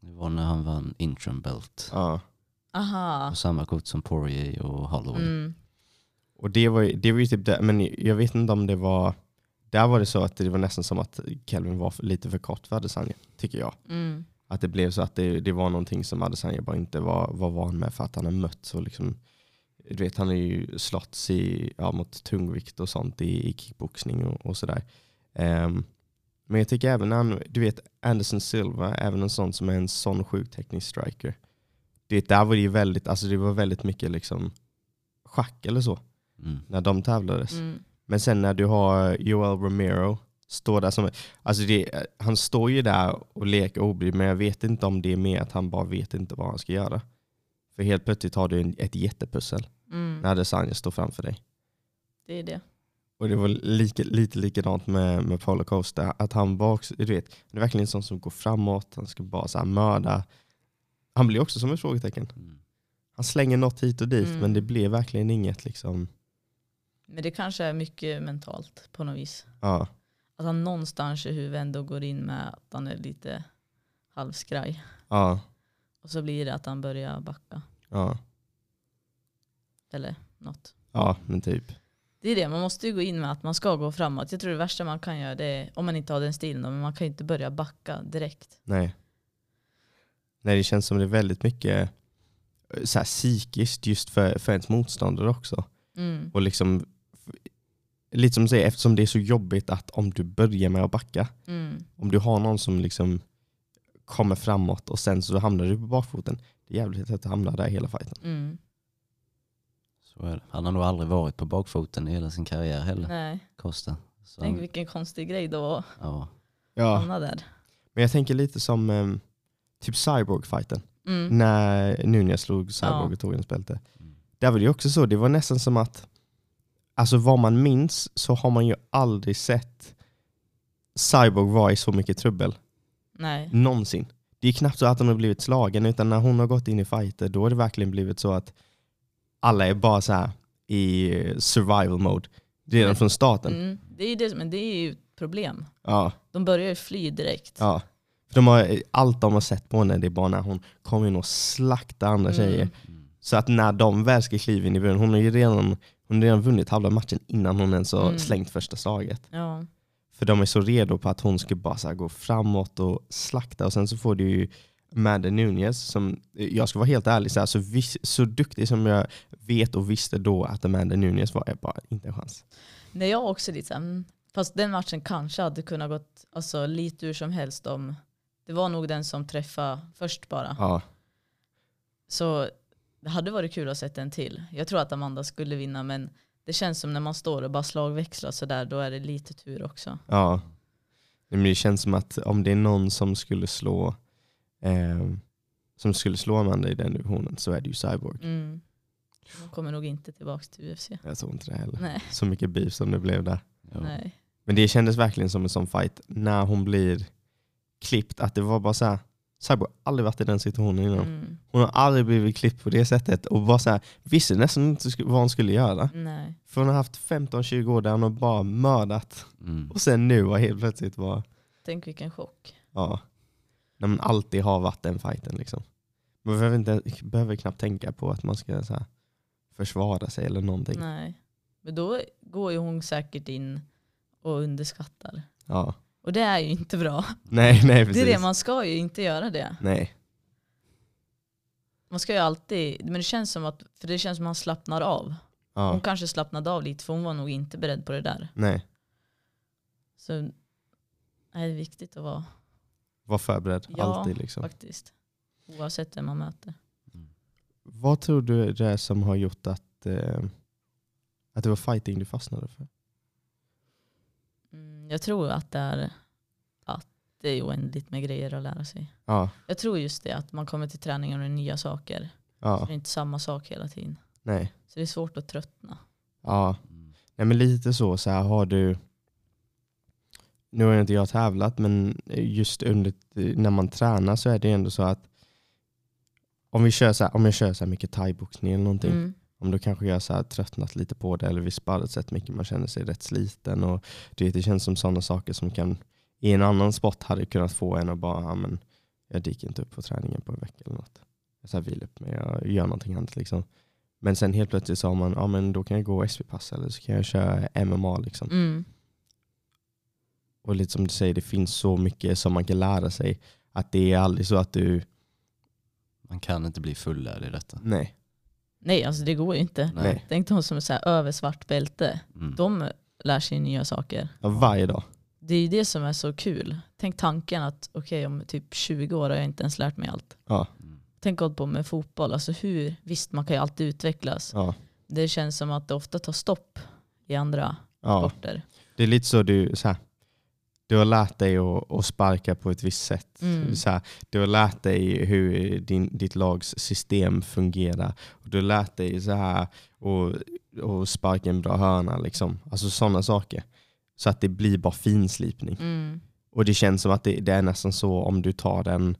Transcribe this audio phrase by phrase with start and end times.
[0.00, 1.90] Det var när han vann interim belt.
[1.92, 2.20] Ja.
[2.72, 3.30] Aha.
[3.30, 5.22] På samma kort som Poirier och Holloway.
[5.22, 5.54] Mm.
[6.36, 8.76] Och det var, ju- det var ju typ det, men jag vet inte om det
[8.76, 9.14] var,
[9.74, 12.66] där var det så att det var nästan som att Kelvin var lite för kort
[12.66, 13.74] för Adesanya, tycker jag.
[13.88, 14.24] Mm.
[14.48, 17.50] Att det blev så att det, det var någonting som Adesanya bara inte var, var
[17.50, 19.18] van med för att han har mött så liksom,
[19.90, 24.26] du vet han har ju slåtts i, ja, mot tungvikt och sånt i, i kickboxning
[24.26, 24.82] och, och sådär.
[25.34, 25.84] Ehm,
[26.46, 29.88] men jag tycker även han, du vet Anderson Silva, även en sån som är en
[29.88, 31.34] sån sjuk teknisk striker.
[32.06, 34.50] Det, där var det ju väldigt, alltså det var väldigt mycket liksom
[35.24, 35.98] schack eller så
[36.38, 36.58] Mm.
[36.68, 37.52] när de tävlades.
[37.52, 37.78] Mm.
[38.06, 41.10] Men sen när du har Joel Romero, står där som,
[41.42, 45.12] alltså det, han står ju där och leker obrydd, men jag vet inte om det
[45.12, 47.00] är mer att han bara vet inte vad han ska göra.
[47.76, 50.20] För helt plötsligt har du en, ett jättepussel Mm.
[50.22, 51.38] när Adesanya står framför dig.
[52.26, 52.60] Det är det.
[53.18, 57.04] Och det var lika, lite likadant med, med Paulo Costa, att han var också, du
[57.04, 60.24] vet, det är verkligen en sån som går framåt, han ska bara så här mörda.
[61.14, 62.32] Han blir också som ett frågetecken.
[62.36, 62.58] Mm.
[63.16, 64.40] Han slänger något hit och dit, Mm.
[64.40, 66.08] men det blir verkligen inget liksom,
[67.06, 69.46] Men det kanske är mycket mentalt på något vis.
[69.60, 69.88] ja.
[70.36, 73.44] Att han någonstans i huvudet ändå går in med att han är lite
[74.14, 74.84] halvskraj.
[75.08, 75.40] Ja,
[76.02, 77.62] Och så blir det att han börjar backa.
[77.88, 78.18] ja,
[79.92, 80.74] Eller något.
[80.92, 81.72] ja, men typ.
[82.20, 84.32] Det är det, man måste ju gå in med att man ska gå framåt.
[84.32, 86.62] Jag tror det värsta man kan göra det är, om man inte har den stilen,
[86.62, 88.60] men man kan ju inte börja backa direkt.
[88.64, 88.94] Nej.
[90.40, 91.90] Nej, det känns som det är väldigt mycket
[92.74, 95.64] eh, så här, psykiskt just för, för ens motståndare också.
[95.96, 96.30] Mm.
[96.34, 96.86] Och liksom,
[98.10, 100.90] lite som du säger, eftersom det är så jobbigt att om du börjar med att
[100.90, 101.84] backa, Mm.
[101.96, 103.20] om du har någon som liksom
[104.04, 107.50] kommer framåt och sen så hamnar du på bakfoten, det är jävligt lätt att hamna
[107.50, 108.14] där hela fighten.
[108.22, 108.58] Mm.
[110.02, 110.42] Så är det.
[110.50, 113.96] Han har nog aldrig varit på bakfoten i hela sin karriär heller, Nej, Costa.
[114.24, 115.84] Så tänk han, vilken konstig grej då att
[116.74, 116.96] ja.
[116.96, 117.40] Hamna där.
[117.92, 119.20] men jag tänker lite som um,
[119.80, 121.38] typ Cyborg-fighten, Mm.
[121.38, 123.02] när Nunez slog Cyborg Ja.
[123.12, 123.80] och tog hennes bälte.
[124.00, 124.16] Mm.
[124.38, 126.06] Där var det ju också så, det var nästan som att,
[126.94, 129.94] alltså vad man minns så har man ju aldrig sett
[130.98, 132.54] Cyborg vara i så mycket trubbel.
[133.18, 133.48] Nej.
[133.52, 134.06] Någonsin.
[134.40, 136.80] Det är knappt så att hon har blivit slagen, utan när hon har gått in
[136.80, 138.52] i fighter då har det verkligen blivit så att
[139.40, 140.30] alla är bara så
[140.66, 142.28] i survival mode
[142.70, 143.54] redan Men- från starten.
[143.54, 143.78] Mm.
[143.96, 145.64] Det är ju det, men det är ju ett problem.
[145.86, 147.56] Ja, De börjar ju fly direkt.
[147.60, 147.82] ja.
[148.28, 151.08] För de har, allt de har sett på henne det är bara när hon kommer
[151.08, 152.36] in och slaktar andra Mm.
[152.46, 152.68] tjejer.
[152.88, 153.08] Mm.
[153.20, 155.76] Så att när de väl ska kliva in i buren, hon har ju redan,
[156.14, 158.18] hon har redan vunnit halva matchen innan hon ens har Mm.
[158.18, 159.22] slängt första slaget.
[159.30, 159.64] Ja.
[160.12, 163.66] För de är så redo på att hon ska bara så gå framåt och slakta
[163.66, 164.48] och sen så får du ju
[164.96, 168.86] Amanda Nunez som, jag ska vara helt ärlig, så, här, så, vis, så duktig som
[168.86, 172.44] jag vet och visste då att Amanda Nunez var, är bara inte en chans.
[172.92, 174.04] Nej, jag också lite mm,
[174.34, 177.94] fast den matchen kanske hade kunnat gått alltså, lite hur som helst om
[178.46, 180.56] det var nog den som träffade först bara.
[180.58, 180.80] Ja,
[182.08, 182.48] Så
[183.04, 184.42] det hade varit kul att sätta en till.
[184.52, 186.10] Jag tror att Amanda skulle vinna men
[186.46, 189.62] det känns som när man står och bara slagväxlar sådär då är det lite tur
[189.62, 189.98] också.
[190.06, 190.40] ja.
[191.28, 193.94] Men det känns som att om det är någon som skulle slå
[194.62, 195.10] eh,
[195.76, 198.18] som skulle slå Amanda i den divisionen så är det ju Cyborg.
[198.22, 198.60] Mm.
[199.40, 200.90] Hon kommer nog inte tillbaka till UFC.
[201.02, 201.78] Jag tror inte det heller.
[201.80, 202.02] Nej.
[202.10, 203.38] Så mycket beef som det blev där.
[203.72, 203.80] Ja.
[203.80, 204.18] Nej.
[204.44, 207.06] Men det kändes verkligen som en sån fight när hon blir
[207.80, 208.20] klippt.
[208.20, 208.98] Att det var bara så här.
[209.44, 210.98] Cyborg har aldrig varit i den situationen innan.
[210.98, 211.38] Mm.
[211.50, 213.26] Hon har aldrig blivit klippt på det sättet.
[213.26, 215.90] Och bara så här, visste nästan inte vad hon skulle göra.
[215.94, 216.34] Nej.
[216.46, 219.26] För hon har haft 15-20 år där hon har bara mördat.
[219.40, 219.70] Mm.
[219.70, 221.22] Och sen nu var helt plötsligt var
[221.64, 222.54] Tänk vilken chock.
[222.72, 223.00] ja,
[223.78, 225.36] när man alltid har varit den fighten.
[225.36, 225.62] Liksom.
[226.22, 228.84] Man behöver, inte, behöver knappt tänka på att man ska så här,
[229.56, 230.80] försvara sig eller någonting.
[230.80, 231.20] Nej.
[231.62, 233.60] Men då går ju hon säkert in
[234.22, 235.22] och underskattar.
[235.46, 235.74] Ja.
[236.04, 237.04] Och det är ju inte bra.
[237.22, 238.02] Nej, nej Det precis.
[238.02, 239.56] är det, man ska ju inte göra det.
[239.60, 239.94] Nej.
[241.88, 244.34] Man ska ju alltid, men det känns som att, för det känns som att man
[244.34, 245.14] slappnar av.
[245.54, 245.70] Ja.
[245.70, 248.28] Hon kanske slappnade av lite för hon var nog inte beredd på det där.
[248.34, 248.66] Nej.
[249.96, 250.32] Så nej,
[251.32, 252.24] det är viktigt att vara
[253.04, 253.66] Var förberedd.
[253.68, 254.18] Ja, alltid.
[254.18, 254.42] Liksom.
[254.42, 254.92] faktiskt.
[255.46, 256.54] Oavsett vem man möter.
[257.62, 260.24] Vad tror du det är som har gjort att, eh,
[261.32, 262.66] att det var fighting du fastnade för?
[264.94, 265.90] Jag tror att det är
[266.64, 266.86] att
[267.20, 268.94] det är oändligt med grejer att lära sig.
[269.04, 269.30] Ja.
[269.46, 272.08] Jag tror just det, att man kommer till träningen och det är nya saker.
[272.40, 272.64] Ja.
[272.66, 273.96] Det är inte samma sak hela tiden.
[274.22, 274.52] Nej.
[274.66, 275.78] Så det är svårt att tröttna.
[276.22, 276.56] Ja.
[277.16, 278.76] Nej men lite så, så här har du
[280.50, 282.92] nu har inte jag tävlat men just under,
[283.36, 285.06] när man tränar så är det ändå så att
[286.50, 289.14] om, vi kör så här, om jag kör så här mycket thaiboxning eller någonting, Mm.
[289.44, 292.34] Om då kanske jag så här tröttnat lite på det eller vi sparrat sett mycket,
[292.34, 293.84] man känner sig rätt sliten och
[294.14, 295.78] det, det känns som sådana saker som kan
[296.20, 298.58] i en annan sport hade kunnat få en att bara, ja, men
[299.08, 301.00] jag dyker inte upp på träningen på en vecka eller något.
[301.40, 303.44] Jag så här vilar upp mig, jag gör någonting annat liksom.
[303.98, 306.80] Men sen helt plötsligt sa man, ja men då kan jag gå SV-pass eller så
[306.80, 308.30] kan jag köra MMA liksom.
[308.30, 308.64] Mm.
[310.42, 313.20] Och lite som du säger, det finns så mycket som man kan lära sig.
[313.52, 314.82] Att det är aldrig så att du,
[316.02, 317.58] Man kan inte bli fullärd i detta.
[317.62, 317.94] nej,
[318.64, 319.70] Nej, alltså det går ju inte.
[319.74, 320.04] nej.
[320.08, 322.00] Tänk de som är så här över svart bälte.
[322.16, 322.34] Mm.
[322.34, 322.68] De
[323.04, 324.08] lär sig nya saker.
[324.20, 324.82] Ja, varje dag.
[325.18, 326.56] Det är ju det som är så kul.
[326.76, 330.16] Tänk tanken att okej om typ 20 år har jag inte ens lärt mig allt.
[330.28, 330.46] Ja.
[331.00, 332.12] Tänk hållit på med fotboll.
[332.12, 334.30] Alltså hur, visst man kan ju alltid utvecklas.
[334.34, 334.54] ja,
[334.86, 336.58] Det känns som att det ofta tar stopp
[337.06, 338.00] i andra ja.
[338.00, 338.42] sporter.
[338.76, 339.76] Det är lite så du, så här,
[340.66, 343.22] du har lärt dig att, att sparka på ett visst sätt.
[343.22, 343.56] Mm.
[343.56, 347.94] Så här, du har lärt dig hur din, ditt lags system fungerar.
[348.10, 351.98] Och du har lärt dig så här att, att sparka en bra hörna.
[351.98, 352.38] Liksom.
[352.50, 353.44] Alltså sådana saker.
[353.96, 355.56] Så att det blir bara finslipning.
[355.60, 356.00] Mm.
[356.32, 358.96] Och det känns som att det, det är nästan så om du tar den...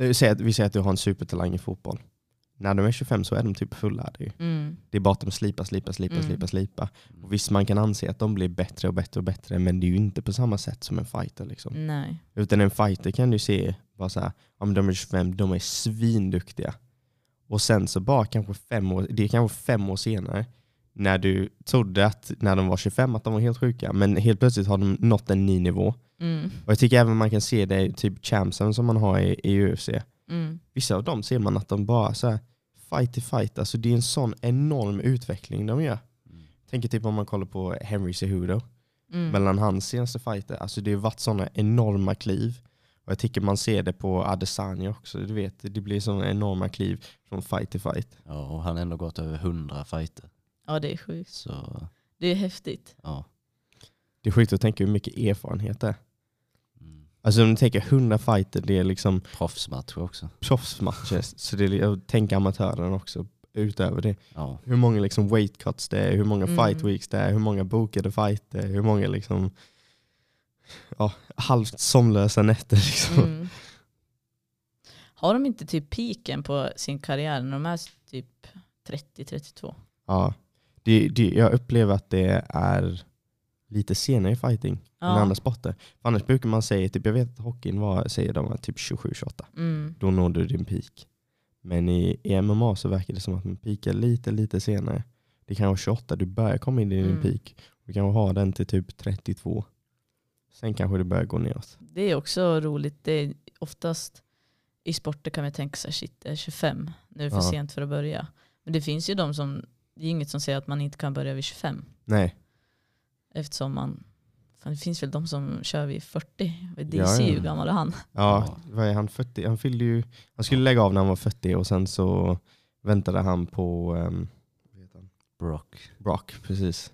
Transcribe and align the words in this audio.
eh, 0.00 0.06
vi 0.38 0.52
säger 0.52 0.66
att 0.66 0.72
du 0.72 0.80
har 0.80 0.90
en 0.90 0.96
supertalang 0.96 1.54
i 1.54 1.58
fotboll. 1.58 2.00
När 2.56 2.74
de 2.74 2.86
är 2.86 2.92
25 2.92 3.24
så 3.24 3.34
är 3.34 3.42
de 3.42 3.54
typ 3.54 3.74
fullärda 3.74 4.16
ju. 4.18 4.30
Mm. 4.38 4.76
Det 4.90 4.98
är 4.98 5.00
bara 5.00 5.12
att 5.12 5.20
de 5.20 5.30
slipar, 5.30 5.64
slipar, 5.64 5.92
slipar, 5.92 6.14
Mm. 6.16 6.26
slipar, 6.26 6.46
slipar. 6.46 6.88
Och 7.22 7.32
visst 7.32 7.50
man 7.50 7.66
kan 7.66 7.78
anse 7.78 8.10
att 8.10 8.18
de 8.18 8.34
blir 8.34 8.48
bättre 8.48 8.88
och 8.88 8.94
bättre 8.94 9.20
och 9.20 9.24
bättre 9.24 9.58
men 9.58 9.80
det 9.80 9.86
är 9.86 9.88
ju 9.88 9.96
inte 9.96 10.22
på 10.22 10.32
samma 10.32 10.58
sätt 10.58 10.84
som 10.84 10.98
en 10.98 11.04
fighter. 11.04 11.44
Liksom. 11.44 11.86
Nej. 11.86 12.18
Utan 12.34 12.60
en 12.60 12.70
fighter 12.70 13.10
kan 13.10 13.30
du 13.30 13.38
se, 13.38 13.74
bara 13.98 14.08
så 14.08 14.20
här, 14.20 14.32
men 14.60 14.74
de 14.74 14.88
är 14.88 14.92
25, 14.92 15.36
de 15.36 15.52
är 15.52 15.58
svinduktiga. 15.58 16.74
Och 17.48 17.62
sen 17.62 17.88
så 17.88 18.00
bara 18.00 18.24
kanske 18.26 18.54
fem 18.54 18.92
år, 18.92 19.06
det 19.10 19.24
är 19.24 19.28
kanske 19.28 19.56
fem 19.62 19.90
år 19.90 19.96
senare, 19.96 20.46
när 20.92 21.18
du 21.18 21.48
trodde 21.64 22.06
att 22.06 22.32
när 22.38 22.56
de 22.56 22.68
var 22.68 22.76
25 22.76 23.14
att 23.14 23.24
de 23.24 23.32
var 23.32 23.40
helt 23.40 23.58
sjuka, 23.58 23.92
men 23.92 24.16
helt 24.16 24.40
plötsligt 24.40 24.66
har 24.66 24.78
de 24.78 24.96
nått 25.00 25.30
en 25.30 25.46
ny 25.46 25.60
nivå. 25.60 25.94
Mm. 26.20 26.50
Och 26.64 26.70
jag 26.72 26.78
tycker 26.78 27.00
även 27.00 27.16
man 27.16 27.30
kan 27.30 27.40
se 27.40 27.66
det 27.66 27.80
i 27.82 27.92
typ 27.92 28.24
champsen 28.26 28.74
som 28.74 28.86
man 28.86 28.96
har 28.96 29.18
i, 29.18 29.40
i 29.44 29.64
UFC. 29.72 29.88
Mm. 30.34 30.58
Vissa 30.72 30.96
av 30.96 31.04
dem 31.04 31.22
ser 31.22 31.38
man 31.38 31.56
att 31.56 31.68
de 31.68 31.86
bara 31.86 32.14
så 32.14 32.28
här, 32.28 32.38
fight 32.90 33.12
till 33.12 33.22
fight, 33.22 33.58
alltså 33.58 33.78
det 33.78 33.88
är 33.90 33.94
en 33.94 34.02
sån 34.02 34.34
enorm 34.42 35.00
utveckling 35.00 35.66
de 35.66 35.82
gör. 35.82 35.98
Mm. 36.30 36.42
Tänker 36.70 36.88
typ 36.88 37.04
om 37.04 37.14
man 37.14 37.26
kollar 37.26 37.46
på 37.46 37.76
Henry 37.82 38.12
Cejudo, 38.14 38.60
Mm. 39.12 39.30
mellan 39.30 39.58
hans 39.58 39.86
senaste 39.88 40.18
fighter, 40.18 40.54
alltså 40.56 40.80
det 40.80 40.92
har 40.92 41.00
varit 41.00 41.20
sådana 41.20 41.48
enorma 41.54 42.14
kliv. 42.14 42.58
Och 43.04 43.10
jag 43.12 43.18
tycker 43.18 43.40
man 43.40 43.56
ser 43.56 43.82
det 43.82 43.92
på 43.92 44.24
Adesanya 44.24 44.90
också, 44.90 45.18
du 45.18 45.34
vet, 45.34 45.54
det 45.60 45.80
blir 45.80 46.00
sådana 46.00 46.30
enorma 46.30 46.68
kliv 46.68 47.04
från 47.28 47.42
fight 47.42 47.70
till 47.70 47.80
fight. 47.80 48.18
Ja, 48.26 48.46
och 48.48 48.62
han 48.62 48.76
har 48.76 48.82
ändå 48.82 48.96
gått 48.96 49.18
över 49.18 49.36
100 49.38 49.84
fighter. 49.84 50.30
Ja 50.66 50.78
det 50.80 50.92
är 50.92 50.96
sjukt. 50.96 51.30
Så 51.30 51.88
Det 52.18 52.26
är 52.26 52.34
häftigt. 52.34 52.94
ja. 53.02 53.24
Det 54.20 54.28
är 54.28 54.32
sjukt 54.32 54.52
att 54.52 54.60
tänka 54.60 54.84
hur 54.84 54.92
mycket 54.92 55.16
erfarenhet 55.16 55.80
det 55.80 55.88
är. 55.88 55.94
Alltså 57.24 57.42
om 57.42 57.50
du 57.50 57.56
tänker 57.56 57.80
100 57.80 58.18
fighter, 58.18 58.60
det 58.60 58.78
är 58.78 58.84
liksom 58.84 59.20
Proffsmatcher 59.20 59.98
också. 60.02 60.28
proffsmatcher, 60.40 61.20
så 61.22 61.56
det 61.56 61.64
är, 61.64 61.68
jag 61.68 62.06
tänker 62.06 62.36
amatören 62.36 62.92
också 62.92 63.26
utöver 63.52 64.02
det. 64.02 64.16
Ja. 64.34 64.58
hur 64.64 64.76
många 64.76 65.00
liksom 65.00 65.28
weight 65.28 65.58
cuts 65.58 65.88
det 65.88 65.98
är, 65.98 66.12
hur 66.12 66.24
många 66.24 66.44
Mm. 66.46 66.56
fight 66.66 66.82
weeks 66.84 67.08
det 67.08 67.18
är, 67.18 67.32
hur 67.32 67.38
många 67.38 67.64
bokade 67.64 68.12
fighter, 68.12 68.66
hur 68.66 68.82
många 68.82 69.08
liksom 69.08 69.50
ja, 70.98 71.12
halvt 71.36 71.80
somlösa 71.80 72.42
nätter. 72.42 72.76
Liksom. 72.86 73.24
Mm. 73.24 73.48
Har 75.14 75.34
de 75.34 75.46
inte 75.46 75.66
typ 75.66 75.90
piken 75.90 76.42
på 76.42 76.70
sin 76.76 76.98
karriär 76.98 77.42
när 77.42 77.52
de 77.52 77.66
är 77.66 77.80
typ 78.10 78.46
30-32? 78.88 79.74
Ja. 80.06 80.34
Det, 80.82 81.08
det, 81.08 81.28
jag 81.28 81.52
upplever 81.52 81.94
att 81.94 82.10
det 82.10 82.44
är 82.48 83.02
lite 83.74 83.94
senare 83.94 84.32
i 84.32 84.36
fighting 84.36 84.72
än 84.72 84.78
Ja. 85.00 85.06
andra 85.06 85.34
sporter. 85.34 85.74
För 86.02 86.08
annars 86.08 86.26
brukar 86.26 86.48
man 86.48 86.62
säga, 86.62 86.88
typ, 86.88 87.06
jag 87.06 87.12
vet 87.12 87.32
att 87.32 87.38
hockeyn 87.44 87.80
var, 87.80 88.08
säger 88.08 88.32
de 88.32 88.44
var 88.48 88.56
typ 88.56 88.76
27-28. 88.76 89.44
Mm. 89.56 89.94
Då 89.98 90.10
når 90.10 90.28
du 90.30 90.46
din 90.46 90.64
peak. 90.64 91.06
Men 91.62 91.88
i, 91.88 92.20
i 92.22 92.40
MMA 92.42 92.76
så 92.76 92.88
verkar 92.88 93.14
det 93.14 93.20
som 93.20 93.34
att 93.34 93.44
man 93.44 93.56
peakar 93.56 93.92
lite, 93.92 94.30
lite 94.30 94.60
senare. 94.60 95.02
Det 95.46 95.54
kan 95.54 95.66
vara 95.66 95.76
28, 95.76 96.16
du 96.16 96.26
börjar 96.26 96.58
komma 96.58 96.82
in 96.82 96.92
i 96.92 96.96
din 97.02 97.10
Mm. 97.10 97.22
peak. 97.22 97.56
Du 97.84 97.92
kan 97.92 98.04
ha 98.04 98.32
den 98.32 98.52
till 98.52 98.66
typ 98.66 98.96
32. 98.96 99.64
Sen 100.52 100.74
kanske 100.74 100.98
det 100.98 101.04
börjar 101.04 101.24
gå 101.24 101.38
neråt. 101.38 101.76
Det 101.80 102.10
är 102.10 102.14
också 102.14 102.60
roligt. 102.60 102.98
Det 103.04 103.12
är 103.12 103.34
oftast 103.58 104.22
i 104.84 104.92
sporter 104.92 105.30
kan 105.30 105.44
man 105.44 105.52
tänka 105.52 105.76
sig 105.76 105.92
shit, 105.92 106.14
det 106.18 106.28
är 106.28 106.36
25. 106.36 106.90
Nu 107.08 107.20
är 107.20 107.24
det 107.24 107.30
för 107.30 107.36
Ja. 107.36 107.50
sent 107.50 107.72
för 107.72 107.82
att 107.82 107.88
börja. 107.88 108.26
Men 108.64 108.72
det 108.72 108.80
finns 108.80 109.10
ju 109.10 109.14
de 109.14 109.34
som, 109.34 109.64
det 109.96 110.06
är 110.06 110.10
inget 110.10 110.30
som 110.30 110.40
säger 110.40 110.58
att 110.58 110.66
man 110.66 110.80
inte 110.80 110.98
kan 110.98 111.14
börja 111.14 111.34
vid 111.34 111.44
25. 111.44 111.84
Nej, 112.04 112.34
Eftersom 113.34 113.74
man, 113.74 114.04
fan 114.62 114.72
det 114.72 114.78
finns 114.78 115.02
väl 115.02 115.10
de 115.10 115.26
som 115.26 115.58
kör 115.62 115.86
vid 115.86 116.02
40. 116.02 116.26
DC, 116.76 116.96
Ja, 116.96 117.20
ja. 117.20 117.32
hur 117.34 117.40
gammal 117.40 117.68
är 117.68 117.72
han? 117.72 117.92
ja, 118.12 118.56
vad 118.72 118.86
är 118.86 118.94
han 118.94 119.08
40? 119.08 119.46
Han 119.46 119.58
fyllde 119.58 119.84
ju, 119.84 120.02
han 120.36 120.44
skulle 120.44 120.62
lägga 120.62 120.82
av 120.82 120.92
när 120.94 121.00
han 121.00 121.08
var 121.08 121.16
40 121.16 121.54
och 121.54 121.66
sen 121.66 121.86
så 121.86 122.38
väntade 122.82 123.20
han 123.20 123.46
på 123.46 123.94
um, 123.94 124.28
Brock. 125.38 125.76
Brock, 125.98 126.34
precis. 126.42 126.92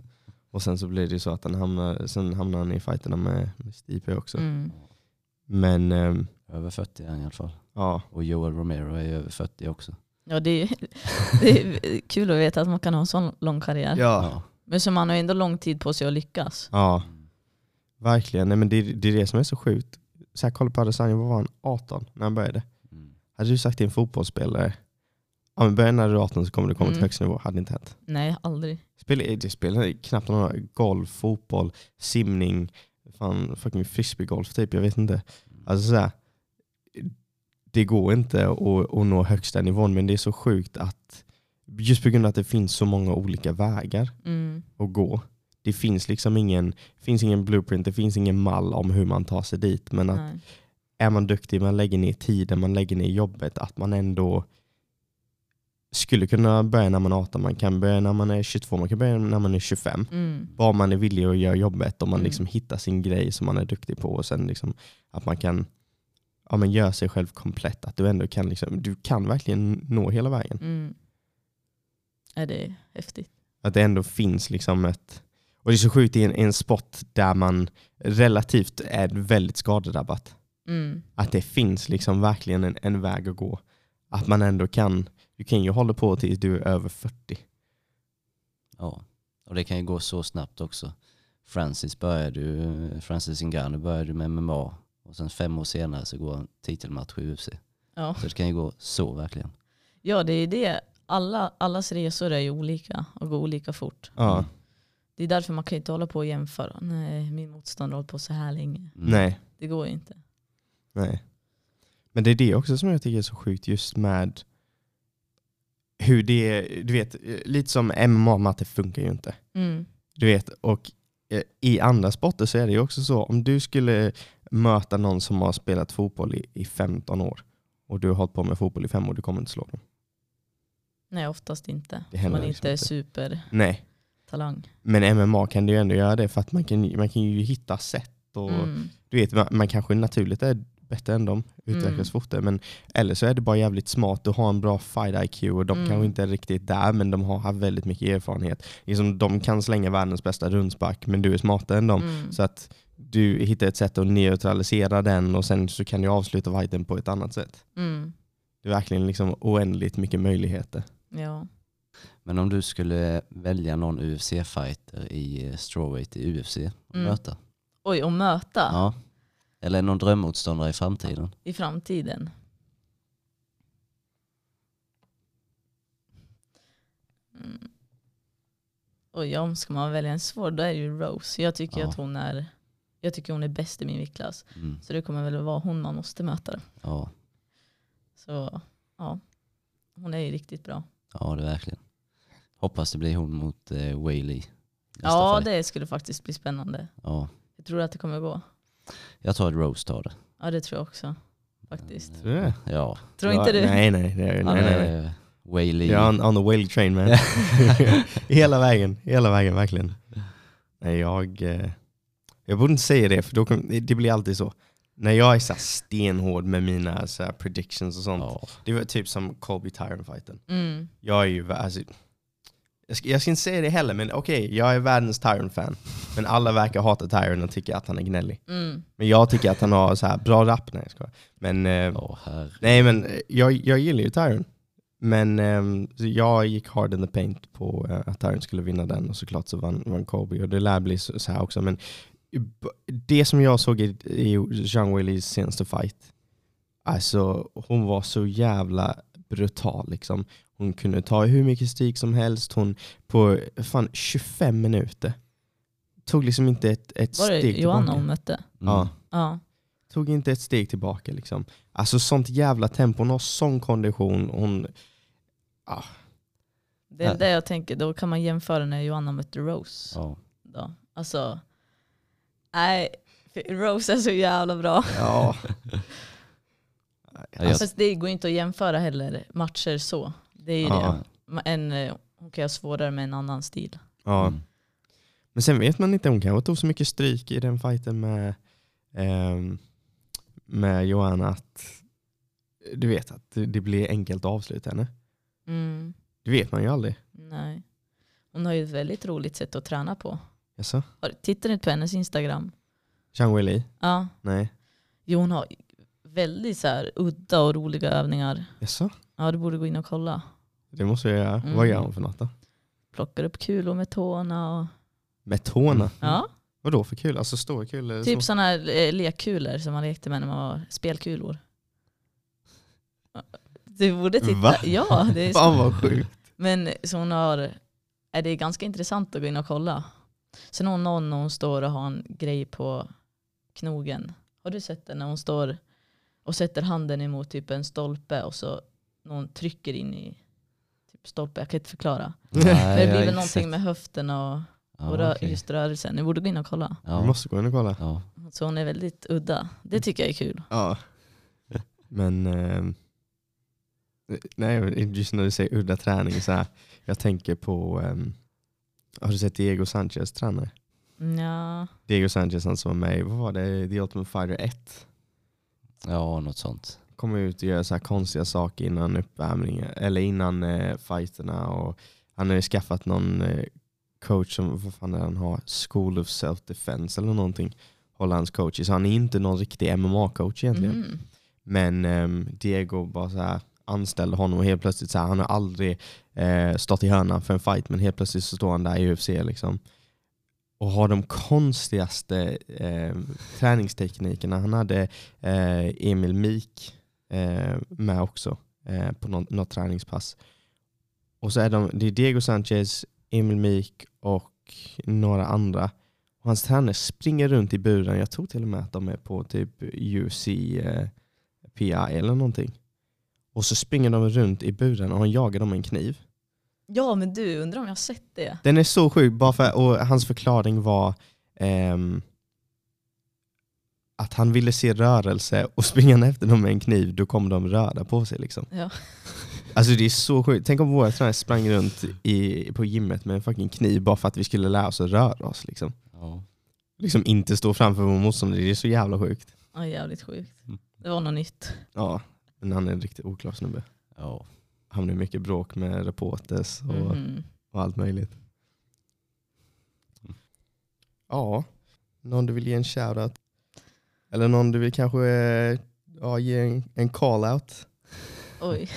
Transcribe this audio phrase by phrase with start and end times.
[0.51, 3.17] Och sen så blev det ju så att han hamnade, sen hamnade han i fighterna
[3.17, 4.39] med, med Stipe också.
[4.39, 4.73] Mm.
[5.47, 7.51] Men ehm, Över 40 är han i alla fall.
[7.75, 9.95] ja, Och Joel Romero är över 40 också.
[10.25, 10.71] Ja, det, är,
[11.41, 11.61] det
[11.97, 13.97] är kul att veta att man kan ha en sån lång karriär.
[13.97, 16.69] ja, Men så man har ändå lång tid på sig att lyckas.
[16.73, 17.03] ja
[17.99, 18.49] verkligen.
[18.49, 19.99] Nej, men det, det är det som är så sjukt.
[20.35, 21.49] Så här, kolla på Adesanya, vad var han?
[21.61, 22.63] 18 när han började.
[22.93, 23.15] Mm.
[23.37, 24.75] Hade du sagt till en fotbollsspelare,
[25.57, 27.03] ja men börja när du är 18 så kommer du komma till Mm.
[27.03, 27.41] högst nivå.
[27.45, 27.97] Hade inte hänt.
[28.01, 28.85] Nej, aldrig.
[29.01, 32.73] Spel, det spelar knappt någon golf, fotboll, simning,
[33.19, 35.23] fan, fucking frisbeegolf typ, jag vet inte.
[35.67, 36.11] Alltså så här,
[37.65, 38.61] det går inte att,
[38.95, 41.25] att nå högsta nivån men det är så sjukt att
[41.79, 44.63] just på grund av att det finns så många olika vägar Mm.
[44.79, 45.21] att gå.
[45.63, 49.43] Det finns liksom ingen, finns ingen blueprint, det finns ingen mall om hur man tar
[49.43, 49.93] sig dit.
[49.93, 50.39] Men att Nej.
[50.99, 54.45] är man duktig, man lägger ner tiden, man lägger ner jobbet, att man ändå
[55.93, 58.89] skulle kunna börja när man är 18, man kan börja när man är 22, man
[58.89, 60.07] kan börja när man är 25.
[60.13, 60.49] Mm.
[60.57, 62.25] Bara man är villig att göra jobbet och man Mm.
[62.25, 64.75] liksom hittar sin grej som man är duktig på och sen liksom
[65.11, 65.67] att man kan
[66.51, 67.85] ja, men göra sig själv komplett.
[67.85, 70.59] Att du ändå kan, liksom, du kan verkligen nå hela vägen.
[70.63, 70.95] Mm.
[72.35, 73.29] Är det häftigt?
[73.63, 75.23] Att det ändå finns liksom ett...
[75.63, 80.35] Och det är så sjukt i en, en sport där man relativt är väldigt skadedrabbat.
[80.69, 81.03] Mm.
[81.15, 83.61] Att det finns liksom verkligen en, en väg att gå.
[84.11, 87.39] Att man ändå kan, du kan ju hålla på tills du är över 40.
[88.79, 89.05] Ja,
[89.47, 90.93] och det kan ju gå så snabbt också.
[91.47, 94.75] Francis började ju, Francis Ngannou började med MMA
[95.05, 97.49] och sen fem år senare så går han titelmatch i UFC.
[97.95, 98.15] Ja.
[98.15, 99.51] Så det kan ju gå så verkligen.
[100.03, 100.81] ja, det är det.
[101.11, 104.11] Alla, allas resor är ju olika och går olika fort.
[104.17, 104.45] Ja, Mm.
[105.17, 106.79] Det är därför man kan inte hålla på och jämföra.
[106.81, 108.79] Nej, min motståndare har hållit på så här länge.
[108.79, 109.11] Mm.
[109.11, 109.41] nej.
[109.59, 110.17] Det går ju inte.
[110.93, 111.25] Nej.
[112.13, 114.41] Men det är det också som jag tycker är så sjukt just med
[115.99, 119.35] hur det är, du vet, lite som MMA med att det funkar ju inte.
[119.55, 119.87] Mm.
[120.15, 120.91] Du vet, och
[121.29, 124.13] eh, i andra sporter så är det ju också så, om du skulle
[124.51, 127.45] möta någon som har spelat fotboll i, i 15 år
[127.89, 129.81] och du har hållit på med fotboll i fem år, du kommer inte slå dem.
[131.11, 132.05] Nej, oftast inte.
[132.11, 133.41] Det händer man liksom inte är supertalang.
[133.51, 137.23] Nej, men MMA kan du ju ändå göra det för att man kan, man kan
[137.23, 138.89] ju hitta sätt och Mm.
[139.09, 142.05] du vet, man, man kanske naturligt är bättre än dem, utvecklas Mm.
[142.05, 142.61] fortare, men
[142.95, 145.79] eller så är det bara jävligt smart, du har en bra fight IQ och de
[145.79, 145.89] Mm.
[145.89, 148.67] kanske inte är riktigt där, men de har haft väldigt mycket erfarenhet.
[148.85, 152.03] Liksom, de kan slänga världens bästa rundspark, men du är smartare än dem.
[152.03, 152.33] Mm.
[152.33, 156.59] Så att du hittar ett sätt att neutralisera den och sen så kan du avsluta
[156.61, 157.65] fighten på ett annat sätt.
[157.77, 158.13] Mm.
[158.63, 160.83] Det är verkligen liksom oändligt mycket möjligheter.
[161.11, 161.47] Ja.
[162.23, 167.05] Men om du skulle välja någon UFC-fighter i eh, strawweight i UFC att Mm.
[167.07, 167.37] möta?
[167.83, 168.95] Oj, och möta Ja.
[169.61, 171.35] Eller någon drömmotståndare i framtiden?
[171.45, 172.31] i framtiden.
[177.35, 177.69] Mm.
[179.13, 181.43] Oj, om ska man välja en svår, då är det ju Rose.
[181.43, 181.89] Jag tycker Ja.
[181.89, 182.47] att hon är
[183.03, 184.45] jag tycker hon är bäst i min viktklass.
[184.57, 184.83] Mm.
[184.83, 186.61] Så det kommer väl vara hon man måste möta.
[186.83, 187.11] Ja.
[188.15, 188.61] Så
[188.99, 189.19] ja,
[189.95, 190.83] hon är ju riktigt bra.
[191.21, 191.79] Ja, det är verkligen.
[192.61, 194.43] Hoppas det blir hon mot eh, Wayley.
[195.03, 195.45] Ja, fight.
[195.45, 196.87] det skulle faktiskt bli spännande.
[197.03, 197.29] ja.
[197.57, 198.41] Jag tror att det kommer gå.
[199.19, 200.13] Jag tror att Rose tar det.
[200.43, 201.15] Ja, det tror jag också.
[201.69, 202.23] Faktiskt.
[202.23, 202.55] Tror du det?
[202.65, 202.99] Ja.
[203.17, 203.61] Tror inte du?
[203.61, 204.15] Nej, nej.
[204.17, 204.89] det är- Han nej, nej, nej.
[204.91, 205.89] är Wayley.
[205.91, 207.09] Jag är on, on the whale train man.
[208.29, 209.95] hela vägen, hela vägen verkligen.
[210.81, 211.71] Nej, jag, eh,
[212.45, 213.45] jag borde inte säga det för då
[213.81, 214.53] det blir alltid så.
[215.03, 218.23] När jag är så här stenhård med mina så här predictions och sånt.
[218.23, 218.49] Ja.
[218.65, 220.39] Det var typ som Colby Tyron fighten.
[220.49, 220.89] Mm.
[221.01, 221.81] Jag är ju, vä- alltså,
[222.87, 225.77] jag ska, jag ska inte säga det heller men okej, jag är världens Tyron-fan.
[226.17, 228.41] Men alla verkar hata Tyron och tycker att han är gnällig.
[228.49, 228.83] Mm.
[228.97, 230.73] Men jag tycker att han har så här bra rap.
[230.73, 231.11] Nej, jag.
[231.35, 232.57] Men eh, här.
[232.61, 234.45] Nej men eh, jag, jag gillar ju Tyron.
[235.03, 239.09] Men så jag gick hard in the paint på eh, att Tyron skulle vinna den
[239.11, 241.63] och såklart så vann, vann Kobe och det lär bli så, så här också.
[241.63, 241.79] Men
[242.87, 246.13] det som jag såg i, i Zhang Weilis senaste fight,
[246.83, 248.97] alltså hon var så jävla
[249.29, 250.25] brutal liksom.
[250.57, 252.53] Hon kunde ta hur mycket stryk som helst.
[252.53, 252.77] Hon
[253.07, 255.13] på fan 25 minuter
[256.05, 257.99] tog liksom inte ett, ett Var det steg Johanna tillbaka.
[257.99, 258.33] hon mötte?
[258.33, 258.45] Mm.
[258.75, 258.89] Ja.
[259.11, 259.39] Ja.
[259.93, 261.45] Tog inte ett steg tillbaka liksom.
[261.73, 264.31] Alltså sånt jävla tempo, hon har sån kondition.
[264.33, 264.67] Hon,
[265.65, 265.85] ah,
[266.89, 269.99] Det är det jag tänker, då kan man jämföra när Johanna mötte Rose.
[269.99, 270.17] Ja.
[270.43, 270.71] Då.
[270.95, 271.41] Alltså,
[272.55, 272.89] nej,
[273.49, 274.85] Rose är så jävla bra.
[274.99, 275.37] Ja.
[277.59, 280.13] Fast det går inte att jämföra heller matcher så.
[280.33, 280.99] Det är ju Ja.
[281.27, 281.41] det.
[281.45, 283.79] En, eh, hon kan ha svårare med en annan stil.
[284.05, 284.27] ja.
[284.27, 284.41] Mm.
[285.33, 288.35] Men sen vet man inte, hon kanske tog så mycket stryk i den fighten med,
[288.95, 289.59] ehm,
[290.47, 291.65] med Johanna att
[292.75, 294.87] du vet att det det blir enkelt att avsluta henne.
[295.47, 295.95] Mm.
[296.25, 296.95] Det vet man ju aldrig.
[297.13, 297.63] Nej.
[298.33, 300.19] Hon har ju ett väldigt roligt sätt att träna på.
[300.63, 302.53] Har- Tittar ni på hennes Instagram?
[303.19, 303.65] Zhang Weili?
[303.81, 304.07] Ja.
[304.21, 304.53] Nej.
[305.05, 305.47] Jo, hon har
[306.05, 308.45] väldigt så här, udda och roliga övningar.
[308.59, 308.91] Jaså?
[309.17, 310.23] Ja, du borde gå in och kolla.
[310.71, 311.35] Det måste jag göra.
[311.41, 311.57] Mm.
[311.57, 312.29] Vad gör hon för något då?
[312.95, 314.59] Plockar upp kulor med tårna.
[314.61, 314.67] Och,
[315.23, 315.91] Med tårna?
[316.01, 316.29] ja,
[316.63, 317.19] Vad då för kul?
[317.19, 318.03] Alltså stora kulor?
[318.05, 321.39] typ så- sådana här eh, lekkulor som man lekte med när man var spelkulor.
[323.65, 324.35] Du borde titta.
[324.41, 324.57] Va?
[324.65, 325.63] Ja, det är Fan så.
[325.65, 326.09] vad sjukt.
[326.37, 327.39] Men så hon har,
[328.13, 329.85] är det är ganska intressant att gå in och kolla.
[330.51, 332.89] Sen hon någon när hon står och har en grej på
[333.53, 334.13] knogen.
[334.45, 335.57] Har du sett den när hon står
[336.25, 338.61] och sätter handen emot typ en stolpe och så
[339.05, 340.17] någon trycker in i
[340.93, 341.41] typ stolpe.
[341.41, 342.13] Jag kan inte förklara.
[342.31, 343.49] Nej, det blir väl någonting sett.
[343.49, 344.41] med höften och,
[344.79, 345.31] Ja, och rö- okej.
[345.31, 345.95] just rörelsen.
[345.95, 346.77] Ni borde gå in och kolla.
[346.85, 347.05] Vi Ja.
[347.05, 347.77] måste gå in och kolla.
[347.81, 348.03] Ja.
[348.33, 349.49] Så hon är väldigt udda.
[349.63, 350.43] Det tycker jag är kul.
[350.51, 350.77] Ja.
[351.89, 352.75] Men ehm,
[354.37, 356.47] nej, just när du säger udda träning så här,
[356.85, 358.13] jag tänker på, ehm,
[359.01, 360.49] har du sett Diego Sanchez träna?
[361.19, 364.87] Ja, Diego Sanchez han som var med i, vad var det, The Ultimate Fighter 1?
[365.87, 366.79] ja, något sånt.
[366.97, 371.79] Kommer ut och gör så här konstiga saker innan uppvärmningen, eller innan eh, fighterna och
[372.15, 373.45] han har ju skaffat någon eh,
[374.05, 377.57] coach som, vad fan är han har, School of Self Defense eller någonting,
[377.93, 378.67] håller hans coach.
[378.67, 380.79] Så han är inte någon riktig MMA-coach egentligen.
[380.79, 380.99] Mhm.
[381.43, 383.41] Men ehm, Diego bara så här
[383.71, 385.79] anställde honom och helt plötsligt så här, han har aldrig
[386.15, 388.93] eh, stått i hörnan för en fight men helt plötsligt så står han där i
[388.93, 389.59] UFC liksom.
[390.59, 392.97] Och har de konstigaste eh,
[393.39, 394.39] träningsteknikerna.
[394.39, 394.89] Han hade
[395.21, 396.75] eh, Emil Mik
[397.11, 400.17] eh, med också eh, på något, något träningspass.
[401.21, 404.33] Och så är de, det är Diego Sanchez, Emil Mik och
[404.85, 405.71] några andra.
[406.21, 407.99] Och hans tränare springer runt i buren.
[407.99, 410.89] Jag tror till och med att de är på typ UC eh,
[411.55, 412.60] PI eller någonting.
[413.33, 415.99] Och så springer de runt i buren och han jagar dem med en kniv.
[416.67, 418.39] Ja men du, undrar om jag har sett det?
[418.43, 420.95] Den är så sjuk, bara för, och hans förklaring var
[421.41, 422.03] ehm,
[423.99, 427.31] att han ville se rörelse och springer han efter dem med en kniv då kommer
[427.31, 428.19] de röra på sig.
[428.19, 428.47] Liksom.
[428.51, 428.71] Ja.
[429.55, 430.47] Alltså det är så sjukt.
[430.47, 434.09] Tänk om våra tränare sprang runt i, på gymmet med en fucking kniv bara för
[434.09, 435.45] att vi skulle lära oss att röra oss.
[435.45, 436.23] Liksom, Ja.
[436.79, 439.29] liksom inte stå framför vår motståndare, det är så jävla sjukt.
[439.55, 440.31] Ja, jävligt sjukt.
[440.47, 440.59] Mm.
[440.79, 441.53] Det var något nytt.
[441.73, 442.01] Ja,
[442.41, 443.63] men han är en riktigt oklar snubbe.
[443.97, 444.25] Ja.
[444.69, 447.25] Han blir mycket bråk med reporters och, Mhm.
[447.51, 448.11] och allt möjligt.
[451.09, 451.45] Ja,
[452.01, 453.13] någon du vill ge en shoutout?
[454.11, 455.59] Eller någon du vill kanske eh,
[456.01, 457.67] ja, ge en, en call-out?
[458.41, 458.69] Oj.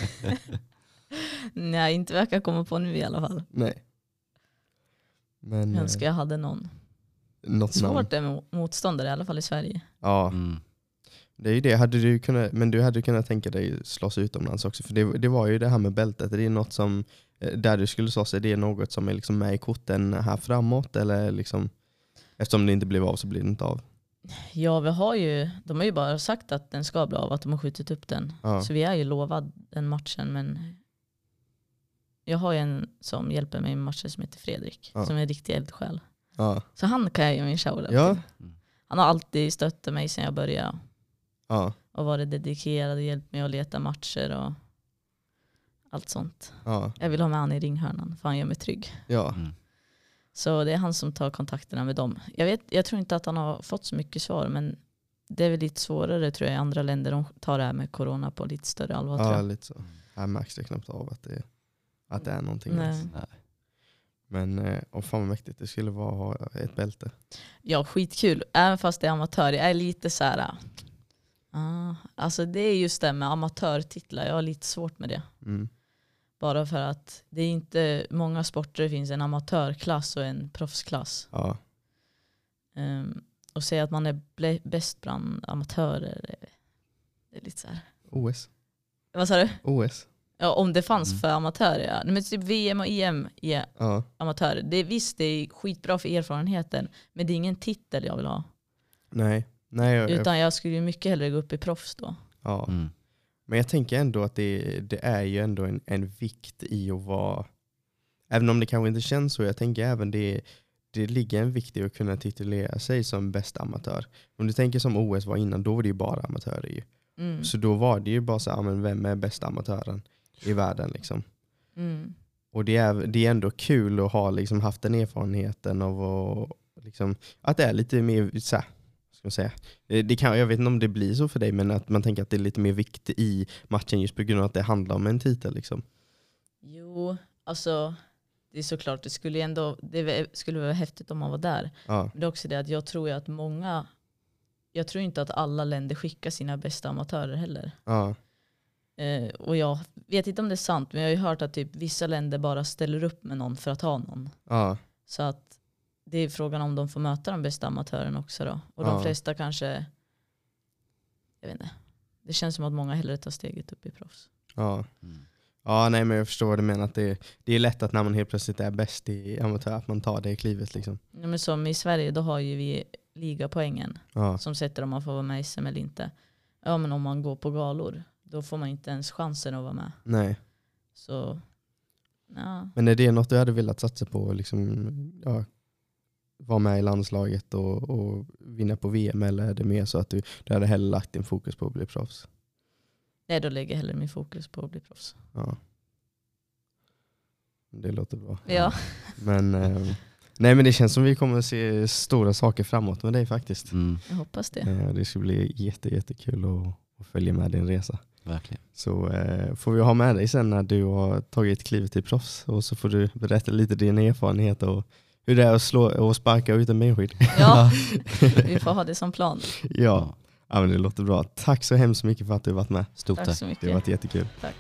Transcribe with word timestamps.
Nej, 1.54 1.94
inte 1.96 2.14
verkar 2.14 2.40
komma 2.40 2.64
på 2.66 2.80
nu 2.80 2.98
i 2.98 3.04
alla 3.04 3.22
fall. 3.28 3.44
Nej. 3.50 3.84
Men 5.40 5.70
Jag 5.70 5.76
eh, 5.78 5.82
önskar 5.82 6.06
jag 6.06 6.14
hade 6.14 6.38
någon. 6.38 6.70
något 7.42 7.82
namn. 7.82 7.94
Svårt 7.96 8.10
det 8.10 8.22
med 8.22 8.44
motståndare, 8.52 9.08
i 9.08 9.12
alla 9.12 9.26
fall 9.26 9.38
i 9.38 9.42
Sverige. 9.42 9.82
Ja, 10.00 10.28
Mm. 10.28 10.60
Det 11.38 11.50
är 11.50 11.54
ju 11.54 11.62
det. 11.62 11.74
Hade 11.76 12.00
du 12.02 12.20
kunnat, 12.20 12.52
men 12.52 12.72
du 12.72 12.82
hade 12.82 13.02
kunnat 13.02 13.26
tänka 13.28 13.50
dig 13.50 13.80
slåss 13.84 14.18
utomlands 14.18 14.66
också. 14.66 14.84
För 14.84 14.94
det, 14.94 15.18
det 15.18 15.28
var 15.28 15.48
ju 15.48 15.60
det 15.60 15.68
här 15.68 15.78
med 15.78 15.92
bältet. 15.94 16.32
Det 16.32 16.44
är 16.46 16.50
något 16.50 16.74
som, 16.74 17.04
eh, 17.40 17.58
där 17.58 17.78
du 17.78 17.88
skulle 17.88 18.12
slåss, 18.12 18.34
är 18.34 18.40
det 18.40 18.56
något 18.58 18.92
som 18.92 19.08
är 19.08 19.14
liksom 19.14 19.38
med 19.38 19.54
i 19.54 19.58
korten 19.58 20.14
här 20.14 20.38
framåt? 20.38 20.96
Eller 20.96 21.32
liksom, 21.32 21.70
eftersom 22.38 22.66
det 22.66 22.72
inte 22.74 22.86
blev 22.86 23.06
av 23.06 23.16
så 23.16 23.28
blir 23.28 23.42
det 23.42 23.48
inte 23.50 23.64
av. 23.64 23.82
Ja, 24.54 24.80
vi 24.80 24.90
har 24.90 25.16
ju, 25.16 25.50
de 25.66 25.78
har 25.78 25.84
ju 25.86 25.92
bara 25.92 26.20
sagt 26.20 26.52
att 26.52 26.72
den 26.72 26.86
ska 26.86 27.08
bli 27.08 27.18
av, 27.18 27.34
att 27.34 27.42
de 27.42 27.52
har 27.52 27.60
skjutit 27.60 27.92
upp 27.92 28.08
den. 28.08 28.34
Ja. 28.44 28.62
Så 28.62 28.74
vi 28.74 28.84
är 28.84 28.94
ju 28.94 29.04
lovad 29.04 29.52
den 29.70 29.88
matchen, 29.88 30.34
men 30.34 30.60
jag 32.26 32.38
har 32.38 32.52
ju 32.52 32.60
en 32.60 32.90
som 33.02 33.32
hjälper 33.32 33.60
mig 33.60 33.76
med 33.76 33.84
matchen 33.86 34.10
som 34.10 34.22
heter 34.22 34.40
Fredrik, 34.40 34.92
Ja. 34.94 35.06
som 35.06 35.18
är 35.18 35.22
en 35.22 35.28
riktig 35.28 35.54
eldsjäl. 35.54 36.00
Ja, 36.38 36.62
Så 36.74 36.86
han 36.86 37.10
kan 37.10 37.26
jag 37.26 37.36
ge 37.36 37.44
min 37.44 37.58
shoutout 37.58 37.92
Ja. 37.92 38.14
till. 38.16 38.48
Han 38.88 39.00
har 39.00 39.06
alltid 39.06 39.54
stöttat 39.54 39.94
mig 39.94 40.08
sedan 40.10 40.24
jag 40.24 40.34
började 40.34 40.78
ja, 41.48 41.74
och 41.92 42.06
varit 42.06 42.32
dedikerad 42.32 42.92
och 42.98 43.02
hjälpt 43.02 43.32
mig 43.32 43.42
att 43.42 43.52
leta 43.52 43.80
matcher 43.80 44.30
och 44.38 44.54
allt 45.92 46.10
sånt. 46.10 46.54
ja, 46.66 46.92
Jag 47.00 47.10
vill 47.10 47.22
ha 47.22 47.28
med 47.28 47.40
han 47.40 47.52
i 47.52 47.60
ringhörnan 47.60 48.18
för 48.22 48.30
han 48.30 48.38
gör 48.38 48.46
mig 48.46 48.56
trygg. 48.56 48.94
ja. 49.08 49.34
Mm. 49.36 49.54
Så 50.36 50.64
det 50.64 50.72
är 50.74 50.78
han 50.78 50.94
som 50.94 51.12
tar 51.12 51.30
kontakterna 51.30 51.84
med 51.84 51.96
dem. 51.96 52.20
Jag, 52.36 52.46
vet, 52.46 52.62
jag 52.70 52.86
tror 52.86 53.00
inte 53.00 53.16
att 53.16 53.26
han 53.26 53.38
har 53.38 53.62
fått 53.62 53.86
så 53.86 53.96
mycket 53.96 54.22
svar 54.22 54.48
men 54.48 54.76
det 55.28 55.46
är 55.46 55.50
väl 55.50 55.60
lite 55.60 55.82
svårare 55.82 56.32
tror 56.32 56.48
jag 56.50 56.56
i 56.56 56.58
andra 56.58 56.82
länder. 56.84 57.12
De 57.12 57.26
tar 57.40 57.58
det 57.58 57.64
här 57.64 57.74
med 57.74 57.92
corona 57.92 58.32
på 58.32 58.46
lite 58.46 58.68
större 58.68 58.96
allvar 58.96 59.18
tror 59.18 59.30
ja 59.30 59.36
jag. 59.36 59.46
lite 59.46 59.66
så. 59.66 59.84
Här 60.16 60.28
märks 60.28 60.56
det 60.56 60.64
knappt 60.64 60.90
av 60.90 61.10
att 61.14 61.24
det, 61.24 61.44
att 62.08 62.26
det 62.26 62.32
är 62.32 62.42
någonting. 62.42 62.76
Nej. 62.76 63.04
Men 64.28 64.60
eh, 64.60 64.82
och 64.90 65.06
fan 65.06 65.20
vad 65.20 65.30
mäktigt 65.30 65.60
det 65.60 65.68
skulle 65.68 65.92
vara 65.92 66.32
att 66.34 66.42
ha 66.54 66.60
ett 66.60 66.76
bälte. 66.76 67.12
Ja, 67.62 67.86
skitkul. 67.86 68.44
Även 68.54 68.78
fast 68.78 69.02
det 69.02 69.08
är 69.08 69.12
amatör. 69.12 69.54
Jag 69.54 69.70
är 69.70 69.74
lite 69.74 70.10
så 70.10 70.24
här... 70.24 70.58
ah, 71.54 71.96
alltså 72.16 72.46
det 72.46 72.60
är 72.60 72.76
just 72.76 73.02
det 73.02 73.14
med 73.14 73.32
amatörtitlar. 73.32 74.26
Jag 74.26 74.34
har 74.34 74.42
lite 74.42 74.66
svårt 74.68 75.00
med 75.00 75.10
det. 75.10 75.22
Mm. 75.46 75.70
Bara 76.40 76.66
för 76.66 76.78
att 76.80 77.24
det 77.30 77.42
är 77.42 77.50
inte 77.50 78.08
många 78.10 78.44
sporter 78.44 78.84
det 78.84 78.90
finns 78.90 79.12
en 79.12 79.22
amatörklass 79.22 80.16
och 80.16 80.26
en 80.26 80.50
proffsklass. 80.50 81.28
Ja, 81.32 81.58
Um, 82.76 83.24
och 83.54 83.64
säga 83.64 83.84
att 83.84 83.92
man 83.92 84.06
är 84.06 84.22
bäst 84.70 85.02
bland 85.02 85.46
amatörer, 85.48 86.22
det, 86.24 86.36
det 87.32 87.38
är 87.38 87.42
lite 87.42 87.60
så 87.62 87.68
här. 87.68 87.80
OS. 88.10 88.50
Vad 89.14 89.28
sa 89.28 89.36
du? 89.38 89.50
OS. 89.64 90.08
Ja, 90.38 90.54
om 90.54 90.74
det 90.74 90.82
fanns 90.82 91.10
Mm. 91.12 91.20
för 91.20 91.28
amatörer 91.30 91.88
ja. 91.88 92.12
Men 92.12 92.24
typ 92.24 92.44
VM 92.44 92.80
och 92.80 92.88
EM 92.88 93.28
är 93.42 93.66
Ja, 93.78 94.04
amatörer. 94.18 94.62
Det 94.62 94.84
visst, 94.84 95.18
det 95.18 95.24
är 95.26 95.48
skitbra 95.50 96.00
för 96.00 96.10
erfarenheten, 96.10 96.88
men 97.14 97.28
det 97.28 97.34
är 97.34 97.36
ingen 97.36 97.56
titel 97.56 98.04
jag 98.06 98.18
vill 98.18 98.26
ha. 98.26 98.44
nej. 99.10 99.48
Nej 99.74 99.96
jag, 99.96 100.10
Utan 100.10 100.40
jag 100.40 100.54
skulle 100.54 100.74
ju 100.74 100.82
mycket 100.82 101.10
hellre 101.10 101.30
gå 101.30 101.38
upp 101.38 101.54
i 101.54 101.58
proffs 101.58 101.96
då. 101.96 102.16
ja. 102.42 102.66
Mm. 102.68 102.90
Men 103.46 103.58
jag 103.58 103.68
tänker 103.68 104.00
ändå 104.00 104.24
att 104.24 104.36
det, 104.36 104.80
det 104.80 105.00
är 105.06 105.24
ju 105.24 105.40
ändå 105.40 105.66
en, 105.66 105.82
en 105.86 106.08
vikt 106.08 106.64
i 106.64 106.92
att 106.92 107.02
vara, 107.02 107.46
även 108.30 108.50
om 108.50 108.60
det 108.60 108.66
kanske 108.66 108.88
inte 108.88 109.02
känns 109.02 109.34
så, 109.34 109.44
jag 109.44 109.58
tänker 109.58 109.84
även 109.84 110.12
det 110.12 110.42
det 110.94 111.08
ligger 111.08 111.42
en 111.42 111.52
vikt 111.52 111.78
i 111.78 111.84
att 111.84 111.94
kunna 111.94 112.18
titulera 112.18 112.80
sig 112.80 113.04
som 113.04 113.32
bästa 113.32 113.62
amatör. 113.62 114.06
Om 114.38 114.48
du 114.48 114.54
tänker 114.54 114.80
som 114.80 114.98
OS 114.98 115.26
var 115.26 115.38
innan, 115.38 115.64
då 115.64 115.76
var 115.76 115.84
det 115.84 115.88
ju 115.88 115.94
bara 115.94 116.22
amatörer. 116.22 116.70
Ju. 116.70 116.82
Mm. 117.18 117.44
Så 117.44 117.58
då 117.58 117.74
var 117.74 118.00
det 118.00 118.12
ju 118.12 118.22
bara 118.22 118.40
så 118.40 118.52
här, 118.52 118.62
men 118.62 118.82
vem 118.82 119.06
är 119.06 119.16
bästa 119.16 119.48
amatören 119.48 120.02
i 120.46 120.54
världen? 120.54 120.92
Liksom. 120.94 121.24
Mm. 121.78 122.14
Och 122.52 122.66
det 122.66 122.78
är, 122.78 122.94
det 122.94 123.26
är 123.26 123.32
ändå 123.32 123.52
kul 123.52 124.00
att 124.00 124.12
ha 124.12 124.32
liksom, 124.32 124.62
haft 124.62 124.82
den 124.82 124.96
erfarenheten 124.96 125.82
av 125.82 126.02
att, 126.04 126.50
liksom, 126.84 127.16
att 127.42 127.58
det 127.58 127.64
är 127.64 127.74
lite 127.74 128.02
mer, 128.02 128.40
så 128.40 128.56
här, 128.56 128.66
ska 129.24 129.28
man 129.28 129.32
säga, 129.32 129.52
det 129.88 130.02
det 130.02 130.16
kan, 130.16 130.40
jag 130.40 130.46
vet 130.46 130.60
inte 130.60 130.68
om 130.68 130.80
det 130.80 130.88
blir 130.88 131.14
så 131.14 131.28
för 131.28 131.40
dig, 131.40 131.52
men 131.52 131.72
att 131.72 131.90
man 131.90 132.02
tänker 132.04 132.24
att 132.24 132.30
det 132.30 132.38
är 132.38 132.40
lite 132.40 132.60
mer 132.60 132.72
vikt 132.72 133.10
i 133.10 133.48
matchen 133.68 134.02
just 134.02 134.16
på 134.16 134.24
grund 134.24 134.40
av 134.40 134.46
att 134.46 134.54
det 134.54 134.62
handlar 134.62 134.96
om 134.96 135.08
en 135.08 135.20
titel. 135.20 135.54
Liksom. 135.54 135.84
Jo, 136.62 137.18
alltså 137.44 137.96
det 138.52 138.60
är 138.60 138.64
såklart, 138.64 139.04
det 139.04 139.10
skulle, 139.10 139.38
ju 139.38 139.42
ändå, 139.42 139.78
det 139.82 140.38
skulle 140.38 140.60
vara 140.60 140.74
häftigt 140.74 141.12
om 141.12 141.18
man 141.18 141.32
var 141.32 141.38
där. 141.38 141.72
Ja, 141.88 142.10
Men 142.14 142.20
det 142.20 142.26
är 142.26 142.30
också 142.30 142.48
det 142.48 142.60
att 142.60 142.68
jag 142.68 142.86
tror 142.86 143.08
ju 143.10 143.16
att 143.16 143.28
många, 143.28 143.88
jag 144.72 144.88
tror 144.88 145.04
inte 145.04 145.22
att 145.22 145.30
alla 145.30 145.64
länder 145.64 145.96
skickar 145.96 146.30
sina 146.30 146.58
bästa 146.58 146.90
amatörer 146.90 147.36
heller. 147.36 147.72
ja, 147.86 148.16
Eh, 148.96 149.30
och 149.30 149.58
jag 149.58 149.80
vet 150.08 150.28
inte 150.28 150.42
om 150.42 150.50
det 150.50 150.54
är 150.54 150.56
sant, 150.56 150.94
men 150.94 151.02
jag 151.02 151.10
har 151.10 151.16
ju 151.16 151.22
hört 151.22 151.42
att 151.42 151.54
typ 151.54 151.76
vissa 151.76 152.08
länder 152.08 152.38
bara 152.38 152.64
ställer 152.64 153.04
upp 153.04 153.24
med 153.24 153.38
någon 153.38 153.56
för 153.56 153.72
att 153.72 153.82
ha 153.82 153.98
någon. 153.98 154.30
ja, 154.50 154.78
Så 155.06 155.24
att 155.24 155.44
det 156.14 156.20
är 156.20 156.30
frågan 156.30 156.62
om 156.62 156.76
de 156.76 156.90
får 156.90 157.00
möta 157.00 157.32
den 157.32 157.42
bästa 157.42 157.68
amatören 157.68 158.18
också 158.18 158.46
då. 158.46 158.60
Och 158.76 158.84
de 158.84 158.90
Ja. 158.96 159.02
flesta 159.02 159.34
kanske, 159.34 159.86
jag 161.42 161.48
vet 161.48 161.52
inte, 161.62 161.72
det 162.24 162.34
känns 162.34 162.56
som 162.56 162.66
att 162.66 162.74
många 162.74 162.94
hellre 162.96 163.18
tar 163.18 163.32
steget 163.32 163.72
upp 163.74 163.86
i 163.86 163.92
proffs. 163.92 164.30
ja. 164.56 164.86
Mm. 165.04 165.26
Ja, 165.66 165.90
nej 165.90 166.06
men 166.06 166.18
jag 166.18 166.28
förstår 166.28 166.46
vad 166.46 166.60
du 166.60 166.64
menar. 166.64 166.84
Att 166.86 166.96
det, 166.96 167.24
det 167.44 167.54
är 167.54 167.60
lätt 167.60 167.84
att 167.84 167.92
när 167.94 168.04
man 168.04 168.14
helt 168.14 168.30
plötsligt 168.30 168.60
är 168.60 168.72
bäst 168.72 169.10
i 169.10 169.40
amatör, 169.40 169.72
att 169.72 169.88
man 169.88 170.02
tar 170.02 170.22
det 170.22 170.36
klivet. 170.36 170.76
Liksom. 170.76 171.00
Ja, 171.12 171.28
men 171.28 171.40
som 171.40 171.68
i 171.68 171.74
Sverige, 171.74 172.12
då 172.12 172.22
har 172.22 172.40
ju 172.40 172.56
vi 172.56 172.84
ligapoängen 173.16 173.98
Ja, 174.14 174.38
som 174.38 174.56
sätter 174.56 174.82
om 174.84 174.90
man 174.90 175.02
får 175.02 175.12
vara 175.12 175.22
med 175.22 175.40
i 175.40 175.44
SM 175.44 175.68
eller 175.68 175.80
inte. 175.82 176.12
Ja 176.66 176.78
men 176.78 176.92
om 176.92 177.02
man 177.02 177.22
går 177.22 177.36
på 177.36 177.52
galor, 177.52 178.04
då 178.24 178.42
får 178.42 178.58
man 178.58 178.70
inte 178.70 178.90
ens 178.90 179.12
chansen 179.12 179.54
att 179.56 179.64
vara 179.64 179.74
med. 179.74 179.92
nej. 180.04 180.40
Så, 180.94 181.40
ja. 182.36 182.70
Men 182.76 182.88
är 182.88 182.96
det 182.96 183.12
något 183.12 183.30
du 183.30 183.38
hade 183.38 183.52
velat 183.52 183.80
satsa 183.80 184.06
på? 184.06 184.34
Liksom, 184.34 185.22
ja, 185.26 185.46
vara 186.46 186.60
med 186.60 186.80
i 186.80 186.82
landslaget 186.82 187.54
och, 187.54 187.90
och 187.90 188.26
vinna 188.40 188.78
på 188.78 188.88
VM 188.90 189.24
eller 189.24 189.44
är 189.44 189.54
det 189.54 189.64
mer 189.64 189.86
så 189.86 189.98
att 189.98 190.10
du, 190.10 190.22
du 190.44 190.54
hade 190.54 190.66
hellre 190.66 190.90
lagt 190.90 191.14
din 191.14 191.24
fokus 191.24 191.56
på 191.56 191.68
att 191.68 191.74
bli 191.74 191.86
proffs? 191.86 192.28
Nej, 193.28 193.40
då 193.40 193.50
lägger 193.50 193.72
jag 193.72 193.78
hellre 193.78 193.94
min 193.94 194.10
fokus 194.10 194.48
på 194.48 194.66
att 194.66 194.72
bli 194.72 194.80
proffs. 194.80 195.16
Ja. 195.34 195.58
Det 197.72 197.92
låter 197.92 198.18
bra. 198.18 198.38
Ja. 198.46 198.74
Men, 199.16 199.56
eh, 199.56 199.88
nej, 200.38 200.56
men 200.56 200.66
det 200.66 200.74
känns 200.74 200.94
som 200.94 201.04
vi 201.04 201.16
kommer 201.16 201.38
att 201.40 201.46
se 201.46 201.88
stora 201.88 202.34
saker 202.34 202.64
framåt 202.64 203.04
med 203.04 203.14
dig 203.14 203.26
faktiskt. 203.26 203.72
Mm, 203.72 203.98
Jag 204.10 204.16
hoppas 204.16 204.50
det. 204.50 204.60
Eh, 204.60 204.94
det 204.94 205.06
ska 205.06 205.20
bli 205.20 205.54
jätte, 205.56 205.90
jättekul 205.96 206.46
att, 206.46 206.68
att 207.02 207.08
följa 207.08 207.34
med 207.34 207.52
din 207.52 207.68
resa. 207.68 208.00
verkligen. 208.24 208.62
Så 208.74 209.10
eh, 209.10 209.56
får 209.56 209.72
vi 209.72 209.82
ha 209.82 209.94
med 209.94 210.16
dig 210.16 210.28
sen 210.28 210.50
när 210.50 210.64
du 210.64 210.84
har 210.84 211.22
tagit 211.22 211.64
klivet 211.64 211.92
till 211.92 212.04
proffs 212.04 212.44
och 212.48 212.64
så 212.66 212.76
får 212.76 212.90
du 212.90 213.10
berätta 213.14 213.52
lite 213.52 213.76
din 213.76 213.98
erfarenhet 213.98 214.64
och 214.64 214.88
hur 215.26 215.36
det 215.36 215.44
är 215.44 215.54
att 215.54 215.62
slå 215.62 215.84
och 215.84 216.16
sparka 216.16 216.54
ut 216.54 216.70
en 216.70 216.78
människa. 216.78 217.16
Ja, 217.40 217.72
vi 218.46 218.60
får 218.60 218.72
ha 218.72 218.84
det 218.84 218.96
som 218.96 219.12
plan. 219.12 219.42
Ja, 219.70 220.16
ja 220.50 220.62
men 220.62 220.70
det 220.70 220.78
låter 220.78 221.04
bra. 221.04 221.24
Tack 221.24 221.64
så 221.64 221.76
hemskt 221.76 222.04
mycket 222.04 222.28
för 222.28 222.34
att 222.34 222.44
du 222.44 222.52
varit 222.52 222.70
med. 222.70 222.86
Stort 222.96 223.18
tack. 223.18 223.26
tack. 223.26 223.38
Så 223.38 223.46
mycket. 223.46 223.62
Det 223.62 223.68
har 223.68 223.74
varit 223.74 223.88
jättekul. 223.88 224.28
Tack. 224.42 224.56